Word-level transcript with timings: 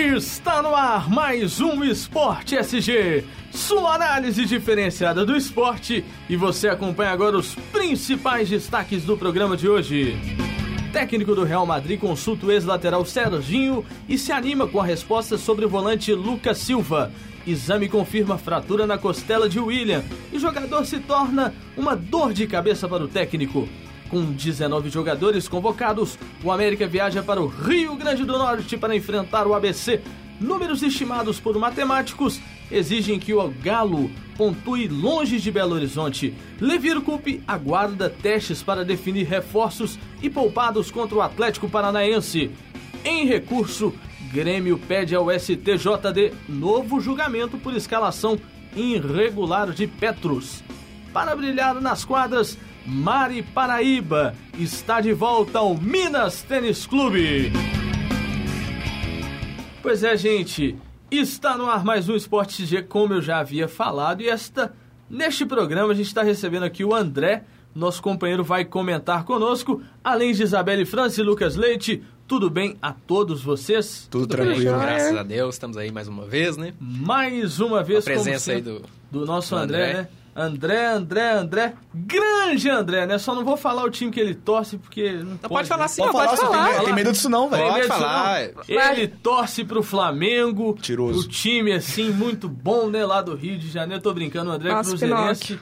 Está 0.00 0.62
no 0.62 0.76
ar 0.76 1.10
mais 1.10 1.60
um 1.60 1.82
Esporte 1.82 2.54
SG, 2.54 3.24
sua 3.50 3.96
análise 3.96 4.46
diferenciada 4.46 5.26
do 5.26 5.36
esporte 5.36 6.04
e 6.28 6.36
você 6.36 6.68
acompanha 6.68 7.10
agora 7.10 7.36
os 7.36 7.56
principais 7.72 8.48
destaques 8.48 9.02
do 9.02 9.18
programa 9.18 9.56
de 9.56 9.68
hoje. 9.68 10.16
Técnico 10.92 11.34
do 11.34 11.42
Real 11.42 11.66
Madrid 11.66 11.98
consulta 11.98 12.46
o 12.46 12.52
ex-lateral 12.52 13.04
Serginho 13.04 13.84
e 14.08 14.16
se 14.16 14.30
anima 14.30 14.68
com 14.68 14.80
a 14.80 14.84
resposta 14.84 15.36
sobre 15.36 15.64
o 15.64 15.68
volante 15.68 16.14
Lucas 16.14 16.58
Silva. 16.58 17.10
Exame 17.44 17.88
confirma 17.88 18.38
fratura 18.38 18.86
na 18.86 18.98
costela 18.98 19.48
de 19.48 19.58
William 19.58 20.04
e 20.32 20.38
jogador 20.38 20.86
se 20.86 21.00
torna 21.00 21.52
uma 21.76 21.96
dor 21.96 22.32
de 22.32 22.46
cabeça 22.46 22.88
para 22.88 23.02
o 23.02 23.08
técnico. 23.08 23.68
Com 24.10 24.32
19 24.32 24.88
jogadores 24.88 25.46
convocados, 25.46 26.18
o 26.42 26.50
América 26.50 26.86
viaja 26.86 27.22
para 27.22 27.42
o 27.42 27.46
Rio 27.46 27.94
Grande 27.94 28.24
do 28.24 28.38
Norte 28.38 28.76
para 28.76 28.96
enfrentar 28.96 29.46
o 29.46 29.54
ABC. 29.54 30.00
Números 30.40 30.82
estimados 30.82 31.38
por 31.38 31.58
matemáticos 31.58 32.40
exigem 32.70 33.18
que 33.18 33.34
o 33.34 33.48
Galo 33.62 34.10
pontue 34.36 34.88
longe 34.88 35.38
de 35.38 35.50
Belo 35.50 35.74
Horizonte. 35.74 36.32
Levir 36.60 37.00
Coupe 37.00 37.42
aguarda 37.46 38.08
testes 38.08 38.62
para 38.62 38.84
definir 38.84 39.26
reforços 39.26 39.98
e 40.22 40.30
poupados 40.30 40.90
contra 40.90 41.18
o 41.18 41.22
Atlético 41.22 41.68
Paranaense. 41.68 42.50
Em 43.04 43.26
recurso, 43.26 43.92
Grêmio 44.32 44.78
pede 44.78 45.14
ao 45.14 45.28
STJD 45.30 46.32
novo 46.48 47.00
julgamento 47.00 47.58
por 47.58 47.74
escalação 47.74 48.38
irregular 48.76 49.70
de 49.70 49.86
Petros. 49.86 50.62
Para 51.12 51.34
brilhar 51.34 51.80
nas 51.80 52.04
quadras, 52.04 52.58
Mari 52.88 53.42
Paraíba 53.42 54.34
está 54.58 54.98
de 55.02 55.12
volta 55.12 55.58
ao 55.58 55.76
Minas 55.76 56.40
Tênis 56.42 56.86
Clube. 56.86 57.52
Pois 59.82 60.02
é, 60.02 60.16
gente, 60.16 60.74
está 61.10 61.56
no 61.58 61.66
ar 61.66 61.84
mais 61.84 62.08
um 62.08 62.16
Esporte 62.16 62.64
G, 62.64 62.80
como 62.82 63.12
eu 63.12 63.20
já 63.20 63.40
havia 63.40 63.68
falado, 63.68 64.22
e 64.22 64.28
esta 64.28 64.72
neste 65.08 65.44
programa 65.44 65.92
a 65.92 65.94
gente 65.94 66.06
está 66.06 66.22
recebendo 66.22 66.62
aqui 66.62 66.82
o 66.82 66.94
André, 66.94 67.44
nosso 67.74 68.02
companheiro 68.02 68.42
vai 68.42 68.64
comentar 68.64 69.22
conosco, 69.24 69.82
além 70.02 70.32
de 70.32 70.42
Isabelle 70.42 70.86
França 70.86 71.20
e 71.20 71.24
Lucas 71.24 71.56
Leite. 71.56 72.02
Tudo 72.26 72.50
bem 72.50 72.76
a 72.82 72.92
todos 72.92 73.42
vocês? 73.42 74.06
Tudo, 74.10 74.22
Tudo 74.22 74.30
tranquilo. 74.30 74.58
bem, 74.78 74.80
graças 74.80 75.16
a 75.16 75.22
Deus, 75.22 75.54
estamos 75.54 75.76
aí 75.78 75.90
mais 75.90 76.08
uma 76.08 76.26
vez, 76.26 76.56
né? 76.58 76.74
Mais 76.80 77.58
uma 77.60 77.82
vez 77.82 78.00
A 78.00 78.10
presença 78.10 78.52
como 78.52 78.56
aí 78.56 78.62
do, 78.80 78.82
do 79.20 79.26
nosso 79.26 79.54
do 79.54 79.60
André, 79.60 79.90
André. 79.90 80.02
né? 80.02 80.08
André, 80.40 80.86
André, 80.86 81.32
André, 81.32 81.74
grande 81.92 82.70
André, 82.70 83.06
né? 83.06 83.18
Só 83.18 83.34
não 83.34 83.44
vou 83.44 83.56
falar 83.56 83.82
o 83.84 83.90
time 83.90 84.10
que 84.10 84.20
ele 84.20 84.34
torce 84.34 84.78
porque 84.78 85.14
não, 85.14 85.30
Não 85.30 85.36
pode 85.38 85.66
falar 85.68 85.80
né? 85.80 85.84
assim, 85.86 86.02
Pode 86.02 86.10
ó, 86.10 86.12
falar, 86.12 86.28
pode 86.28 86.40
falar. 86.40 86.74
tem, 86.76 86.84
tem 86.84 86.94
medo 86.94 87.12
disso 87.12 87.28
não, 87.28 87.50
velho. 87.50 87.62
Pode 87.64 87.74
Tem 87.74 87.82
medo 87.82 87.94
falar. 87.94 88.46
disso, 88.46 88.54
não? 88.68 88.92
Ele 88.92 89.08
torce 89.08 89.64
pro 89.64 89.82
Flamengo. 89.82 90.78
Tiroso. 90.80 91.20
O 91.20 91.28
time, 91.28 91.72
assim, 91.72 92.10
muito 92.10 92.48
bom, 92.48 92.88
né? 92.88 93.04
Lá 93.04 93.20
do 93.20 93.34
Rio 93.34 93.58
de 93.58 93.68
Janeiro. 93.68 94.00
Tô 94.02 94.14
brincando, 94.14 94.50
o 94.50 94.52
André 94.52 94.70
Nossa, 94.70 94.90
Cruzeirense. 94.90 95.58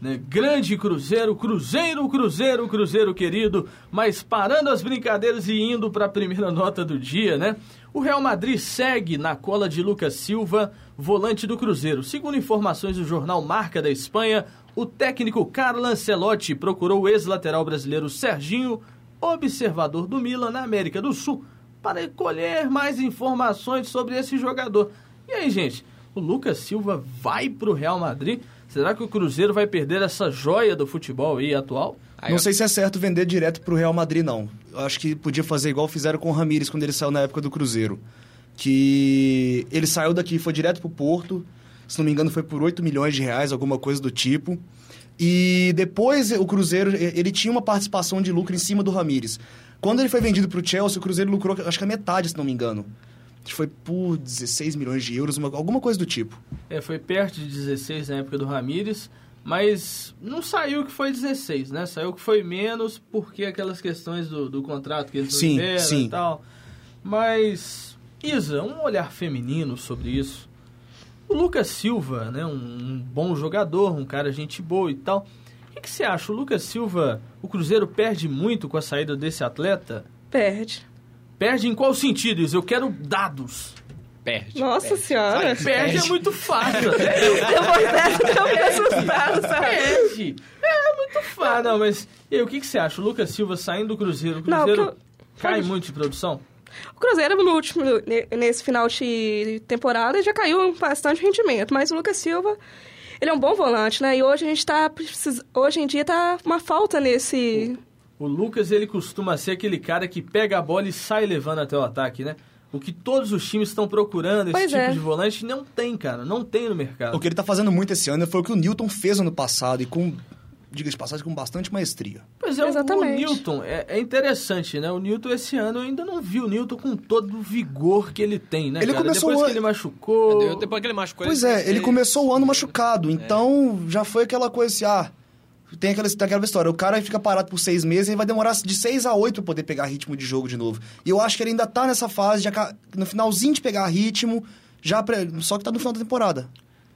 Né? 0.00 0.20
Grande 0.28 0.76
Cruzeiro, 0.76 1.36
Cruzeiro, 1.36 2.08
Cruzeiro, 2.08 2.68
Cruzeiro 2.68 3.14
querido. 3.14 3.68
Mas 3.88 4.20
parando 4.20 4.68
as 4.68 4.82
brincadeiras 4.82 5.46
e 5.48 5.52
indo 5.60 5.90
para 5.92 6.06
a 6.06 6.08
primeira 6.08 6.50
nota 6.52 6.84
do 6.84 6.98
dia, 6.98 7.38
né? 7.38 7.54
O 7.94 8.00
Real 8.00 8.22
Madrid 8.22 8.58
segue 8.58 9.18
na 9.18 9.36
cola 9.36 9.68
de 9.68 9.82
Lucas 9.82 10.14
Silva, 10.14 10.72
volante 10.96 11.46
do 11.46 11.58
Cruzeiro. 11.58 12.02
Segundo 12.02 12.38
informações 12.38 12.96
do 12.96 13.04
jornal 13.04 13.42
Marca 13.42 13.82
da 13.82 13.90
Espanha, 13.90 14.46
o 14.74 14.86
técnico 14.86 15.44
Carlo 15.44 15.84
Ancelotti 15.84 16.54
procurou 16.54 17.02
o 17.02 17.08
ex-lateral 17.08 17.62
brasileiro 17.66 18.08
Serginho, 18.08 18.80
observador 19.20 20.06
do 20.06 20.18
Milan 20.18 20.50
na 20.50 20.62
América 20.62 21.02
do 21.02 21.12
Sul, 21.12 21.44
para 21.82 22.08
colher 22.08 22.70
mais 22.70 22.98
informações 22.98 23.88
sobre 23.88 24.18
esse 24.18 24.38
jogador. 24.38 24.90
E 25.28 25.32
aí, 25.32 25.50
gente, 25.50 25.84
o 26.14 26.20
Lucas 26.20 26.60
Silva 26.60 27.04
vai 27.20 27.50
pro 27.50 27.74
Real 27.74 27.98
Madrid? 27.98 28.40
Será 28.68 28.94
que 28.94 29.02
o 29.02 29.08
Cruzeiro 29.08 29.52
vai 29.52 29.66
perder 29.66 30.00
essa 30.00 30.30
joia 30.30 30.74
do 30.74 30.86
futebol 30.86 31.36
aí 31.36 31.54
atual? 31.54 31.98
Aí, 32.22 32.30
não 32.30 32.38
sei 32.38 32.52
se 32.52 32.62
é 32.62 32.68
certo 32.68 32.98
vender 32.98 33.26
direto 33.26 33.60
pro 33.60 33.74
Real 33.74 33.92
Madrid, 33.92 34.24
não. 34.24 34.48
Eu 34.72 34.78
acho 34.80 34.98
que 35.00 35.14
podia 35.14 35.42
fazer 35.44 35.70
igual 35.70 35.88
fizeram 35.88 36.18
com 36.18 36.28
o 36.30 36.32
Ramires 36.32 36.70
quando 36.70 36.84
ele 36.84 36.92
saiu 36.92 37.10
na 37.10 37.20
época 37.20 37.40
do 37.40 37.50
Cruzeiro. 37.50 37.98
Que 38.56 39.66
ele 39.70 39.86
saiu 39.86 40.14
daqui 40.14 40.36
e 40.36 40.38
foi 40.38 40.52
direto 40.52 40.80
pro 40.80 40.88
Porto. 40.88 41.44
Se 41.88 41.98
não 41.98 42.04
me 42.04 42.12
engano, 42.12 42.30
foi 42.30 42.42
por 42.42 42.62
8 42.62 42.82
milhões 42.82 43.14
de 43.14 43.22
reais, 43.22 43.52
alguma 43.52 43.78
coisa 43.78 44.00
do 44.00 44.10
tipo. 44.10 44.58
E 45.18 45.72
depois 45.76 46.30
o 46.32 46.46
Cruzeiro, 46.46 46.94
ele 46.94 47.30
tinha 47.30 47.50
uma 47.50 47.60
participação 47.60 48.22
de 48.22 48.32
lucro 48.32 48.54
em 48.54 48.58
cima 48.58 48.82
do 48.82 48.90
Ramires. 48.90 49.38
Quando 49.80 50.00
ele 50.00 50.08
foi 50.08 50.20
vendido 50.20 50.48
pro 50.48 50.66
Chelsea, 50.66 50.98
o 50.98 51.02
Cruzeiro 51.02 51.30
lucrou, 51.30 51.56
acho 51.66 51.76
que 51.76 51.84
a 51.84 51.86
metade, 51.86 52.28
se 52.28 52.36
não 52.36 52.44
me 52.44 52.52
engano. 52.52 52.86
Acho 53.44 53.50
que 53.50 53.54
foi 53.54 53.66
por 53.66 54.16
16 54.16 54.76
milhões 54.76 55.04
de 55.04 55.16
euros, 55.16 55.36
uma- 55.36 55.48
alguma 55.48 55.80
coisa 55.80 55.98
do 55.98 56.06
tipo. 56.06 56.40
É, 56.70 56.80
foi 56.80 56.98
perto 56.98 57.40
de 57.40 57.46
16 57.46 58.08
na 58.08 58.18
época 58.18 58.38
do 58.38 58.46
Ramires, 58.46 59.10
mas 59.44 60.14
não 60.20 60.40
saiu 60.40 60.84
que 60.84 60.92
foi 60.92 61.10
16, 61.10 61.70
né? 61.70 61.86
Saiu 61.86 62.12
que 62.12 62.20
foi 62.20 62.42
menos 62.42 62.98
porque 62.98 63.44
aquelas 63.44 63.80
questões 63.80 64.28
do, 64.28 64.48
do 64.48 64.62
contrato 64.62 65.10
que 65.10 65.18
eles 65.18 65.34
Sim, 65.34 65.56
tiveram 65.56 65.78
sim. 65.80 66.04
e 66.04 66.08
tal. 66.08 66.44
Mas, 67.02 67.98
Isa, 68.22 68.62
um 68.62 68.82
olhar 68.82 69.10
feminino 69.10 69.76
sobre 69.76 70.10
isso. 70.10 70.48
O 71.28 71.34
Lucas 71.34 71.68
Silva, 71.68 72.30
né, 72.30 72.44
um, 72.46 72.50
um 72.52 72.98
bom 72.98 73.34
jogador, 73.34 73.96
um 73.96 74.04
cara 74.04 74.30
gente 74.30 74.62
boa 74.62 74.90
e 74.90 74.94
tal. 74.94 75.26
O 75.68 75.74
que, 75.74 75.80
que 75.80 75.90
você 75.90 76.04
acha? 76.04 76.30
O 76.30 76.36
Lucas 76.36 76.62
Silva, 76.62 77.20
o 77.40 77.48
Cruzeiro 77.48 77.86
perde 77.86 78.28
muito 78.28 78.68
com 78.68 78.76
a 78.76 78.82
saída 78.82 79.16
desse 79.16 79.42
atleta? 79.42 80.04
Perde. 80.30 80.86
Perde 81.38 81.66
em 81.66 81.74
qual 81.74 81.92
sentido, 81.94 82.40
Isa? 82.42 82.56
Eu 82.56 82.62
quero 82.62 82.90
dados. 82.90 83.74
Perde. 84.24 84.60
Nossa 84.60 84.88
perde. 84.88 85.02
senhora. 85.04 85.54
Sabe? 85.54 85.64
Perde 85.64 85.96
é 85.98 86.02
muito 86.08 86.32
fácil. 86.32 86.90
Depois 86.90 87.02
dessa, 87.92 88.22
eu 88.22 88.48
fico 88.48 88.64
assustada, 88.64 89.40
sabe? 89.42 89.66
Perde. 89.66 90.36
É 90.62 90.96
muito 90.96 91.22
fácil. 91.28 91.64
Não, 91.64 91.78
mas 91.78 92.08
e 92.30 92.36
aí, 92.36 92.42
o 92.42 92.46
que, 92.46 92.60
que 92.60 92.66
você 92.66 92.78
acha? 92.78 93.00
O 93.00 93.04
Lucas 93.04 93.30
Silva 93.30 93.56
saindo 93.56 93.88
do 93.88 93.96
Cruzeiro. 93.96 94.38
O 94.46 94.50
Não, 94.50 94.58
Cruzeiro 94.64 94.82
eu- 94.90 94.96
cai 95.38 95.54
pode- 95.56 95.68
muito 95.68 95.84
de 95.84 95.92
produção? 95.92 96.40
O 96.96 97.00
Cruzeiro, 97.00 97.36
no 97.36 97.52
último, 97.54 97.84
ne- 98.06 98.26
nesse 98.36 98.64
final 98.64 98.88
de 98.88 99.60
temporada, 99.68 100.22
já 100.22 100.32
caiu 100.32 100.74
bastante 100.74 101.20
rendimento. 101.20 101.74
Mas 101.74 101.90
o 101.90 101.94
Lucas 101.94 102.16
Silva, 102.16 102.56
ele 103.20 103.30
é 103.30 103.34
um 103.34 103.38
bom 103.38 103.54
volante, 103.54 104.02
né? 104.02 104.16
E 104.16 104.22
hoje 104.22 104.44
a 104.46 104.48
gente 104.48 104.64
tá... 104.64 104.88
precis- 104.88 105.42
Hoje 105.52 105.80
em 105.80 105.86
dia 105.86 106.04
tá 106.04 106.38
uma 106.46 106.58
falta 106.58 106.98
nesse... 106.98 107.78
O 108.18 108.26
Lucas, 108.26 108.70
ele 108.70 108.86
costuma 108.86 109.36
ser 109.36 109.50
aquele 109.50 109.78
cara 109.78 110.06
que 110.08 110.22
pega 110.22 110.56
a 110.58 110.62
bola 110.62 110.88
e 110.88 110.92
sai 110.92 111.26
levando 111.26 111.58
até 111.58 111.76
o 111.76 111.82
ataque, 111.82 112.24
né? 112.24 112.36
O 112.72 112.80
que 112.80 112.90
todos 112.90 113.32
os 113.32 113.46
times 113.48 113.68
estão 113.68 113.86
procurando, 113.86 114.48
esse 114.48 114.52
Pois 114.52 114.70
tipo 114.70 114.76
é. 114.82 114.90
de 114.92 114.98
volante, 114.98 115.44
não 115.44 115.62
tem, 115.64 115.96
cara. 115.96 116.24
Não 116.24 116.42
tem 116.42 116.68
no 116.68 116.74
mercado. 116.74 117.14
O 117.14 117.20
que 117.20 117.28
ele 117.28 117.34
tá 117.34 117.42
fazendo 117.44 117.70
muito 117.70 117.92
esse 117.92 118.08
ano 118.08 118.26
foi 118.26 118.40
o 118.40 118.44
que 118.44 118.52
o 118.52 118.56
Newton 118.56 118.88
fez 118.88 119.20
ano 119.20 119.30
passado 119.30 119.82
e 119.82 119.86
com, 119.86 120.14
diga 120.70 120.88
de 120.88 120.96
passagem, 120.96 121.22
com 121.22 121.34
bastante 121.34 121.70
maestria. 121.70 122.22
Pois 122.40 122.58
é, 122.58 122.62
o- 122.62 122.66
o 122.66 122.68
Exatamente. 122.70 123.22
Newton, 123.26 123.62
é, 123.62 123.84
é 123.88 124.00
interessante, 124.00 124.80
né? 124.80 124.90
O 124.90 124.98
Newton 124.98 125.28
esse 125.30 125.54
ano 125.58 125.80
eu 125.80 125.82
ainda 125.82 126.02
não 126.02 126.22
vi 126.22 126.40
o 126.40 126.48
Newton 126.48 126.76
com 126.78 126.96
todo 126.96 127.36
o 127.36 127.42
vigor 127.42 128.10
que 128.12 128.22
ele 128.22 128.38
tem, 128.38 128.72
né, 128.72 128.80
Ele 128.82 128.92
cara? 128.94 129.04
começou 129.04 129.28
Depois 129.28 129.36
o 129.36 129.44
que 129.44 129.50
ano- 129.50 129.52
ele 129.52 129.60
machucou... 129.60 130.38
Deu- 130.38 130.58
Depois 130.58 130.80
que 130.80 130.86
ele 130.86 130.94
machucou... 130.94 131.26
Pois 131.26 131.44
é, 131.44 131.68
ele 131.68 131.80
começou 131.80 132.26
o 132.28 132.32
ano 132.34 132.46
machucado, 132.46 133.10
É. 133.10 133.12
então 133.12 133.80
já 133.88 134.02
foi 134.02 134.22
aquela 134.24 134.48
coisa 134.48 134.74
assim, 134.74 134.84
ah, 134.86 135.12
tem 135.78 135.90
aquela, 135.92 136.08
tem 136.08 136.26
aquela 136.26 136.44
história, 136.44 136.70
o 136.70 136.74
cara 136.74 137.00
fica 137.02 137.18
parado 137.18 137.48
por 137.50 137.58
seis 137.58 137.84
meses 137.84 138.08
e 138.12 138.16
vai 138.16 138.26
demorar 138.26 138.52
de 138.52 138.74
seis 138.74 139.06
a 139.06 139.14
oito 139.14 139.36
pra 139.42 139.46
poder 139.52 139.62
pegar 139.64 139.86
ritmo 139.86 140.16
de 140.16 140.24
jogo 140.24 140.48
de 140.48 140.56
novo. 140.56 140.80
E 141.04 141.10
eu 141.10 141.20
acho 141.20 141.36
que 141.36 141.42
ele 141.42 141.50
ainda 141.50 141.66
tá 141.66 141.86
nessa 141.86 142.08
fase, 142.08 142.42
de, 142.42 142.48
no 142.96 143.06
finalzinho 143.06 143.54
de 143.54 143.60
pegar 143.60 143.86
ritmo, 143.86 144.44
já 144.80 145.02
pra- 145.02 145.16
só 145.40 145.58
que 145.58 145.64
tá 145.64 145.70
no 145.72 145.78
final 145.78 145.92
da 145.92 145.98
temporada. 146.00 146.48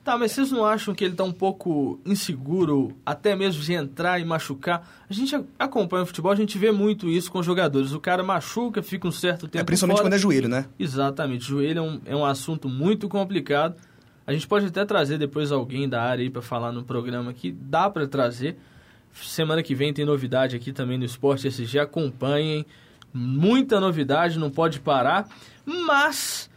Tá, 0.05 0.17
mas 0.17 0.31
vocês 0.31 0.53
não 0.53 0.65
acham 0.65 0.95
que 0.95 1.05
ele 1.05 1.15
tá 1.17 1.25
um 1.25 1.33
pouco 1.33 1.99
inseguro, 2.07 2.93
até 3.05 3.35
mesmo 3.35 3.61
de 3.61 3.73
entrar 3.73 4.21
e 4.21 4.25
machucar? 4.25 4.89
A 5.11 5.13
gente 5.13 5.37
acompanha 5.59 6.05
o 6.05 6.07
futebol, 6.07 6.31
a 6.31 6.37
gente 6.37 6.57
vê 6.59 6.71
muito 6.71 7.09
isso 7.09 7.29
com 7.31 7.43
jogadores. 7.43 7.93
O 7.93 7.99
cara 7.99 8.23
machuca, 8.23 8.83
fica 8.85 9.09
um 9.09 9.13
certo 9.13 9.49
tempo 9.49 9.63
É, 9.63 9.65
principalmente 9.65 9.97
fora. 9.99 10.07
quando 10.09 10.15
é 10.15 10.19
joelho, 10.19 10.49
né? 10.49 10.67
Exatamente, 10.79 11.45
joelho 11.45 11.79
é 11.79 11.83
um, 11.83 12.01
é 12.07 12.15
um 12.17 12.25
assunto 12.25 12.69
muito 12.69 13.09
complicado. 13.09 13.75
A 14.27 14.33
gente 14.33 14.47
pode 14.47 14.67
até 14.67 14.85
trazer 14.85 15.19
depois 15.19 15.53
alguém 15.53 15.89
da 15.89 16.03
área 16.03 16.23
aí 16.23 16.31
pra 16.31 16.43
falar 16.43 16.73
no 16.73 16.83
programa 16.83 17.31
aqui, 17.31 17.53
dá 17.53 17.89
pra 17.89 18.07
trazer. 18.07 18.57
Semana 19.13 19.63
que 19.63 19.75
vem 19.75 19.93
tem 19.95 20.05
novidade 20.05 20.57
aqui 20.57 20.73
também 20.73 20.99
no 20.99 21.05
Esporte 21.05 21.47
SG, 21.49 21.79
acompanhem. 21.79 22.67
Muita 23.15 23.81
novidade, 23.81 24.39
não 24.39 24.51
pode 24.51 24.81
parar. 24.81 25.27
Mas 25.65 26.51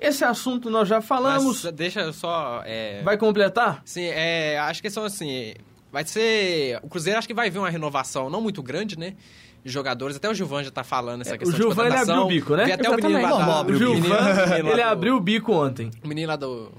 esse 0.00 0.24
assunto 0.24 0.70
nós 0.70 0.88
já 0.88 1.00
falamos. 1.02 1.64
Mas 1.64 1.72
deixa 1.74 2.00
eu 2.00 2.12
só... 2.12 2.62
é, 2.64 3.02
Vai 3.02 3.18
completar? 3.18 3.82
Sim, 3.84 4.04
é, 4.04 4.58
acho 4.60 4.80
que 4.80 4.88
são 4.88 5.04
assim. 5.04 5.52
Vai 5.92 6.04
ser. 6.04 6.78
O 6.82 6.88
Cruzeiro 6.88 7.18
acho 7.18 7.28
que 7.28 7.34
vai 7.34 7.50
ver 7.50 7.58
uma 7.58 7.70
renovação 7.70 8.30
não 8.30 8.40
muito 8.40 8.62
grande, 8.62 8.98
né? 8.98 9.14
De 9.64 9.70
jogadores. 9.70 10.16
Até 10.16 10.28
o 10.28 10.34
Gilvan 10.34 10.62
já 10.64 10.70
tá 10.70 10.84
falando 10.84 11.20
essa 11.22 11.34
É, 11.34 11.38
questão 11.38 11.54
o 11.54 11.60
Gilvan, 11.60 11.82
de 11.84 11.88
ele 11.90 11.98
abriu 11.98 12.22
o 12.22 12.26
bico, 12.26 12.56
né? 12.56 12.64
Vi 12.66 12.72
até 12.72 12.88
o 12.90 12.96
menino 12.96 13.22
lá 13.22 13.62
O 13.62 13.74
Gilvan, 13.74 14.00
menino 14.00 14.68
ele 14.70 14.82
do- 14.82 14.88
abriu 14.88 15.16
o 15.16 15.20
bico 15.20 15.52
ontem. 15.52 15.90
O 16.04 16.08
menino 16.08 16.28
lá 16.28 16.36
do. 16.36 16.70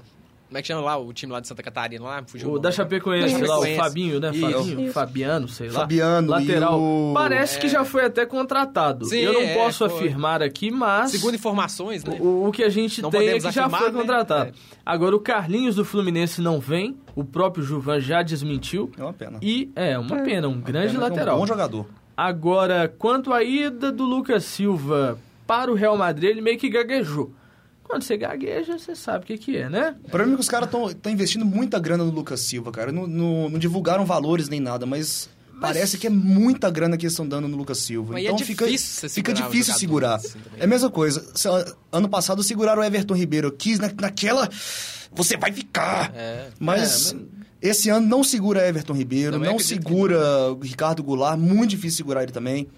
Como 0.48 0.56
é 0.56 0.62
que 0.62 0.68
chama 0.68 0.80
lá 0.80 0.96
o 0.96 1.12
time 1.12 1.30
lá 1.30 1.40
de 1.40 1.46
Santa 1.46 1.62
Catarina? 1.62 2.02
Lá, 2.02 2.22
fugiu 2.26 2.50
O 2.50 2.58
da. 2.58 2.72
Chapecoense, 2.72 3.34
lá, 3.34 3.40
o 3.40 3.46
Chapecoense. 3.64 3.76
Fabinho, 3.76 4.18
né? 4.18 4.30
Isso. 4.32 4.40
Fabinho, 4.50 4.80
Isso. 4.80 4.92
Fabiano, 4.94 5.48
sei 5.48 5.68
lá. 5.68 5.80
Fabiano 5.80 6.30
Lateral. 6.30 6.72
e 6.78 6.82
o- 6.82 7.12
Parece 7.14 7.58
que 7.58 7.68
já 7.68 7.84
foi 7.84 8.06
até 8.06 8.24
contratado. 8.24 9.04
Sim, 9.04 9.18
Eu 9.18 9.34
não 9.34 9.42
é, 9.42 9.54
posso 9.54 9.86
foi. 9.86 9.98
afirmar 9.98 10.42
aqui, 10.42 10.70
mas 10.70 11.10
Segundo 11.10 11.34
informações, 11.34 12.02
né? 12.02 12.16
o, 12.18 12.46
o 12.48 12.50
que 12.50 12.64
a 12.64 12.70
gente 12.70 13.02
Não 13.02 13.10
tem 13.10 13.28
é 13.28 13.32
que 13.34 13.40
já 13.40 13.66
afirmar, 13.66 13.78
foi 13.80 13.92
né? 13.92 13.98
contratado. 14.00 14.50
É. 14.50 14.52
Agora, 14.86 15.14
o 15.14 15.20
Carlinhos 15.20 15.74
do 15.76 15.84
Fluminense 15.84 16.40
não 16.40 16.58
vem, 16.58 16.96
o 17.14 17.22
próprio 17.22 17.62
Juvan 17.62 18.00
já 18.00 18.22
desmentiu. 18.22 18.90
É 18.96 19.02
uma 19.02 19.12
pena. 19.12 19.38
E 19.42 19.70
é 19.76 19.98
uma 19.98 20.16
pena, 20.22 20.48
um 20.48 20.58
grande 20.60 20.94
Pena 20.94 21.06
é 21.06 21.08
lateral. 21.10 21.36
Um 21.36 21.40
bom 21.40 21.46
jogador. 21.46 21.86
Agora, 22.16 22.92
quanto 22.98 23.32
à 23.32 23.42
ida 23.44 23.92
do 23.92 24.04
Lucas 24.04 24.44
Silva 24.44 25.18
para 25.46 25.70
o 25.70 25.74
Real 25.74 25.96
Madrid, 25.96 26.30
ele 26.30 26.40
meio 26.40 26.58
que 26.58 26.68
gaguejou. 26.68 27.32
Quando 27.88 28.02
você 28.02 28.16
gagueja, 28.18 28.78
você 28.78 28.94
sabe 28.94 29.24
o 29.24 29.26
que, 29.26 29.38
que 29.38 29.56
é, 29.56 29.68
né? 29.70 29.96
O 30.04 30.08
problema 30.10 30.32
é 30.32 30.36
que 30.36 30.40
os 30.42 30.48
caras 30.48 30.68
estão 30.68 31.10
investindo 31.12 31.44
muita 31.44 31.78
grana 31.78 32.04
no 32.04 32.10
Lucas 32.10 32.40
Silva, 32.40 32.70
cara. 32.70 32.92
Não, 32.92 33.06
não- 33.06 33.48
não 33.48 33.58
divulgaram 33.58 34.04
valores 34.04 34.48
nem 34.50 34.60
nada, 34.60 34.84
mas, 34.84 35.28
parece 35.58 35.96
que 35.96 36.06
é 36.06 36.10
muita 36.10 36.70
grana 36.70 36.96
que 36.98 37.04
eles 37.06 37.14
estão 37.14 37.26
dando 37.26 37.48
no 37.48 37.56
Lucas 37.56 37.78
Silva. 37.78 38.12
Mas 38.12 38.22
é 38.24 38.26
então 38.26 38.38
fica, 38.38 38.66
difícil 38.66 39.08
fica 39.08 39.32
difícil 39.32 39.72
segurar. 39.74 40.16
assim 40.16 40.38
é 40.58 40.64
a 40.64 40.66
mesma 40.66 40.90
coisa. 40.90 41.24
Ano 41.90 42.08
passado 42.10 42.42
seguraram 42.42 42.82
o 42.82 42.84
Everton 42.84 43.14
Ribeiro. 43.14 43.48
Eu 43.48 43.52
quis 43.52 43.78
na, 43.78 43.90
naquela. 43.98 44.48
Você 45.12 45.38
vai 45.38 45.50
ficar! 45.50 46.12
É. 46.14 46.48
Mas, 46.60 47.12
É, 47.12 47.14
mas- 47.14 47.24
esse 47.62 47.88
ano 47.88 48.06
não 48.06 48.22
segura 48.22 48.68
Everton 48.68 48.92
Ribeiro, 48.92 49.32
Também 49.32 49.48
não 49.48 49.56
que 49.56 49.64
segura 49.64 50.52
o 50.52 50.60
Ricardo 50.60 51.02
Goulart. 51.02 51.38
Muito 51.38 51.70
difícil 51.70 51.96
segurar 51.96 52.22
ele 52.22 52.32
também. 52.32 52.68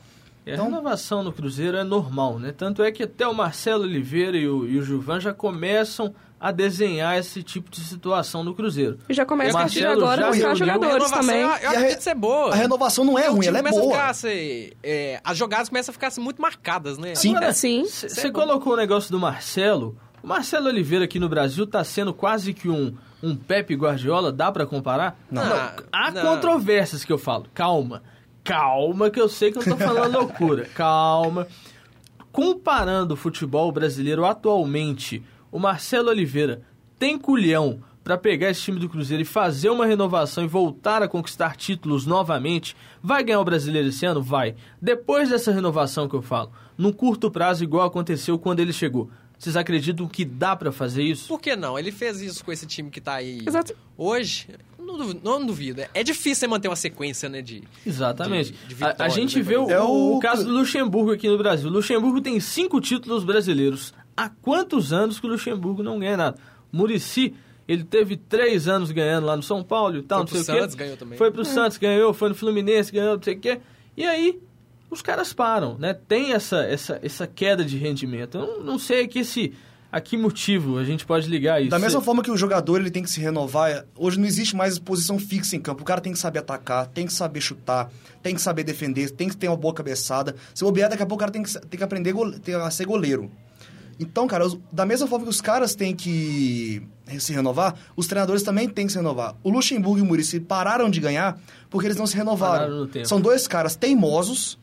A 0.47 0.51
Então- 0.51 0.65
renovação 0.67 1.23
no 1.23 1.33
Cruzeiro 1.33 1.77
é 1.77 1.85
normal, 1.85 2.39
né? 2.39 2.53
Tanto 2.57 2.83
é 2.83 2.91
que 2.91 3.03
até 3.03 3.27
o 3.27 3.35
Marcelo 3.35 3.85
Oliveira 3.85 4.37
e 4.37 4.49
o, 4.49 4.67
e 4.67 4.79
o 4.79 4.83
Gilvan 4.83 5.21
já 5.21 5.33
começam 5.35 6.15
a 6.41 6.51
desenhar 6.51 7.19
esse 7.19 7.43
tipo 7.43 7.71
de 7.71 7.81
situação 7.81 8.43
no 8.43 8.55
Cruzeiro. 8.55 8.99
E 9.09 9.13
já 9.13 9.27
começa 9.27 9.59
a 9.59 9.61
partir 9.61 9.81
de 9.81 9.87
agora 9.87 10.23
já 10.23 10.29
a 10.29 10.31
buscar 10.31 10.55
jogadores 10.55 11.11
também. 11.11 11.43
Eu, 11.43 11.49
eu 11.49 11.49
E 11.49 11.67
a 11.67 11.71
acredito 11.71 11.97
re- 11.97 12.01
ser 12.01 12.15
boa. 12.15 12.51
A 12.53 12.55
renovação 12.55 13.05
não 13.05 13.19
é 13.19 13.29
ruim, 13.29 13.47
ela 13.47 13.59
é 13.59 13.63
boa. 13.63 13.83
A 13.83 13.91
ficar, 13.93 14.09
assim, 14.09 14.71
é, 14.83 15.21
as 15.23 15.37
jogadas 15.37 15.69
começam 15.69 15.93
a 15.93 15.95
ficar 15.95 16.07
assim, 16.07 16.23
muito 16.23 16.41
marcadas, 16.41 16.97
né? 16.97 17.15
Sim. 17.15 17.37
Agora, 17.37 17.53
Sim. 17.53 17.83
é 17.83 17.85
Você 17.87 18.31
bom. 18.31 18.41
colocou 18.41 18.73
o 18.73 18.77
negócio 18.77 19.11
do 19.13 19.21
Marcelo. 19.21 19.95
O 20.23 20.27
Marcelo 20.27 20.69
Oliveira 20.69 21.05
aqui 21.05 21.19
no 21.19 21.29
Brasil 21.29 21.67
tá 21.67 21.85
sendo 21.85 22.15
quase 22.15 22.55
que 22.55 22.71
um, 22.71 22.95
um 23.23 23.37
Pepe 23.37 23.75
Guardiola, 23.75 24.33
dá 24.33 24.51
pra 24.51 24.65
comparar? 24.65 25.19
Não. 25.31 25.43
Há 25.93 26.11
Não. 26.11 26.23
controvérsias 26.23 27.05
que 27.05 27.13
eu 27.13 27.19
falo. 27.19 27.47
Calma. 27.53 28.03
Calma 28.45 29.11
que 29.11 29.21
eu 29.21 29.29
sei 29.29 29.53
que 29.53 29.59
eu 29.59 29.65
tô 29.65 29.77
falando 29.77 30.15
loucura. 30.19 30.65
Calma. 30.75 31.47
Comparando 32.33 33.15
o 33.15 33.17
futebol 33.17 33.71
brasileiro 33.73 34.25
atualmente, 34.25 35.23
o 35.51 35.59
Marcelo 35.59 36.09
Oliveira 36.11 36.63
tem 36.99 37.19
culhão 37.19 37.81
pra 38.05 38.17
pegar 38.17 38.51
esse 38.51 38.63
time 38.63 38.79
do 38.79 38.89
Cruzeiro 38.89 39.23
e 39.23 39.27
fazer 39.27 39.69
uma 39.69 39.87
renovação 39.87 40.43
e 40.45 40.47
voltar 40.49 41.03
a 41.03 41.09
conquistar 41.09 41.57
títulos 41.57 42.07
novamente. 42.07 42.77
Vai 43.03 43.23
ganhar 43.23 43.41
o 43.41 43.45
brasileiro 43.45 43.89
esse 43.89 44.07
ano? 44.07 44.23
Vai. 44.23 44.55
Depois 44.81 45.29
dessa 45.29 45.53
renovação 45.53 46.09
que 46.09 46.15
eu 46.15 46.23
falo, 46.23 46.51
num 46.79 46.93
curto 46.93 47.31
prazo, 47.31 47.63
igual 47.65 47.87
aconteceu 47.87 48.39
quando 48.39 48.61
ele 48.61 48.73
chegou. 48.73 49.11
Vocês 49.39 49.57
acreditam 49.57 50.07
que 50.07 50.25
dá 50.25 50.55
pra 50.55 50.71
fazer 50.71 51.03
isso? 51.03 51.29
Por 51.29 51.41
que 51.41 51.57
não? 51.57 51.79
Ele 51.79 51.91
fez 51.91 52.21
isso 52.21 52.45
com 52.45 52.53
esse 52.53 52.67
time 52.67 52.91
que 52.91 53.01
tá 53.01 53.15
aí 53.15 53.43
Exato. 53.47 53.75
hoje. 53.97 54.49
Não 54.81 54.97
duvido, 54.99 55.21
não 55.23 55.47
duvido. 55.47 55.83
É 55.95 56.03
difícil 56.03 56.35
você 56.37 56.47
manter 56.47 56.69
uma 56.69 56.77
sequência, 56.77 57.29
né? 57.29 57.41
De, 57.43 57.63
Exatamente. 57.87 58.53
de- 58.53 58.75
de 58.75 58.83
a, 58.85 58.89
a 58.89 58.91
vitórias, 58.91 59.15
gente 59.15 59.37
né, 59.39 59.43
vê 59.43 59.57
o, 59.57 59.65
exemplo. 59.65 59.85
o 59.85 60.13
É 60.15 60.17
o- 60.17 60.19
caso 60.21 60.45
do 60.45 60.51
Luxemburgo 60.53 61.13
aqui 61.13 61.29
no 61.29 61.39
Brasil. 61.39 61.69
O 61.69 61.73
Luxemburgo 61.73 62.21
tem 62.21 62.39
cinco 62.41 62.81
títulos 62.81 63.25
brasileiros. 63.25 63.93
Há 64.17 64.29
quantos 64.29 64.93
anos 64.93 65.19
que 65.21 65.27
o 65.27 65.31
Luxemburgo 65.31 65.83
não 65.83 65.99
ganha 65.99 66.17
nada? 66.17 66.39
Murici, 66.73 67.35
ele 67.67 67.85
teve 67.85 68.17
três 68.17 68.69
anos 68.69 68.91
ganhando 68.91 69.27
lá 69.27 69.37
no 69.37 69.43
São 69.43 69.63
Paulo 69.63 69.99
e 69.99 70.03
tal, 70.03 70.27
Foi 70.27 70.39
não 70.39 70.45
sei 70.45 70.55
o 70.55 70.57
quê. 70.57 70.61
Santos, 70.63 70.75
ganhou 70.75 70.97
também. 70.97 71.19
Foi 71.19 71.31
pro 71.31 71.45
Santos, 71.45 71.79
ganhou, 71.79 72.13
foi 72.13 72.29
no 72.31 72.35
Fluminense, 72.35 72.93
ganhou, 72.93 73.17
não 73.17 73.23
sei 73.23 73.35
o 73.35 73.39
quê. 73.41 73.61
E 73.97 74.05
aí, 74.05 74.39
os 74.91 75.03
caras 75.03 75.33
param, 75.33 75.77
né? 75.79 75.95
Tem 75.95 76.33
essa, 76.33 76.63
essa, 76.65 76.99
essa 77.03 77.27
queda 77.27 77.65
de 77.65 77.77
rendimento. 77.77 78.39
Eu 78.39 78.47
não, 78.47 78.65
não 78.65 78.79
sei 78.79 79.05
a 79.05 79.09
que, 79.09 79.21
esse, 79.21 79.53
a 79.93 80.01
que 80.01 80.17
motivo 80.17 80.79
a 80.79 80.85
gente 80.85 81.05
pode 81.05 81.29
ligar 81.29 81.61
isso. 81.61 81.71
Da 81.71 81.79
mesma 81.79 82.01
forma 82.01 82.23
que 82.23 82.31
o 82.31 82.37
jogador 82.37 82.79
ele 82.81 82.91
tem 82.91 83.03
que 83.03 83.11
se 83.11 83.21
renovar, 83.21 83.85
hoje 83.97 84.19
não 84.19 84.27
existe 84.27 84.55
mais 84.55 84.79
posição 84.79 85.19
fixa 85.19 85.57
em 85.57 85.61
campo. 85.61 85.83
O 85.83 85.85
cara 85.85 86.01
tem 86.01 86.13
que 86.13 86.19
saber 86.19 86.39
atacar, 86.41 86.87
tem 86.87 87.07
que 87.07 87.13
saber 87.13 87.41
chutar, 87.41 87.91
tem 88.23 88.35
que 88.35 88.41
saber 88.41 88.63
defender, 88.65 89.11
tem 89.11 89.29
que 89.29 89.37
ter 89.37 89.49
uma 89.49 89.57
boa 89.57 89.75
cabeçada. 89.75 90.35
Se 90.55 90.63
bobear, 90.63 90.89
daqui 90.91 91.03
a 91.03 91.07
pouco 91.07 91.17
o 91.23 91.27
cara 91.27 91.33
tem 91.33 91.43
que, 91.43 91.53
tem 91.67 91.79
que 91.79 91.85
aprender 91.85 92.13
gole- 92.13 92.39
tem 92.39 92.55
a 92.55 92.71
ser 92.71 92.85
goleiro. 92.87 93.31
Então, 93.99 94.27
cara, 94.27 94.47
da 94.73 94.87
mesma 94.87 95.07
forma 95.07 95.25
que 95.27 95.31
os 95.31 95.43
caras 95.43 95.75
têm 95.75 95.95
que 95.95 96.81
se 97.19 97.33
renovar, 97.35 97.75
os 97.95 98.07
treinadores 98.07 98.43
também 98.43 98.67
têm 98.69 98.87
que 98.87 98.93
se 98.93 98.99
renovar. 98.99 99.35
O 99.43 99.51
Luxemburgo 99.51 99.99
e 99.99 100.03
o 100.03 100.07
Muricy 100.07 100.41
pararam 100.41 100.89
de 100.89 101.01
ganhar 101.01 101.39
porque 101.69 101.87
eles 101.87 101.99
não 101.99 102.07
se 102.07 102.17
renovaram. 102.17 102.65
São 103.07 103.21
dois 103.21 103.47
caras 103.47 103.77
teimosos, 103.77 104.59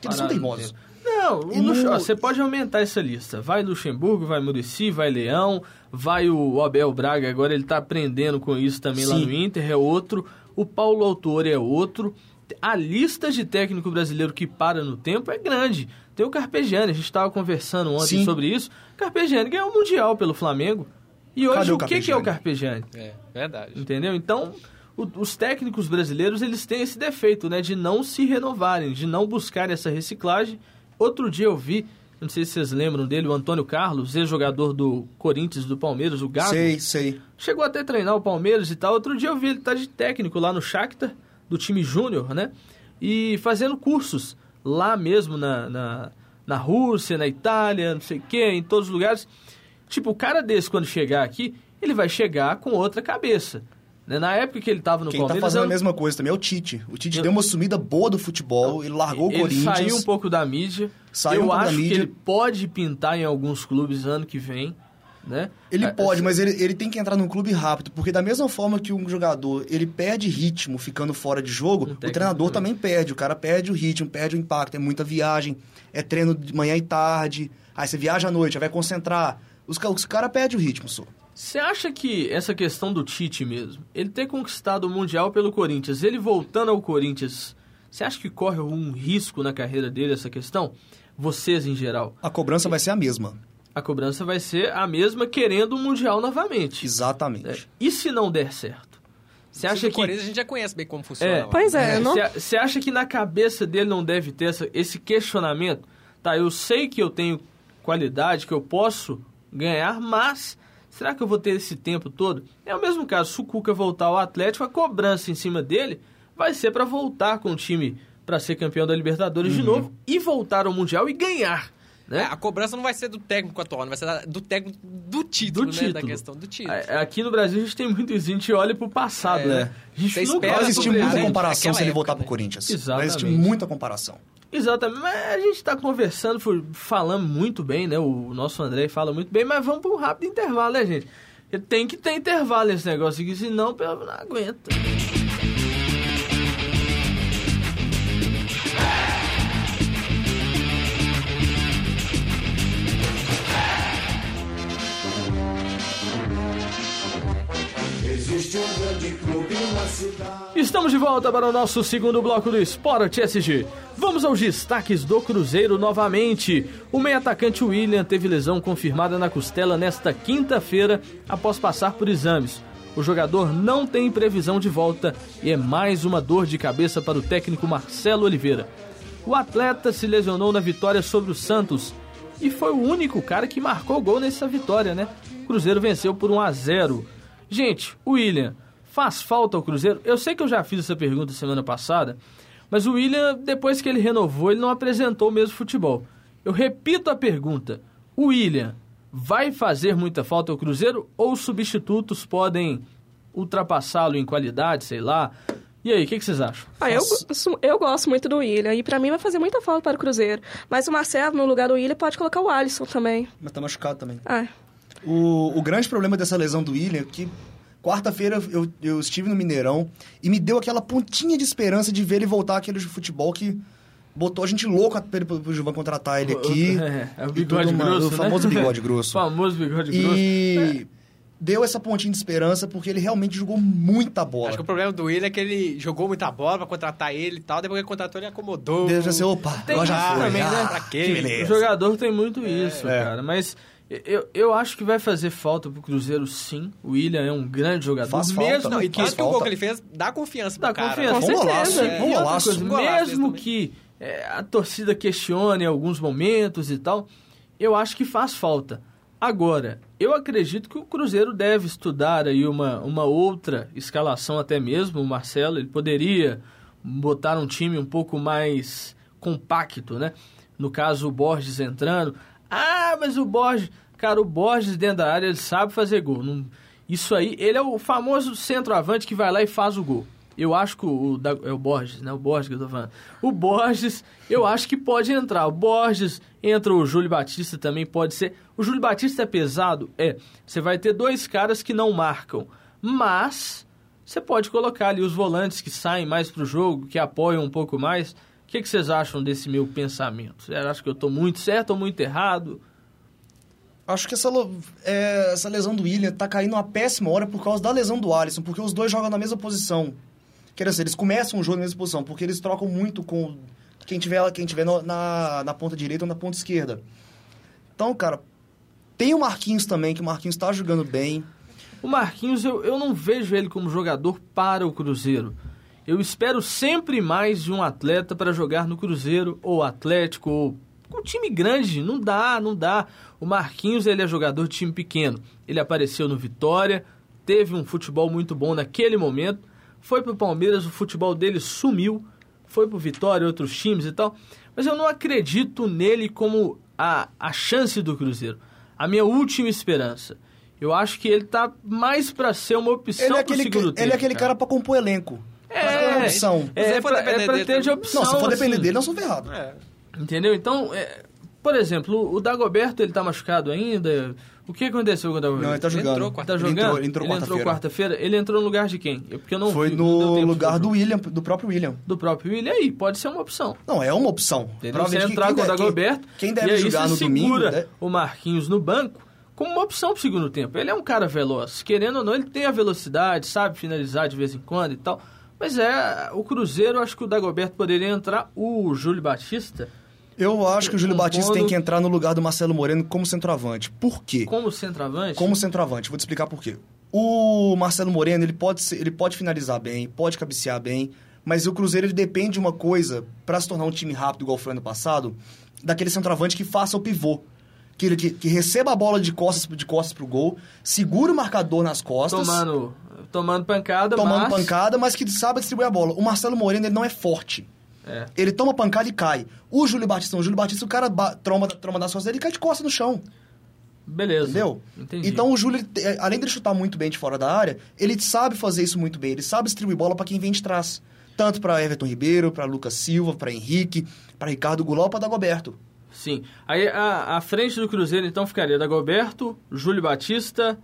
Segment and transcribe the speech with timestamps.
[0.00, 0.74] que eles são teimosos.
[1.06, 3.40] Não, o E Lux- no- ó, você pode aumentar essa lista.
[3.40, 5.62] Vai Luxemburgo, vai Murici, vai Leão,
[5.92, 9.24] vai o Abel Braga, agora ele tá aprendendo com isso também lá Sim.
[9.26, 10.26] no Inter, é outro.
[10.54, 12.14] O Paulo Autori é outro.
[12.60, 15.88] A lista de técnico brasileiro que para no tempo é grande.
[16.14, 18.24] Tem o Carpegiani, a gente estava conversando ontem Sim.
[18.24, 18.70] sobre isso.
[18.96, 20.86] Carpegiani ganhou o Mundial pelo Flamengo.
[21.34, 22.84] E hoje Cadê o o que, que é o Carpegiani?
[22.94, 23.72] É, verdade.
[23.76, 24.14] Entendeu?
[24.14, 24.54] Então,
[24.96, 27.60] o- os técnicos brasileiros, eles têm esse defeito, né?
[27.60, 30.58] De não se renovarem, de não buscarem essa reciclagem.
[30.98, 31.86] Outro dia eu vi,
[32.20, 36.28] não sei se vocês lembram dele, o Antônio Carlos, ex-jogador do Corinthians, do Palmeiras, o
[36.28, 36.50] Gago.
[36.50, 37.20] Sei, sei.
[37.36, 38.94] Chegou até a treinar o Palmeiras e tal.
[38.94, 41.14] Outro dia eu vi ele tá de técnico lá no Shakhtar,
[41.48, 42.50] do time júnior, né?
[43.00, 46.12] E fazendo cursos lá mesmo na, na,
[46.46, 49.28] na Rússia, na Itália, não sei o quê, em todos os lugares.
[49.88, 53.62] Tipo, o cara desse, quando chegar aqui, ele vai chegar com outra cabeça.
[54.06, 54.18] Né?
[54.18, 55.42] Na época que ele tava no Quem tá Palmeiras...
[55.52, 56.82] fazendo eu- a mesma coisa também é o Tite.
[56.88, 59.64] O Tite Eu- deu uma sumida boa do futebol, ele largou o ele Corinthians.
[59.78, 60.90] saiu um pouco da mídia.
[61.12, 61.94] Saiu eu um acho que mídia.
[61.94, 64.76] ele pode pintar em alguns clubes ano que vem,
[65.26, 65.50] né?
[65.72, 68.22] Ele É, pode, assim, mas ele, ele tem que entrar num clube rápido, porque da
[68.22, 72.74] mesma forma que um jogador ele perde ritmo ficando fora de jogo, o treinador também.
[72.76, 73.12] perde.
[73.12, 75.56] O cara perde o ritmo, perde o impacto, é muita viagem,
[75.92, 79.40] é treino de manhã e tarde, aí você viaja à noite, aí vai concentrar.
[79.66, 81.02] Os, os caras perdem o ritmo, só.
[81.38, 86.02] Você acha que essa questão do Tite mesmo, ele ter conquistado o Mundial pelo Corinthians,
[86.02, 87.54] ele voltando ao Corinthians,
[87.90, 90.72] você acha que corre algum risco na carreira dele essa questão?
[91.18, 92.16] Vocês em geral.
[92.22, 93.38] A cobrança vai ser a mesma.
[93.74, 96.86] A cobrança vai ser a mesma querendo o Mundial novamente.
[96.86, 97.46] Exatamente.
[97.46, 98.98] É, E se não der certo?
[99.52, 101.42] Você acha o que Corinthians a gente já conhece bem como funciona É.
[101.44, 102.14] Pois é, não...
[102.34, 105.86] Você acha que na cabeça dele não deve ter essa- esse questionamento?
[106.22, 107.38] Tá, eu sei que eu tenho
[107.82, 109.20] qualidade, que eu posso
[109.52, 110.56] ganhar, mas
[110.96, 112.44] será que eu vou ter esse tempo todo?
[112.64, 116.00] É o mesmo caso, se o Cuca voltar ao Atlético, a cobrança em cima dele
[116.36, 119.58] vai ser para voltar com o time para ser campeão da Libertadores Uhum.
[119.60, 121.70] de novo e voltar ao Mundial e ganhar,
[122.10, 122.28] É, né?
[122.30, 125.24] a cobrança não vai ser do técnico atual, não vai ser da- do técnico do
[125.24, 125.80] título, Do né?
[125.82, 126.06] Da título.
[126.06, 126.76] questão do título.
[126.88, 129.46] A- Aqui no Brasil a gente tem muito isso, a gente olha pro passado, É.
[129.46, 129.70] né?
[129.96, 132.18] A gente Você espera Vai existir muita comparação se ele época, voltar né?
[132.18, 132.66] pro Corinthians.
[132.68, 133.06] Vai Exatamente.
[133.08, 134.18] existir muita comparação.
[134.52, 137.98] Exatamente, mas a gente tá conversando, foi- falando muito bem, né?
[137.98, 141.06] O nosso André fala muito bem, mas vamos para um rápido intervalo, né, gente?
[141.52, 144.70] Ele tem que ter intervalo nesse negócio aqui, senão pelo- não aguenta.
[160.54, 163.66] Estamos de volta para o nosso segundo bloco do Sport SG.
[163.96, 166.66] Vamos aos destaques do Cruzeiro novamente.
[166.92, 172.60] O meio-atacante William teve lesão confirmada na costela nesta quinta-feira após passar por exames.
[172.94, 177.16] O jogador não tem previsão de volta e é mais uma dor de cabeça para
[177.16, 178.68] o técnico Marcelo Oliveira.
[179.24, 181.94] O atleta se lesionou na vitória sobre o Santos
[182.40, 185.08] e foi o único cara que marcou gol nessa vitória, né?
[185.44, 187.06] O Cruzeiro venceu por 1 a 0.
[187.48, 188.54] Gente, o William
[188.96, 190.00] faz falta ao Cruzeiro?
[190.04, 192.16] Eu sei que eu já fiz essa pergunta semana passada,
[192.70, 196.02] mas o William, depois que ele renovou, ele não apresentou o mesmo futebol.
[196.44, 197.80] Eu repito a pergunta:
[198.16, 198.74] o William
[199.12, 202.80] vai fazer muita falta ao Cruzeiro ou os substitutos podem
[203.34, 205.30] ultrapassá-lo em qualidade, sei lá?
[205.84, 206.66] E aí, o que, que vocês acham?
[206.80, 209.82] Ah, eu, gosto- eu gosto muito do William e pra mim vai fazer muita falta
[209.82, 210.42] para o Cruzeiro.
[210.68, 213.28] Mas o Marcelo, no lugar do William, pode colocar o Alisson também.
[213.40, 214.18] Mas tá machucado também.
[214.24, 214.46] Ah,
[215.04, 217.28] O, o grande problema dessa lesão do William é que
[217.86, 219.88] quarta-feira eu, eu estive no Mineirão
[220.22, 223.56] e me deu aquela pontinha de esperança de ver ele voltar àquele futebol que
[224.14, 226.76] botou a gente louco pra ele- pro Gilvan contratar ele aqui.
[226.82, 228.54] É, é o E bigode tudo grosso, O famoso né?
[228.56, 229.12] bigode grosso.
[229.12, 230.16] famoso bigode grosso.
[230.16, 230.86] E
[231.38, 234.48] deu essa pontinha de esperança porque ele realmente jogou muita bola.
[234.48, 237.36] Acho que o problema do William é que ele jogou muita bola pra contratar ele
[237.36, 237.60] e tal.
[237.62, 238.86] Depois que ele contratou, ele acomodou.
[238.88, 240.24] Deus já sei, opa, Tem agora já foi.
[240.26, 240.66] também, ah, né?
[240.66, 241.04] Pra quê?
[241.04, 241.54] que O beleza.
[241.54, 243.04] jogador tem muito isso, É.
[243.04, 243.22] cara.
[243.22, 243.54] Mas
[243.88, 246.72] eu, eu acho que vai fazer falta pro Cruzeiro, sim.
[246.82, 248.10] O William é um grande jogador.
[248.10, 248.70] Faz mesmo.
[248.70, 250.88] Não, e que tanto que o gol que ele fez dá confiança dá pro cara.
[250.90, 251.20] confiança.
[251.20, 251.84] Com um certeza.
[251.84, 252.48] E Um golaço.
[252.48, 257.06] coisa, Um golaço mesmo que é, a torcida questione em alguns momentos e tal,
[257.60, 258.82] eu acho que faz falta.
[259.20, 265.00] Agora, eu acredito que o Cruzeiro deve estudar aí uma, uma outra escalação até mesmo.
[265.00, 266.42] O Marcelo, ele poderia
[266.82, 270.12] botar um time um pouco mais compacto, né?
[270.58, 272.14] No caso, o Borges entrando.
[272.50, 273.70] Ah, mas o Borges...
[273.96, 276.22] Cara, o Borges dentro da área, ele sabe fazer gol.
[276.22, 276.44] Não-
[276.88, 280.06] Isso aí, ele é o famoso centroavante que vai lá e faz o gol.
[280.36, 282.12] Eu acho que o, é o Borges, né?
[282.12, 282.90] O Borges que eu tô falando.
[283.22, 285.46] O Borges, eu acho que pode entrar.
[285.46, 288.34] O Borges, entra o Júlio Batista também, pode ser.
[288.54, 289.88] O Júlio Batista é pesado?
[289.96, 290.16] É.
[290.44, 292.46] Você vai ter dois caras que não marcam.
[292.82, 293.66] Mas,
[294.04, 297.78] você pode colocar ali os volantes que saem mais pro jogo, que apoiam um pouco
[297.78, 298.14] mais.
[298.56, 300.44] O que, que vocês acham desse meu pensamento?
[300.44, 302.58] Vocês acham que eu tô muito certo ou muito errado?
[303.86, 304.30] Acho que essa,
[304.82, 308.14] é, essa lesão do William tá caindo uma péssima hora por causa da lesão do
[308.14, 309.92] Alisson, porque os dois jogam na mesma posição.
[310.54, 313.36] Quer dizer, eles começam o jogo na mesma posição, porque eles trocam muito com
[313.86, 316.80] quem tiver, quem tiver no- na, na ponta direita ou na ponta esquerda.
[317.74, 318.20] Então, cara,
[318.96, 321.22] tem o Marquinhos também, que o Marquinhos tá jogando bem.
[321.82, 325.36] O Marquinhos, eu, eu não vejo ele como jogador para o Cruzeiro.
[325.86, 330.58] Eu espero sempre mais de um atleta para jogar no Cruzeiro, ou Atlético, ou
[330.92, 331.80] um time grande.
[331.80, 332.86] Não dá, não dá.
[333.20, 335.20] O Marquinhos, ele é jogador de time pequeno.
[335.46, 336.84] Ele apareceu no Vitória,
[337.24, 339.48] teve um futebol muito bom naquele momento.
[339.80, 342.04] Foi pro Palmeiras, o futebol dele sumiu.
[342.46, 344.16] Foi pro Vitória, outros times e tal.
[344.56, 348.38] Mas eu não acredito nele como a, a chance do Cruzeiro.
[348.76, 350.18] A minha última esperança.
[350.60, 353.68] Eu acho que ele tá mais pra ser uma opção Ele é pro aquele, segundo
[353.68, 353.92] ele tempo.
[353.92, 355.22] é aquele cara pra compor elenco.
[355.48, 356.50] É, Mas é uma opção.
[356.54, 358.02] É, Se é for pra, depender é pra dele ter de opção.
[358.02, 358.62] Não, se for depender assim.
[358.62, 359.30] dele, nós somos ferrados.
[359.32, 359.54] É.
[359.98, 360.34] Entendeu?
[360.34, 361.02] Então, é,
[361.42, 364.14] por exemplo, o Dagoberto, ele tá machucado ainda.
[364.48, 365.46] O que aconteceu com o Dagoberto?
[365.46, 365.92] Não, ele tá jogando.
[366.04, 366.58] entrou Tá Ele jogando?
[366.58, 367.44] entrou, ele entrou quarta-feira.
[367.44, 367.96] quarta-feira.
[368.00, 369.04] Ele entrou no lugar de quem?
[369.10, 370.68] Eu- Porque eu não Foi vi, no lugar do.
[370.70, 371.74] William, do próprio William.
[371.86, 372.52] do próprio William.
[372.52, 373.56] E aí, pode ser uma opção.
[373.66, 374.48] Não, é uma opção.
[374.58, 374.82] Entendeu?
[374.84, 377.26] Você entrar com o Dagoberto Quem e deve aí jogar no domingo...
[377.34, 377.66] segura né?
[377.80, 379.00] o Marquinhos no banco
[379.34, 380.56] como uma opção pro segundo tempo.
[380.56, 381.62] Ele é um cara veloz.
[381.64, 385.00] Querendo ou não, ele tem a velocidade, sabe finalizar de vez em quando e tal.
[385.38, 388.30] Mas é, o Cruzeiro, acho que o Dagoberto poderia entrar.
[388.34, 389.68] O Júlio Batista,
[390.18, 393.04] Eu acho que o Júlio Batista tem que entrar no lugar do Marcelo Moreno como
[393.04, 393.70] centroavante.
[393.70, 394.24] Por quê?
[394.24, 395.90] como centroavante, Como centroavante.
[395.90, 396.56] Vou te explicar por quê.
[396.90, 401.52] O Marcelo Moreno, ele pode, ser- ele pode finalizar bem, pode cabecear bem, mas o
[401.52, 404.62] Cruzeiro ele depende de uma coisa para se tornar um time rápido, igual foi ano
[404.62, 405.14] passado,
[405.62, 407.20] daquele centroavante que faça o pivô.
[407.76, 411.14] Que, ele, que, que receba a bola de costas, de costas pro gol, segura o
[411.14, 412.74] marcador nas costas, tomando,
[413.12, 414.32] tomando pancada, tomando mas...
[414.32, 415.92] pancada, mas que sabe distribuir a bola.
[415.92, 417.46] O Marcelo Moreno, ele não é forte.
[417.86, 418.06] É.
[418.16, 419.26] Ele toma pancada e cai.
[419.50, 422.20] O Júlio Batista, o Júlio Batista, o cara ba- tromba, tromba das costas dele e
[422.20, 423.00] cai de costas no chão.
[423.86, 424.30] Beleza.
[424.30, 424.60] Entendeu?
[424.76, 425.08] Entendi.
[425.08, 428.00] Então o Júlio, ele te- além de chutar muito bem de fora da área, ele
[428.00, 429.12] sabe fazer isso muito bem.
[429.12, 430.82] Ele sabe distribuir bola para quem vem de trás.
[431.16, 433.86] Tanto para Everton Ribeiro, para Lucas Silva, para Henrique,
[434.18, 435.56] para Ricardo Goulart, para Dagoberto.
[435.96, 436.22] Sim.
[436.46, 440.58] Aí a, a frente do Cruzeiro, então, ficaria Dagoberto, Júlio Batista,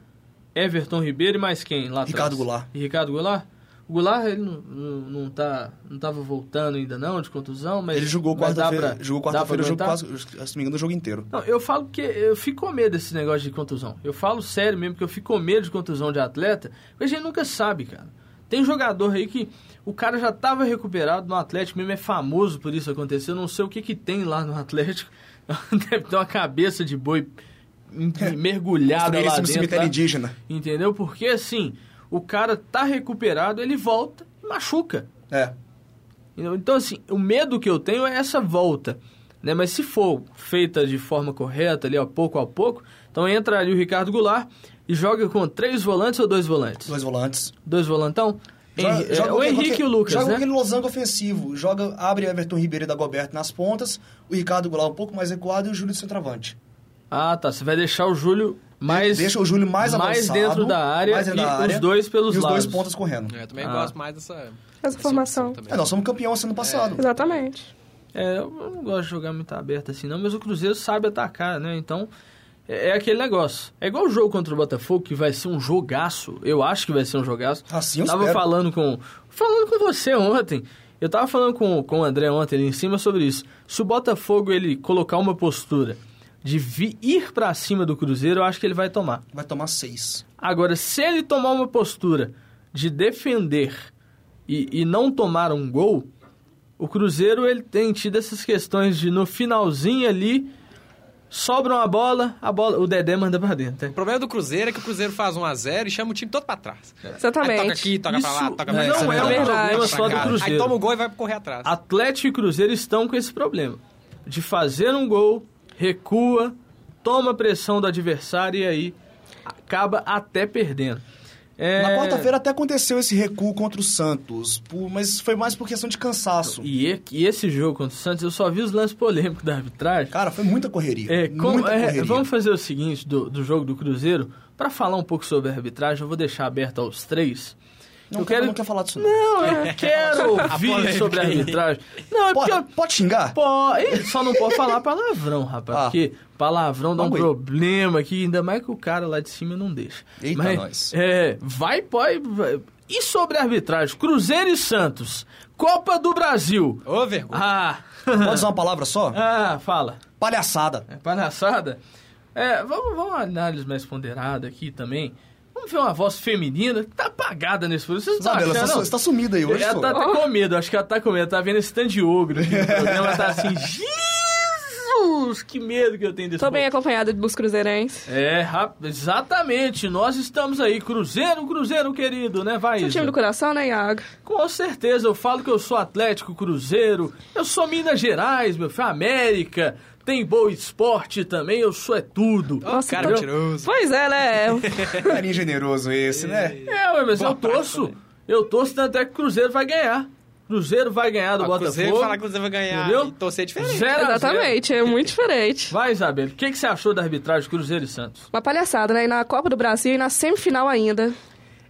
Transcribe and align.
Everton 0.54 1.02
Ribeiro 1.02 1.38
e 1.38 1.40
mais 1.40 1.64
quem 1.64 1.84
lá 1.84 2.02
atrás? 2.02 2.10
Ricardo 2.10 2.36
Goulart. 2.36 2.66
E 2.74 2.78
Ricardo 2.78 3.12
Goulart? 3.12 3.46
O 3.88 3.94
Goulart, 3.94 4.26
ele 4.26 4.42
não, 4.42 4.60
não, 4.60 5.00
não, 5.00 5.30
tá, 5.30 5.72
não 5.88 5.98
tava 5.98 6.20
voltando 6.20 6.76
ainda 6.76 6.98
não, 6.98 7.20
de 7.22 7.30
contusão, 7.30 7.80
mas... 7.80 7.96
Ele 7.96 8.06
jogou 8.06 8.36
quarta-feira, 8.36 8.98
jogou 9.00 9.32
dá 9.32 9.44
pra 9.44 9.56
quarta-feira, 9.56 9.62
o 9.62 9.66
jogo 9.66 9.82
aguentar? 9.82 10.08
quase, 10.08 10.46
se 10.46 10.56
não 10.56 10.60
me 10.60 10.62
engano, 10.62 10.76
o 10.76 10.78
jogo 10.78 10.92
inteiro. 10.92 11.26
Não, 11.32 11.40
eu 11.40 11.58
falo 11.58 11.88
que 11.90 12.02
eu 12.02 12.36
fico 12.36 12.66
com 12.66 12.72
medo 12.72 12.92
desse 12.92 13.14
negócio 13.14 13.40
de 13.40 13.50
contusão. 13.50 13.96
Eu 14.04 14.12
falo 14.12 14.42
sério 14.42 14.78
mesmo, 14.78 14.96
que 14.96 15.02
eu 15.02 15.08
fico 15.08 15.32
com 15.32 15.38
medo 15.38 15.62
de 15.62 15.70
contusão 15.70 16.12
de 16.12 16.20
atleta, 16.20 16.70
porque 16.90 17.04
a 17.04 17.06
gente 17.06 17.22
nunca 17.22 17.42
sabe, 17.42 17.86
cara. 17.86 18.08
Tem 18.52 18.62
jogador 18.66 19.14
aí 19.14 19.26
que 19.26 19.48
o 19.82 19.94
cara 19.94 20.18
já 20.18 20.28
estava 20.28 20.62
recuperado 20.62 21.26
no 21.26 21.34
Atlético, 21.34 21.78
mesmo 21.78 21.92
é 21.92 21.96
famoso 21.96 22.60
por 22.60 22.74
isso 22.74 22.90
acontecer. 22.90 23.30
Eu 23.30 23.34
não 23.34 23.48
sei 23.48 23.64
o 23.64 23.68
que 23.68 23.80
que 23.80 23.94
tem 23.94 24.24
lá 24.24 24.44
no 24.44 24.54
Atlético. 24.54 25.10
Deve 25.90 26.04
ter 26.04 26.16
uma 26.16 26.26
cabeça 26.26 26.84
de 26.84 26.94
boi 26.94 27.26
em- 27.90 28.12
mergulhada 28.36 29.18
lá 29.22 29.36
dentro. 29.36 29.46
cemitério 29.46 29.84
lá. 29.84 29.88
indígena. 29.88 30.36
Entendeu? 30.50 30.92
Porque 30.92 31.28
assim, 31.28 31.72
o 32.10 32.20
cara 32.20 32.54
tá 32.54 32.82
recuperado, 32.84 33.62
ele 33.62 33.74
volta 33.74 34.26
e 34.44 34.46
machuca. 34.46 35.06
É. 35.30 35.54
Então, 36.36 36.74
assim, 36.74 36.98
o 37.10 37.18
medo 37.18 37.58
que 37.58 37.70
eu 37.70 37.78
tenho 37.78 38.06
é 38.06 38.14
essa 38.14 38.38
volta. 38.38 38.98
Né? 39.42 39.54
Mas 39.54 39.70
se 39.70 39.82
for 39.82 40.22
feita 40.34 40.86
de 40.86 40.98
forma 40.98 41.32
correta, 41.32 41.86
ali, 41.86 41.96
ó, 41.96 42.04
pouco 42.04 42.38
a 42.38 42.46
pouco, 42.46 42.84
então 43.12 43.28
entra 43.28 43.60
ali 43.60 43.72
o 43.72 43.76
Ricardo 43.76 44.10
Goulart 44.10 44.48
e 44.88 44.94
joga 44.94 45.28
com 45.28 45.46
três 45.46 45.84
volantes 45.84 46.18
ou 46.18 46.26
dois 46.26 46.46
volantes? 46.46 46.88
Dois 46.88 47.02
volantes. 47.04 47.52
Dois 47.64 47.86
volantão? 47.86 48.40
Henri- 48.76 49.12
é, 49.12 49.22
o 49.30 49.36
com 49.36 49.44
Henrique 49.44 49.82
e 49.82 49.84
o 49.84 49.88
Lucas, 49.88 50.14
Joga 50.14 50.24
né? 50.24 50.30
com 50.32 50.36
aquele 50.38 50.50
losango 50.50 50.86
ofensivo. 50.88 51.54
Joga, 51.54 51.94
abre 51.98 52.24
Everton 52.26 52.56
Ribeiro 52.56 52.84
e 52.84 52.88
Dagoberto 52.88 53.34
nas 53.34 53.50
pontas, 53.52 54.00
o 54.30 54.34
Ricardo 54.34 54.68
Goulart 54.70 54.90
um 54.92 54.94
pouco 54.94 55.14
mais 55.14 55.30
recuado 55.30 55.68
e 55.68 55.70
o 55.70 55.74
Júlio 55.74 55.92
de 55.92 56.00
centroavante. 56.00 56.56
Ah, 57.10 57.36
tá. 57.36 57.52
Você 57.52 57.62
vai 57.62 57.76
deixar 57.76 58.06
o 58.06 58.14
Júlio 58.14 58.58
mais, 58.80 59.18
Deixa 59.18 59.38
o 59.38 59.44
Júlio 59.44 59.70
mais 59.70 59.92
avançado. 59.92 60.32
dentro 60.32 60.64
da 60.64 60.78
área 60.86 61.14
mais 61.14 61.26
e 61.26 61.30
dentro 61.32 61.44
da 61.44 61.52
área, 61.58 61.74
os 61.74 61.80
dois 61.80 62.08
pelos 62.08 62.34
E 62.34 62.38
os 62.38 62.44
lados. 62.44 62.64
dois 62.64 62.74
pontas 62.74 62.94
correndo. 62.94 63.36
Eu 63.36 63.46
também 63.46 63.66
Ah. 63.66 63.72
gosto 63.72 63.96
mais 63.98 64.14
dessa... 64.14 64.48
Essa 64.82 64.98
formação. 64.98 65.52
É, 65.68 65.76
nós 65.76 65.88
somos 65.90 66.04
campeões 66.04 66.42
ano 66.42 66.54
passado. 66.54 66.96
Exatamente. 66.98 67.76
É, 68.14 68.38
eu 68.38 68.50
não 68.74 68.82
gosto 68.82 69.02
de 69.04 69.10
jogar 69.10 69.32
muito 69.34 69.52
aberto 69.54 69.90
assim, 69.90 70.06
não, 70.06 70.18
mas 70.18 70.32
o 70.34 70.40
Cruzeiro 70.40 70.74
sabe 70.74 71.08
atacar, 71.08 71.60
né? 71.60 71.76
Então, 71.76 72.00
é, 72.00 72.08
é 72.68 72.92
aquele 72.92 73.18
negócio. 73.18 73.72
É 73.80 73.86
igual 73.88 74.04
o 74.06 74.10
jogo 74.10 74.30
contra 74.30 74.52
o 74.54 74.56
Botafogo, 74.56 75.04
que 75.04 75.14
vai 75.14 75.32
ser 75.32 75.48
um 75.48 75.58
jogaço. 75.60 76.38
Eu 76.42 76.62
acho 76.62 76.86
que 76.86 76.92
vai 76.92 77.04
ser 77.04 77.18
um 77.18 77.24
jogaço. 77.24 77.64
Assim 77.70 78.00
eu 78.00 78.06
Tava 78.06 78.24
espero. 78.24 78.38
falando 78.38 78.72
com. 78.72 78.98
Falando 79.28 79.68
com 79.68 79.78
você 79.78 80.14
ontem. 80.14 80.62
Eu 81.00 81.08
tava 81.08 81.26
falando 81.26 81.54
com, 81.54 81.82
com 81.82 82.00
o 82.00 82.04
André 82.04 82.30
ontem 82.30 82.54
ali 82.56 82.66
em 82.66 82.72
cima 82.72 82.96
sobre 82.96 83.24
isso. 83.24 83.44
Se 83.66 83.82
o 83.82 83.84
Botafogo 83.84 84.52
ele 84.52 84.76
colocar 84.76 85.18
uma 85.18 85.34
postura 85.34 85.96
de 86.44 86.58
vi- 86.58 86.96
ir 87.02 87.32
pra 87.32 87.52
cima 87.54 87.84
do 87.84 87.96
Cruzeiro, 87.96 88.38
eu 88.40 88.44
acho 88.44 88.60
que 88.60 88.66
ele 88.66 88.74
vai 88.74 88.88
tomar. 88.88 89.22
Vai 89.34 89.44
tomar 89.44 89.66
seis. 89.66 90.24
Agora, 90.38 90.76
se 90.76 91.02
ele 91.02 91.22
tomar 91.24 91.50
uma 91.52 91.66
postura 91.66 92.32
de 92.72 92.88
defender 92.88 93.74
e, 94.48 94.68
e 94.80 94.84
não 94.84 95.10
tomar 95.10 95.50
um 95.52 95.68
gol, 95.70 96.04
o 96.78 96.86
Cruzeiro 96.86 97.46
ele 97.46 97.62
tem 97.62 97.92
tido 97.92 98.16
essas 98.16 98.44
questões 98.44 98.96
de 98.98 99.10
no 99.10 99.26
finalzinho 99.26 100.08
ali 100.08 100.48
sobra 101.32 101.74
uma 101.74 101.86
bola, 101.86 102.36
a 102.42 102.52
bola, 102.52 102.78
o 102.78 102.86
Dedé 102.86 103.16
manda 103.16 103.40
pra 103.40 103.54
dentro. 103.54 103.86
O 103.86 103.88
né? 103.88 103.94
problema 103.94 104.18
do 104.20 104.28
Cruzeiro 104.28 104.68
é 104.68 104.72
que 104.72 104.78
o 104.78 104.82
Cruzeiro 104.82 105.10
faz 105.14 105.34
1x0 105.34 105.86
e 105.86 105.90
chama 105.90 106.10
o 106.10 106.14
time 106.14 106.30
todo 106.30 106.44
pra 106.44 106.56
trás. 106.56 106.94
Aí 107.02 107.14
Exatamente. 107.16 107.60
toca 107.62 107.72
aqui, 107.72 107.98
toca 107.98 108.20
pra 108.20 108.30
lá, 108.30 108.42
Isso 108.42 108.50
toca 108.50 108.64
pra 108.64 108.72
não 108.86 108.92
cá. 108.94 109.00
é 109.00 109.04
um 109.04 109.26
verdade. 109.28 109.44
problema 109.68 109.86
só 109.86 110.04
do 110.04 110.10
cá. 110.10 110.22
Aí 110.22 110.28
Cruzeiro. 110.28 110.58
toma 110.62 110.74
o 110.74 110.78
gol 110.78 110.92
e 110.92 110.96
vai 110.96 111.08
correr 111.08 111.32
atrás. 111.32 111.62
Atlético 111.66 112.28
e 112.28 112.32
Cruzeiro 112.32 112.72
estão 112.72 113.08
com 113.08 113.16
esse 113.16 113.32
problema 113.32 113.78
de 114.26 114.42
fazer 114.42 114.94
um 114.94 115.08
gol, 115.08 115.46
recua, 115.78 116.54
toma 117.02 117.32
pressão 117.32 117.80
do 117.80 117.86
adversário 117.86 118.60
e 118.60 118.66
aí 118.66 118.94
acaba 119.44 120.02
até 120.04 120.46
perdendo. 120.46 121.00
É, 121.62 121.82
Na 121.82 121.96
quarta-feira 121.96 122.36
até 122.38 122.50
aconteceu 122.50 122.98
esse 122.98 123.14
recuo 123.14 123.54
contra 123.54 123.80
o 123.80 123.84
Santos, 123.84 124.58
por- 124.68 124.90
mas 124.90 125.20
foi 125.20 125.36
mais 125.36 125.54
por 125.54 125.68
questão 125.68 125.88
de 125.88 125.96
cansaço. 125.96 126.60
E, 126.64 127.00
e- 127.10 127.26
esse 127.26 127.48
jogo 127.48 127.78
contra 127.78 127.94
o 127.94 127.98
Santos, 127.98 128.22
eu 128.24 128.30
só 128.30 128.50
vi 128.50 128.62
os 128.62 128.72
lances 128.72 128.94
polêmicos 128.94 129.44
da 129.44 129.54
arbitragem. 129.54 130.10
Cara, 130.10 130.30
foi 130.30 130.44
muita 130.44 130.68
correria. 130.68 131.06
É, 131.12 131.28
como- 131.28 131.52
muita 131.54 131.72
é, 131.72 131.80
correria. 131.80 132.04
vamos 132.04 132.28
fazer 132.28 132.50
o 132.50 132.58
seguinte 132.58 133.06
do, 133.06 133.30
do 133.30 133.44
jogo 133.44 133.64
do 133.64 133.76
Cruzeiro. 133.76 134.30
Para 134.56 134.70
falar 134.70 134.96
um 134.96 135.02
pouco 135.02 135.24
sobre 135.24 135.50
a 135.50 135.54
arbitragem, 135.54 136.02
eu 136.02 136.08
vou 136.08 136.16
deixar 136.16 136.46
aberto 136.46 136.80
aos 136.80 137.04
três. 137.04 137.56
Não, 138.10 138.20
eu 138.20 138.26
quero... 138.26 138.44
não 138.44 138.52
quer 138.52 138.64
falar 138.64 138.82
disso 138.82 138.98
não. 139.00 139.08
Não, 139.08 139.46
eu 139.46 139.74
quero 139.74 140.32
ouvir 140.32 140.92
sobre 140.98 141.18
a 141.18 141.22
arbitragem. 141.22 141.80
Não, 142.10 142.28
é. 142.28 142.34
Pode, 142.34 142.50
eu- 142.50 142.62
pode 142.64 142.92
xingar? 142.92 143.32
Pô, 143.32 143.74
e 143.76 143.96
só 144.04 144.22
não 144.22 144.34
pode 144.34 144.54
falar 144.54 144.80
palavrão, 144.82 145.44
rapaz. 145.44 145.78
Ah. 145.78 145.82
Porque 145.84 146.12
palavrão 146.46 146.96
dá 146.96 147.04
um 147.04 147.10
problema 147.10 148.00
aqui, 148.00 148.24
ainda 148.24 148.42
mais 148.42 148.62
que 148.64 148.70
o 148.70 148.76
cara 148.76 149.06
lá 149.06 149.20
de 149.20 149.30
cima 149.30 149.56
não 149.56 149.72
deixa. 149.72 150.02
Eita, 150.20 150.42
Mas, 150.42 150.56
nós. 150.56 150.92
É, 150.94 151.38
vai, 151.40 151.80
pode. 151.82 152.18
vai. 152.18 152.60
E 152.88 153.00
sobre 153.02 153.38
a 153.38 153.42
arbitragem? 153.42 153.96
Cruzeiro 153.96 154.50
e 154.50 154.56
Santos. 154.56 155.24
Copa 155.56 155.98
do 155.98 156.12
Brasil. 156.12 156.82
Ô, 156.84 157.06
vergonha. 157.06 157.40
Ah, 157.40 157.78
Pode 158.04 158.28
usar 158.34 158.48
uma 158.48 158.52
palavra 158.54 158.84
só? 158.84 159.12
ah, 159.16 159.60
fala. 159.60 159.98
Palhaçada. 160.18 160.84
É 160.88 160.96
palhaçada? 160.96 161.78
É, 162.34 162.64
vamos, 162.64 162.96
vamos 162.96 163.12
uma 163.12 163.22
análise 163.22 163.64
mais 163.66 163.84
ponderada 163.86 164.48
aqui 164.48 164.72
também. 164.72 165.14
Vamos 165.54 165.70
ver 165.70 165.78
uma 165.78 165.92
voz 165.92 166.18
feminina 166.18 166.82
que 166.82 166.90
tá 166.90 167.06
apagada 167.06 167.68
nesse 167.68 167.86
programa. 167.86 168.04
Vocês 168.04 168.18
não 168.24 168.32
Isabela, 168.32 168.52
você, 168.52 168.58
achando? 168.58 168.72
tá- 168.72 168.84
você 168.84 168.90
tá 168.90 168.98
sumida 168.98 169.36
aí 169.36 169.44
hoje, 169.44 169.62
Ela 169.62 169.80
tá 169.80 169.90
até 169.90 170.20
com 170.20 170.26
medo, 170.28 170.56
acho 170.56 170.68
que 170.70 170.76
ela 170.76 170.84
tá 170.86 171.00
com 171.00 171.12
medo. 171.12 171.28
Tá 171.28 171.40
vendo 171.40 171.56
esse 171.58 171.72
tanto 171.72 171.88
de 171.88 172.02
ogro 172.02 172.40
aqui 172.40 172.56
no 172.58 172.66
programa, 172.66 173.16
tá 173.16 173.26
assim, 173.28 173.54
Jesus, 175.02 175.42
que 175.42 175.58
medo 175.60 175.98
que 175.98 176.06
eu 176.06 176.12
tenho 176.12 176.30
desse 176.30 176.44
Tô 176.44 176.50
bem 176.50 176.64
povo. 176.64 176.76
acompanhada 176.78 177.12
dos 177.12 177.34
cruzeirenses. 177.34 178.08
É, 178.08 178.46
exatamente, 178.82 179.88
nós 179.88 180.16
estamos 180.16 180.60
aí, 180.60 180.80
Cruzeiro, 180.80 181.46
Cruzeiro 181.46 181.92
querido, 181.92 182.44
né, 182.44 182.58
vai 182.58 182.78
Seu 182.80 182.88
time 182.90 183.06
do 183.06 183.12
coração, 183.12 183.52
né, 183.54 183.68
Iago? 183.68 184.00
Com 184.24 184.48
certeza, 184.48 185.06
eu 185.06 185.14
falo 185.14 185.42
que 185.42 185.50
eu 185.50 185.58
sou 185.58 185.76
Atlético 185.76 186.34
Cruzeiro, 186.34 187.12
eu 187.34 187.44
sou 187.44 187.66
Minas 187.66 188.00
Gerais, 188.00 188.56
meu 188.56 188.70
filho, 188.70 188.86
América, 188.88 189.76
tem 190.04 190.24
Boa 190.24 190.50
Esporte 190.50 191.24
também, 191.24 191.60
eu 191.60 191.72
sou 191.72 191.96
é 191.96 192.00
tudo. 192.00 192.56
Nossa, 192.60 192.90
cara 192.90 193.08
tô- 193.08 193.14
mentiroso. 193.14 193.64
Pois 193.64 193.90
é, 193.90 194.08
né? 194.08 194.46
Carinho 195.02 195.34
generoso 195.34 195.92
esse, 195.92 196.26
né? 196.26 196.58
É, 196.66 197.02
mas 197.04 197.18
Boa 197.20 197.30
eu 197.30 197.34
torço, 197.36 197.92
eu 198.26 198.44
torço 198.44 198.74
tanto 198.74 198.98
é 198.98 199.04
que 199.04 199.12
o 199.12 199.14
Cruzeiro 199.14 199.52
vai 199.52 199.64
ganhar. 199.64 200.08
Cruzeiro 200.46 200.90
vai 200.92 201.10
ganhar 201.10 201.36
do 201.36 201.44
Botafogo. 201.44 201.64
Cruzeiro 201.64 201.96
falar 201.96 202.12
que 202.12 202.18
o 202.18 202.20
Cruzeiro 202.22 202.42
vai 202.42 202.50
ganhar 202.50 202.80
Entendeu? 202.82 203.08
e 203.08 203.12
torcer 203.12 203.46
diferente. 203.46 203.78
Zero. 203.78 204.02
Exatamente, 204.02 204.74
é 204.74 204.82
muito 204.82 205.06
diferente. 205.08 205.72
Vai, 205.72 205.92
Isabel, 205.92 206.26
o 206.26 206.30
que, 206.30 206.50
que 206.50 206.58
você 206.58 206.66
achou 206.66 206.92
da 206.92 207.02
arbitragem 207.02 207.48
Cruzeiro 207.48 207.84
e 207.84 207.88
Santos? 207.88 208.28
Uma 208.32 208.42
palhaçada, 208.42 208.92
né? 208.92 209.04
E 209.04 209.08
na 209.08 209.24
Copa 209.24 209.48
do 209.48 209.56
Brasil 209.56 209.94
e 209.94 209.98
na 209.98 210.10
semifinal 210.10 210.68
ainda. 210.68 211.12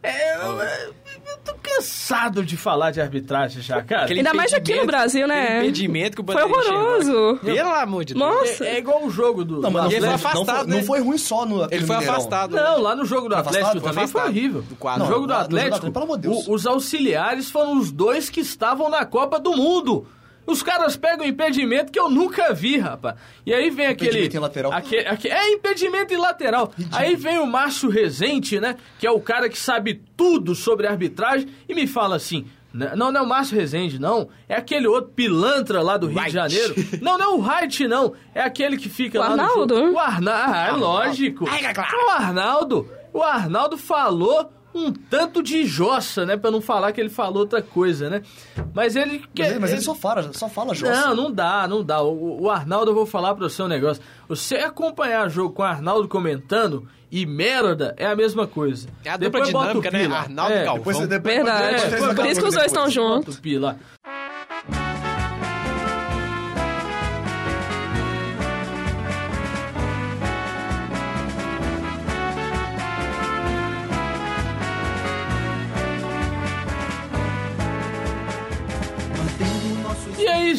É, 0.02 0.36
eu, 0.36 0.58
eu 0.60 1.38
tô 1.44 1.54
cansado 1.62 2.44
de 2.44 2.56
falar 2.56 2.90
de 2.90 3.00
arbitragem 3.00 3.62
já, 3.62 3.80
cara. 3.82 4.04
Aquele 4.04 4.20
Ainda 4.20 4.34
mais 4.34 4.52
aqui 4.52 4.74
no 4.74 4.84
Brasil, 4.84 5.28
né? 5.28 5.58
impedimento 5.60 6.16
que 6.16 6.22
o 6.22 6.32
Foi 6.32 6.42
horroroso. 6.42 7.38
Pelo 7.42 7.70
amor 7.72 8.04
de 8.04 8.14
Deus. 8.14 8.26
Nossa. 8.34 8.64
É, 8.64 8.74
é 8.74 8.78
igual 8.78 9.04
o 9.04 9.10
jogo 9.10 9.44
do, 9.44 9.60
Não, 9.60 9.70
mas 9.70 9.84
não 9.84 9.90
ele 9.92 10.00
foi, 10.00 10.08
Atlético. 10.14 10.38
não, 10.38 10.44
foi, 10.44 10.44
afastado, 10.54 10.68
não 10.68 10.76
né? 10.78 10.82
foi 10.82 11.00
ruim 11.00 11.18
só 11.18 11.46
no 11.46 11.62
Ele 11.64 11.86
foi 11.86 11.96
Mineirão. 11.96 12.14
afastado. 12.14 12.56
Não, 12.56 12.80
lá 12.82 12.96
no 12.96 13.04
jogo 13.04 13.28
do 13.28 13.34
Foi 13.34 13.40
Atlético 13.40 13.68
afastado? 13.68 13.82
também 13.82 13.94
Foi 13.94 14.08
foi 14.08 14.20
afastado. 14.22 14.36
horrível. 14.38 14.62
Do 14.62 14.74
quadro. 14.76 15.04
No 15.04 15.10
jogo 15.12 15.26
do 15.28 15.34
Atlético, 15.34 15.92
pelo 15.92 16.04
amor 16.04 16.16
de 16.18 16.28
Deus. 16.28 16.48
os 16.48 16.66
auxiliares 16.66 17.50
foram 17.50 17.78
os 17.78 17.92
dois 17.92 18.28
que 18.28 18.40
estavam 18.40 18.88
na 18.88 19.04
Copa 19.04 19.38
do 19.38 19.52
Mundo. 19.56 20.06
Os 20.46 20.62
caras 20.62 20.96
pegam 20.96 21.24
impedimento 21.26 21.92
que 21.92 21.98
eu 21.98 22.10
nunca 22.10 22.52
vi, 22.52 22.76
rapaz. 22.78 23.14
E 23.46 23.54
aí 23.54 23.70
vem 23.70 23.86
aquele. 23.86 24.10
Impedimento 24.10 24.36
em 24.36 24.40
lateral. 24.40 24.72
aque- 24.72 24.98
aque- 25.06 25.28
é 25.28 25.52
impedimento 25.52 26.12
em 26.12 26.16
lateral. 26.16 26.72
Aí 26.90 27.14
vem 27.16 27.38
o 27.38 27.46
Márcio 27.46 27.88
Rezende, 27.88 28.60
né? 28.60 28.76
Que 28.98 29.06
é 29.06 29.10
o 29.10 29.20
cara 29.20 29.48
que 29.48 29.58
sabe 29.58 30.02
tudo 30.16 30.54
sobre 30.54 30.86
arbitragem 30.86 31.48
e 31.68 31.74
me 31.74 31.86
fala 31.86 32.16
assim. 32.16 32.44
"N- 32.74 32.96
Não, 32.96 33.12
não 33.12 33.20
é 33.20 33.22
o 33.22 33.28
Márcio 33.28 33.56
Rezende, 33.56 33.98
não. 34.00 34.28
É 34.48 34.56
aquele 34.56 34.86
outro 34.88 35.12
pilantra 35.14 35.80
lá 35.82 35.96
do 35.96 36.06
Rio 36.06 36.14
de 36.16 36.20
Wright. 36.22 36.34
Janeiro. 36.34 36.74
Não, 37.02 37.16
não 37.18 37.24
é 37.24 37.28
o 37.28 37.38
Wright, 37.40 37.86
não. 37.86 38.14
É 38.34 38.42
aquele 38.42 38.76
que 38.76 38.88
fica 38.88 39.18
O 39.18 39.20
lá 39.22 39.36
no. 39.36 39.42
Arnaldo? 39.42 39.74
jogo. 39.76 39.92
O 39.92 39.98
Arnaldo. 39.98 40.52
Ah, 40.54 40.66
é 40.68 40.72
lógico. 40.72 41.46
Ai, 41.48 41.66
é 41.66 41.72
claro. 41.74 41.96
O 42.06 42.10
Arnaldo. 42.10 42.88
O 43.12 43.22
Arnaldo 43.22 43.76
falou 43.76 44.50
um 44.74 44.92
tanto 44.92 45.42
de 45.42 45.64
jossa, 45.66 46.24
né? 46.26 46.36
Pra 46.36 46.50
não 46.50 46.60
falar 46.60 46.92
que 46.92 47.00
ele 47.00 47.10
falou 47.10 47.40
outra 47.40 47.60
coisa, 47.62 48.08
né? 48.08 48.22
Mas 48.74 48.96
ele... 48.96 49.18
Mas, 49.18 49.28
quer- 49.34 49.50
ele, 49.50 49.58
mas 49.58 49.70
ele 49.72 49.80
só 49.82 49.94
fala, 49.94 50.32
só 50.32 50.48
fala 50.48 50.74
Jossa. 50.74 51.08
Não, 51.08 51.14
não 51.16 51.32
dá, 51.32 51.66
não 51.68 51.82
dá. 51.84 52.00
O, 52.02 52.42
o 52.44 52.50
Arnaldo, 52.50 52.90
eu 52.90 52.94
vou 52.94 53.06
falar 53.06 53.34
pra 53.34 53.48
você 53.48 53.62
um 53.62 53.68
negócio. 53.68 54.02
Você 54.28 54.56
acompanhar 54.56 55.28
jogo 55.28 55.54
com 55.54 55.62
o 55.62 55.64
Arnaldo 55.64 56.08
comentando 56.08 56.88
e 57.10 57.26
merda 57.26 57.94
é 57.98 58.06
a 58.06 58.16
mesma 58.16 58.46
coisa. 58.46 58.88
É 59.04 59.10
a 59.10 59.16
dupla 59.18 59.40
Depois 59.44 59.48
dinâmica, 59.48 59.90
né? 59.90 60.04
Arnaldo 60.06 60.52
é, 60.54 60.64
Galvão. 60.64 60.78
Depois, 60.78 60.96
você- 60.96 61.06
depois, 61.06 61.34
Verdade. 61.34 61.62
depois- 61.66 61.82
É, 61.82 61.90
depois- 61.90 62.14
por 62.14 62.16
Por 62.16 62.26
isso 62.30 62.40
que 62.40 62.48
os 62.48 62.54
dois 62.54 62.66
estão 62.66 62.86
depois. 62.88 62.94
juntos. 63.14 63.40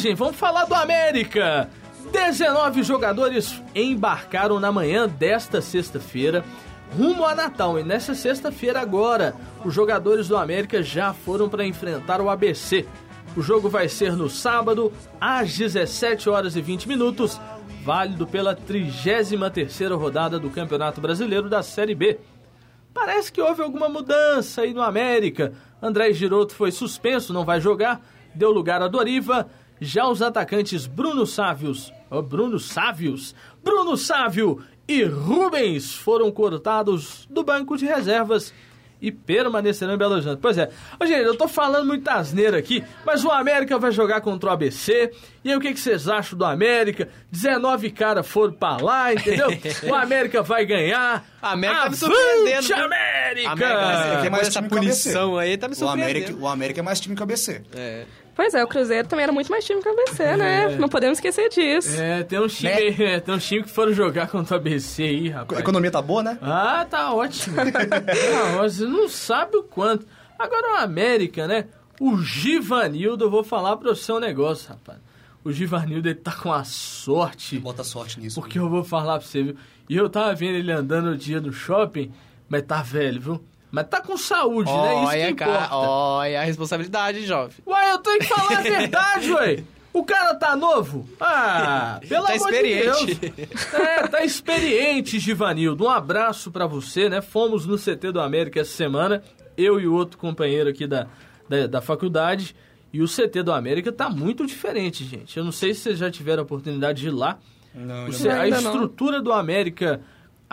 Gente, 0.04 0.18
vamos 0.18 0.36
falar 0.36 0.66
do 0.66 0.74
América. 0.74 1.70
19 2.12 2.82
jogadores 2.82 3.62
embarcaram 3.74 4.60
na 4.60 4.70
manhã 4.70 5.08
desta 5.08 5.62
sexta-feira 5.62 6.44
rumo 6.94 7.24
a 7.24 7.34
Natal. 7.34 7.78
E 7.78 7.82
nessa 7.82 8.14
sexta-feira 8.14 8.82
agora, 8.82 9.34
os 9.64 9.72
jogadores 9.72 10.28
do 10.28 10.36
América 10.36 10.82
já 10.82 11.14
foram 11.14 11.48
para 11.48 11.64
enfrentar 11.64 12.20
o 12.20 12.28
ABC. 12.28 12.86
O 13.34 13.40
jogo 13.40 13.70
vai 13.70 13.88
ser 13.88 14.12
no 14.12 14.28
sábado, 14.28 14.92
às 15.18 15.56
17 15.56 16.28
horas 16.28 16.54
e 16.54 16.60
20 16.60 16.86
minutos, 16.86 17.40
válido 17.82 18.26
pela 18.26 18.54
33ª 18.54 19.96
rodada 19.98 20.38
do 20.38 20.50
Campeonato 20.50 21.00
Brasileiro 21.00 21.48
da 21.48 21.62
Série 21.62 21.94
B. 21.94 22.20
Parece 22.92 23.32
que 23.32 23.40
houve 23.40 23.62
alguma 23.62 23.88
mudança 23.88 24.60
aí 24.60 24.74
no 24.74 24.82
América. 24.82 25.54
André 25.80 26.12
Giroto 26.12 26.54
foi 26.54 26.70
suspenso, 26.70 27.32
não 27.32 27.44
vai 27.44 27.58
jogar, 27.58 28.02
deu 28.34 28.50
lugar 28.50 28.82
a 28.82 28.88
Doriva. 28.88 29.48
Já 29.80 30.08
os 30.08 30.22
atacantes 30.22 30.86
Bruno 30.86 31.26
Sávios, 31.26 31.92
oh, 32.10 32.22
Bruno 32.22 32.58
Sávios, 32.58 33.34
Bruno 33.62 33.96
Sávio 33.96 34.62
e 34.86 35.02
Rubens 35.04 35.94
foram 35.94 36.30
cortados 36.30 37.26
do 37.30 37.42
banco 37.42 37.76
de 37.76 37.86
reservas 37.86 38.52
e 39.00 39.12
permanecerão 39.12 39.94
em 39.94 39.98
Belo 39.98 40.14
Horizonte. 40.14 40.38
Pois 40.40 40.56
é. 40.56 40.70
Ô, 40.98 41.04
gente, 41.04 41.24
eu 41.24 41.36
tô 41.36 41.46
falando 41.46 41.86
muita 41.86 42.14
asneira 42.14 42.56
aqui, 42.56 42.82
mas 43.04 43.22
o 43.22 43.30
América 43.30 43.78
vai 43.78 43.92
jogar 43.92 44.22
contra 44.22 44.48
o 44.48 44.52
ABC. 44.52 45.10
E 45.44 45.50
aí, 45.50 45.56
o 45.56 45.60
que, 45.60 45.74
que 45.74 45.80
vocês 45.80 46.08
acham 46.08 46.38
do 46.38 46.44
América? 46.44 47.10
19 47.30 47.90
caras 47.90 48.26
foram 48.26 48.54
pra 48.54 48.78
lá, 48.78 49.12
entendeu? 49.12 49.48
o 49.90 49.94
América 49.94 50.42
vai 50.42 50.64
ganhar. 50.64 51.22
A 51.42 51.52
América 51.52 51.82
tá 51.82 51.90
me 51.90 51.96
surpreendendo, 51.96 52.66
viu? 52.66 52.84
América! 52.84 53.50
América, 53.52 54.26
é 54.26 54.30
mais 54.30 54.48
essa 54.48 54.62
punição 54.62 55.36
aí 55.36 55.58
tá 55.58 55.68
me 55.68 55.74
O 55.74 55.88
América, 55.88 56.20
surpreendendo. 56.28 56.42
o 56.42 56.48
América 56.48 56.80
é 56.80 56.82
mais 56.82 57.00
time 57.00 57.14
que 57.14 57.20
o 57.20 57.24
ABC. 57.24 57.62
É. 57.76 58.06
Pois 58.34 58.52
é, 58.54 58.64
o 58.64 58.66
Cruzeiro 58.66 59.06
também 59.06 59.22
era 59.22 59.32
muito 59.32 59.50
mais 59.50 59.64
time 59.64 59.80
que 59.80 59.88
o 59.88 59.92
ABC, 59.92 60.36
né? 60.36 60.76
Não 60.76 60.88
podemos 60.88 61.18
esquecer 61.18 61.48
disso. 61.48 62.00
É, 62.00 62.22
tem 62.24 62.40
uns 62.40 62.56
times 62.56 62.98
Né? 62.98 63.20
tem 63.20 63.34
uns 63.34 63.46
time 63.46 63.62
que 63.62 63.70
foram 63.70 63.92
jogar 63.92 64.28
contra 64.28 64.56
o 64.56 64.58
ABC 64.58 65.02
aí, 65.04 65.32
A 65.32 65.38
rapaz. 65.40 65.60
economia 65.60 65.90
tá 65.90 66.02
boa, 66.02 66.22
né? 66.22 66.38
Ah, 66.42 66.84
tá 66.88 67.12
ótimo. 67.14 67.56
tá, 67.70 68.56
você 68.62 68.84
não 68.84 69.08
sabe 69.08 69.56
o 69.56 69.62
quanto. 69.62 70.06
Agora 70.38 70.74
o 70.74 70.76
América, 70.84 71.46
né? 71.46 71.66
O 72.00 72.16
Givanildo, 72.18 73.24
eu 73.26 73.30
vou 73.30 73.44
falar 73.44 73.76
pra 73.76 73.90
você 73.94 74.10
um 74.12 74.18
negócio, 74.18 74.68
rapaz. 74.68 74.98
O 75.44 75.52
Givanildo, 75.52 76.08
ele 76.08 76.14
tá 76.18 76.32
com 76.32 76.52
a 76.52 76.64
sorte. 76.64 77.58
Bota 77.58 77.84
sorte 77.84 78.18
nisso. 78.18 78.40
Porque 78.40 78.58
eu 78.58 78.68
vou 78.68 78.82
falar 78.82 79.18
pra 79.18 79.26
você, 79.28 79.42
viu? 79.42 79.56
E 79.88 79.96
eu 79.96 80.08
tava 80.08 80.34
vendo 80.34 80.56
ele 80.56 80.72
andando 80.72 81.10
no 81.10 81.16
dia 81.16 81.40
no 81.40 81.52
shopping, 81.52 82.10
mas 82.48 82.62
tá 82.62 82.82
velho, 82.82 83.20
viu? 83.20 83.44
Mas 83.74 83.88
tá 83.88 84.00
com 84.00 84.16
saúde, 84.16 84.70
né? 84.70 84.92
Isso 84.94 85.00
que 85.00 85.06
Olha, 85.08 85.30
importa. 85.30 85.52
cara, 85.58 85.76
olha 85.76 86.40
a 86.40 86.44
responsabilidade, 86.44 87.26
jovem. 87.26 87.56
Ué, 87.66 87.90
eu 87.92 87.98
tenho 87.98 88.18
que 88.20 88.26
falar 88.26 88.58
a 88.58 88.60
verdade, 88.62 89.32
ué. 89.32 89.64
O 89.92 90.04
cara 90.04 90.34
tá 90.34 90.56
novo? 90.56 91.08
Ah, 91.20 92.00
pelo 92.08 92.26
Tá 92.26 92.32
amor 92.34 92.52
experiente. 92.52 93.06
de 93.14 93.14
Deus. 93.30 93.74
É, 93.74 94.08
tá 94.08 94.24
experiente, 94.24 95.18
Givanildo. 95.18 95.84
Um 95.84 95.90
abraço 95.90 96.50
pra 96.50 96.66
você, 96.66 97.08
né? 97.08 97.20
Fomos 97.20 97.64
no 97.66 97.76
CT 97.76 98.10
do 98.12 98.20
América 98.20 98.60
essa 98.60 98.72
semana, 98.72 99.22
eu 99.56 99.78
e 99.80 99.86
o 99.86 99.94
outro 99.94 100.18
companheiro 100.18 100.68
aqui 100.70 100.86
da, 100.86 101.06
da, 101.48 101.66
da 101.68 101.80
faculdade. 101.80 102.54
E 102.92 103.02
o 103.02 103.06
CT 103.08 103.42
do 103.42 103.52
América 103.52 103.90
tá 103.92 104.08
muito 104.08 104.46
diferente, 104.46 105.04
gente. 105.04 105.36
Eu 105.36 105.44
não 105.44 105.52
sei 105.52 105.74
se 105.74 105.80
vocês 105.80 105.98
já 105.98 106.10
tiveram 106.10 106.42
a 106.42 106.44
oportunidade 106.44 107.00
de 107.00 107.08
ir 107.08 107.10
lá. 107.10 107.38
Não, 107.74 108.06
O 108.06 108.08
não. 108.08 108.30
a 108.30 108.34
Ainda 108.40 108.60
não. 108.60 108.70
estrutura 108.72 109.20
do 109.20 109.32
América 109.32 110.00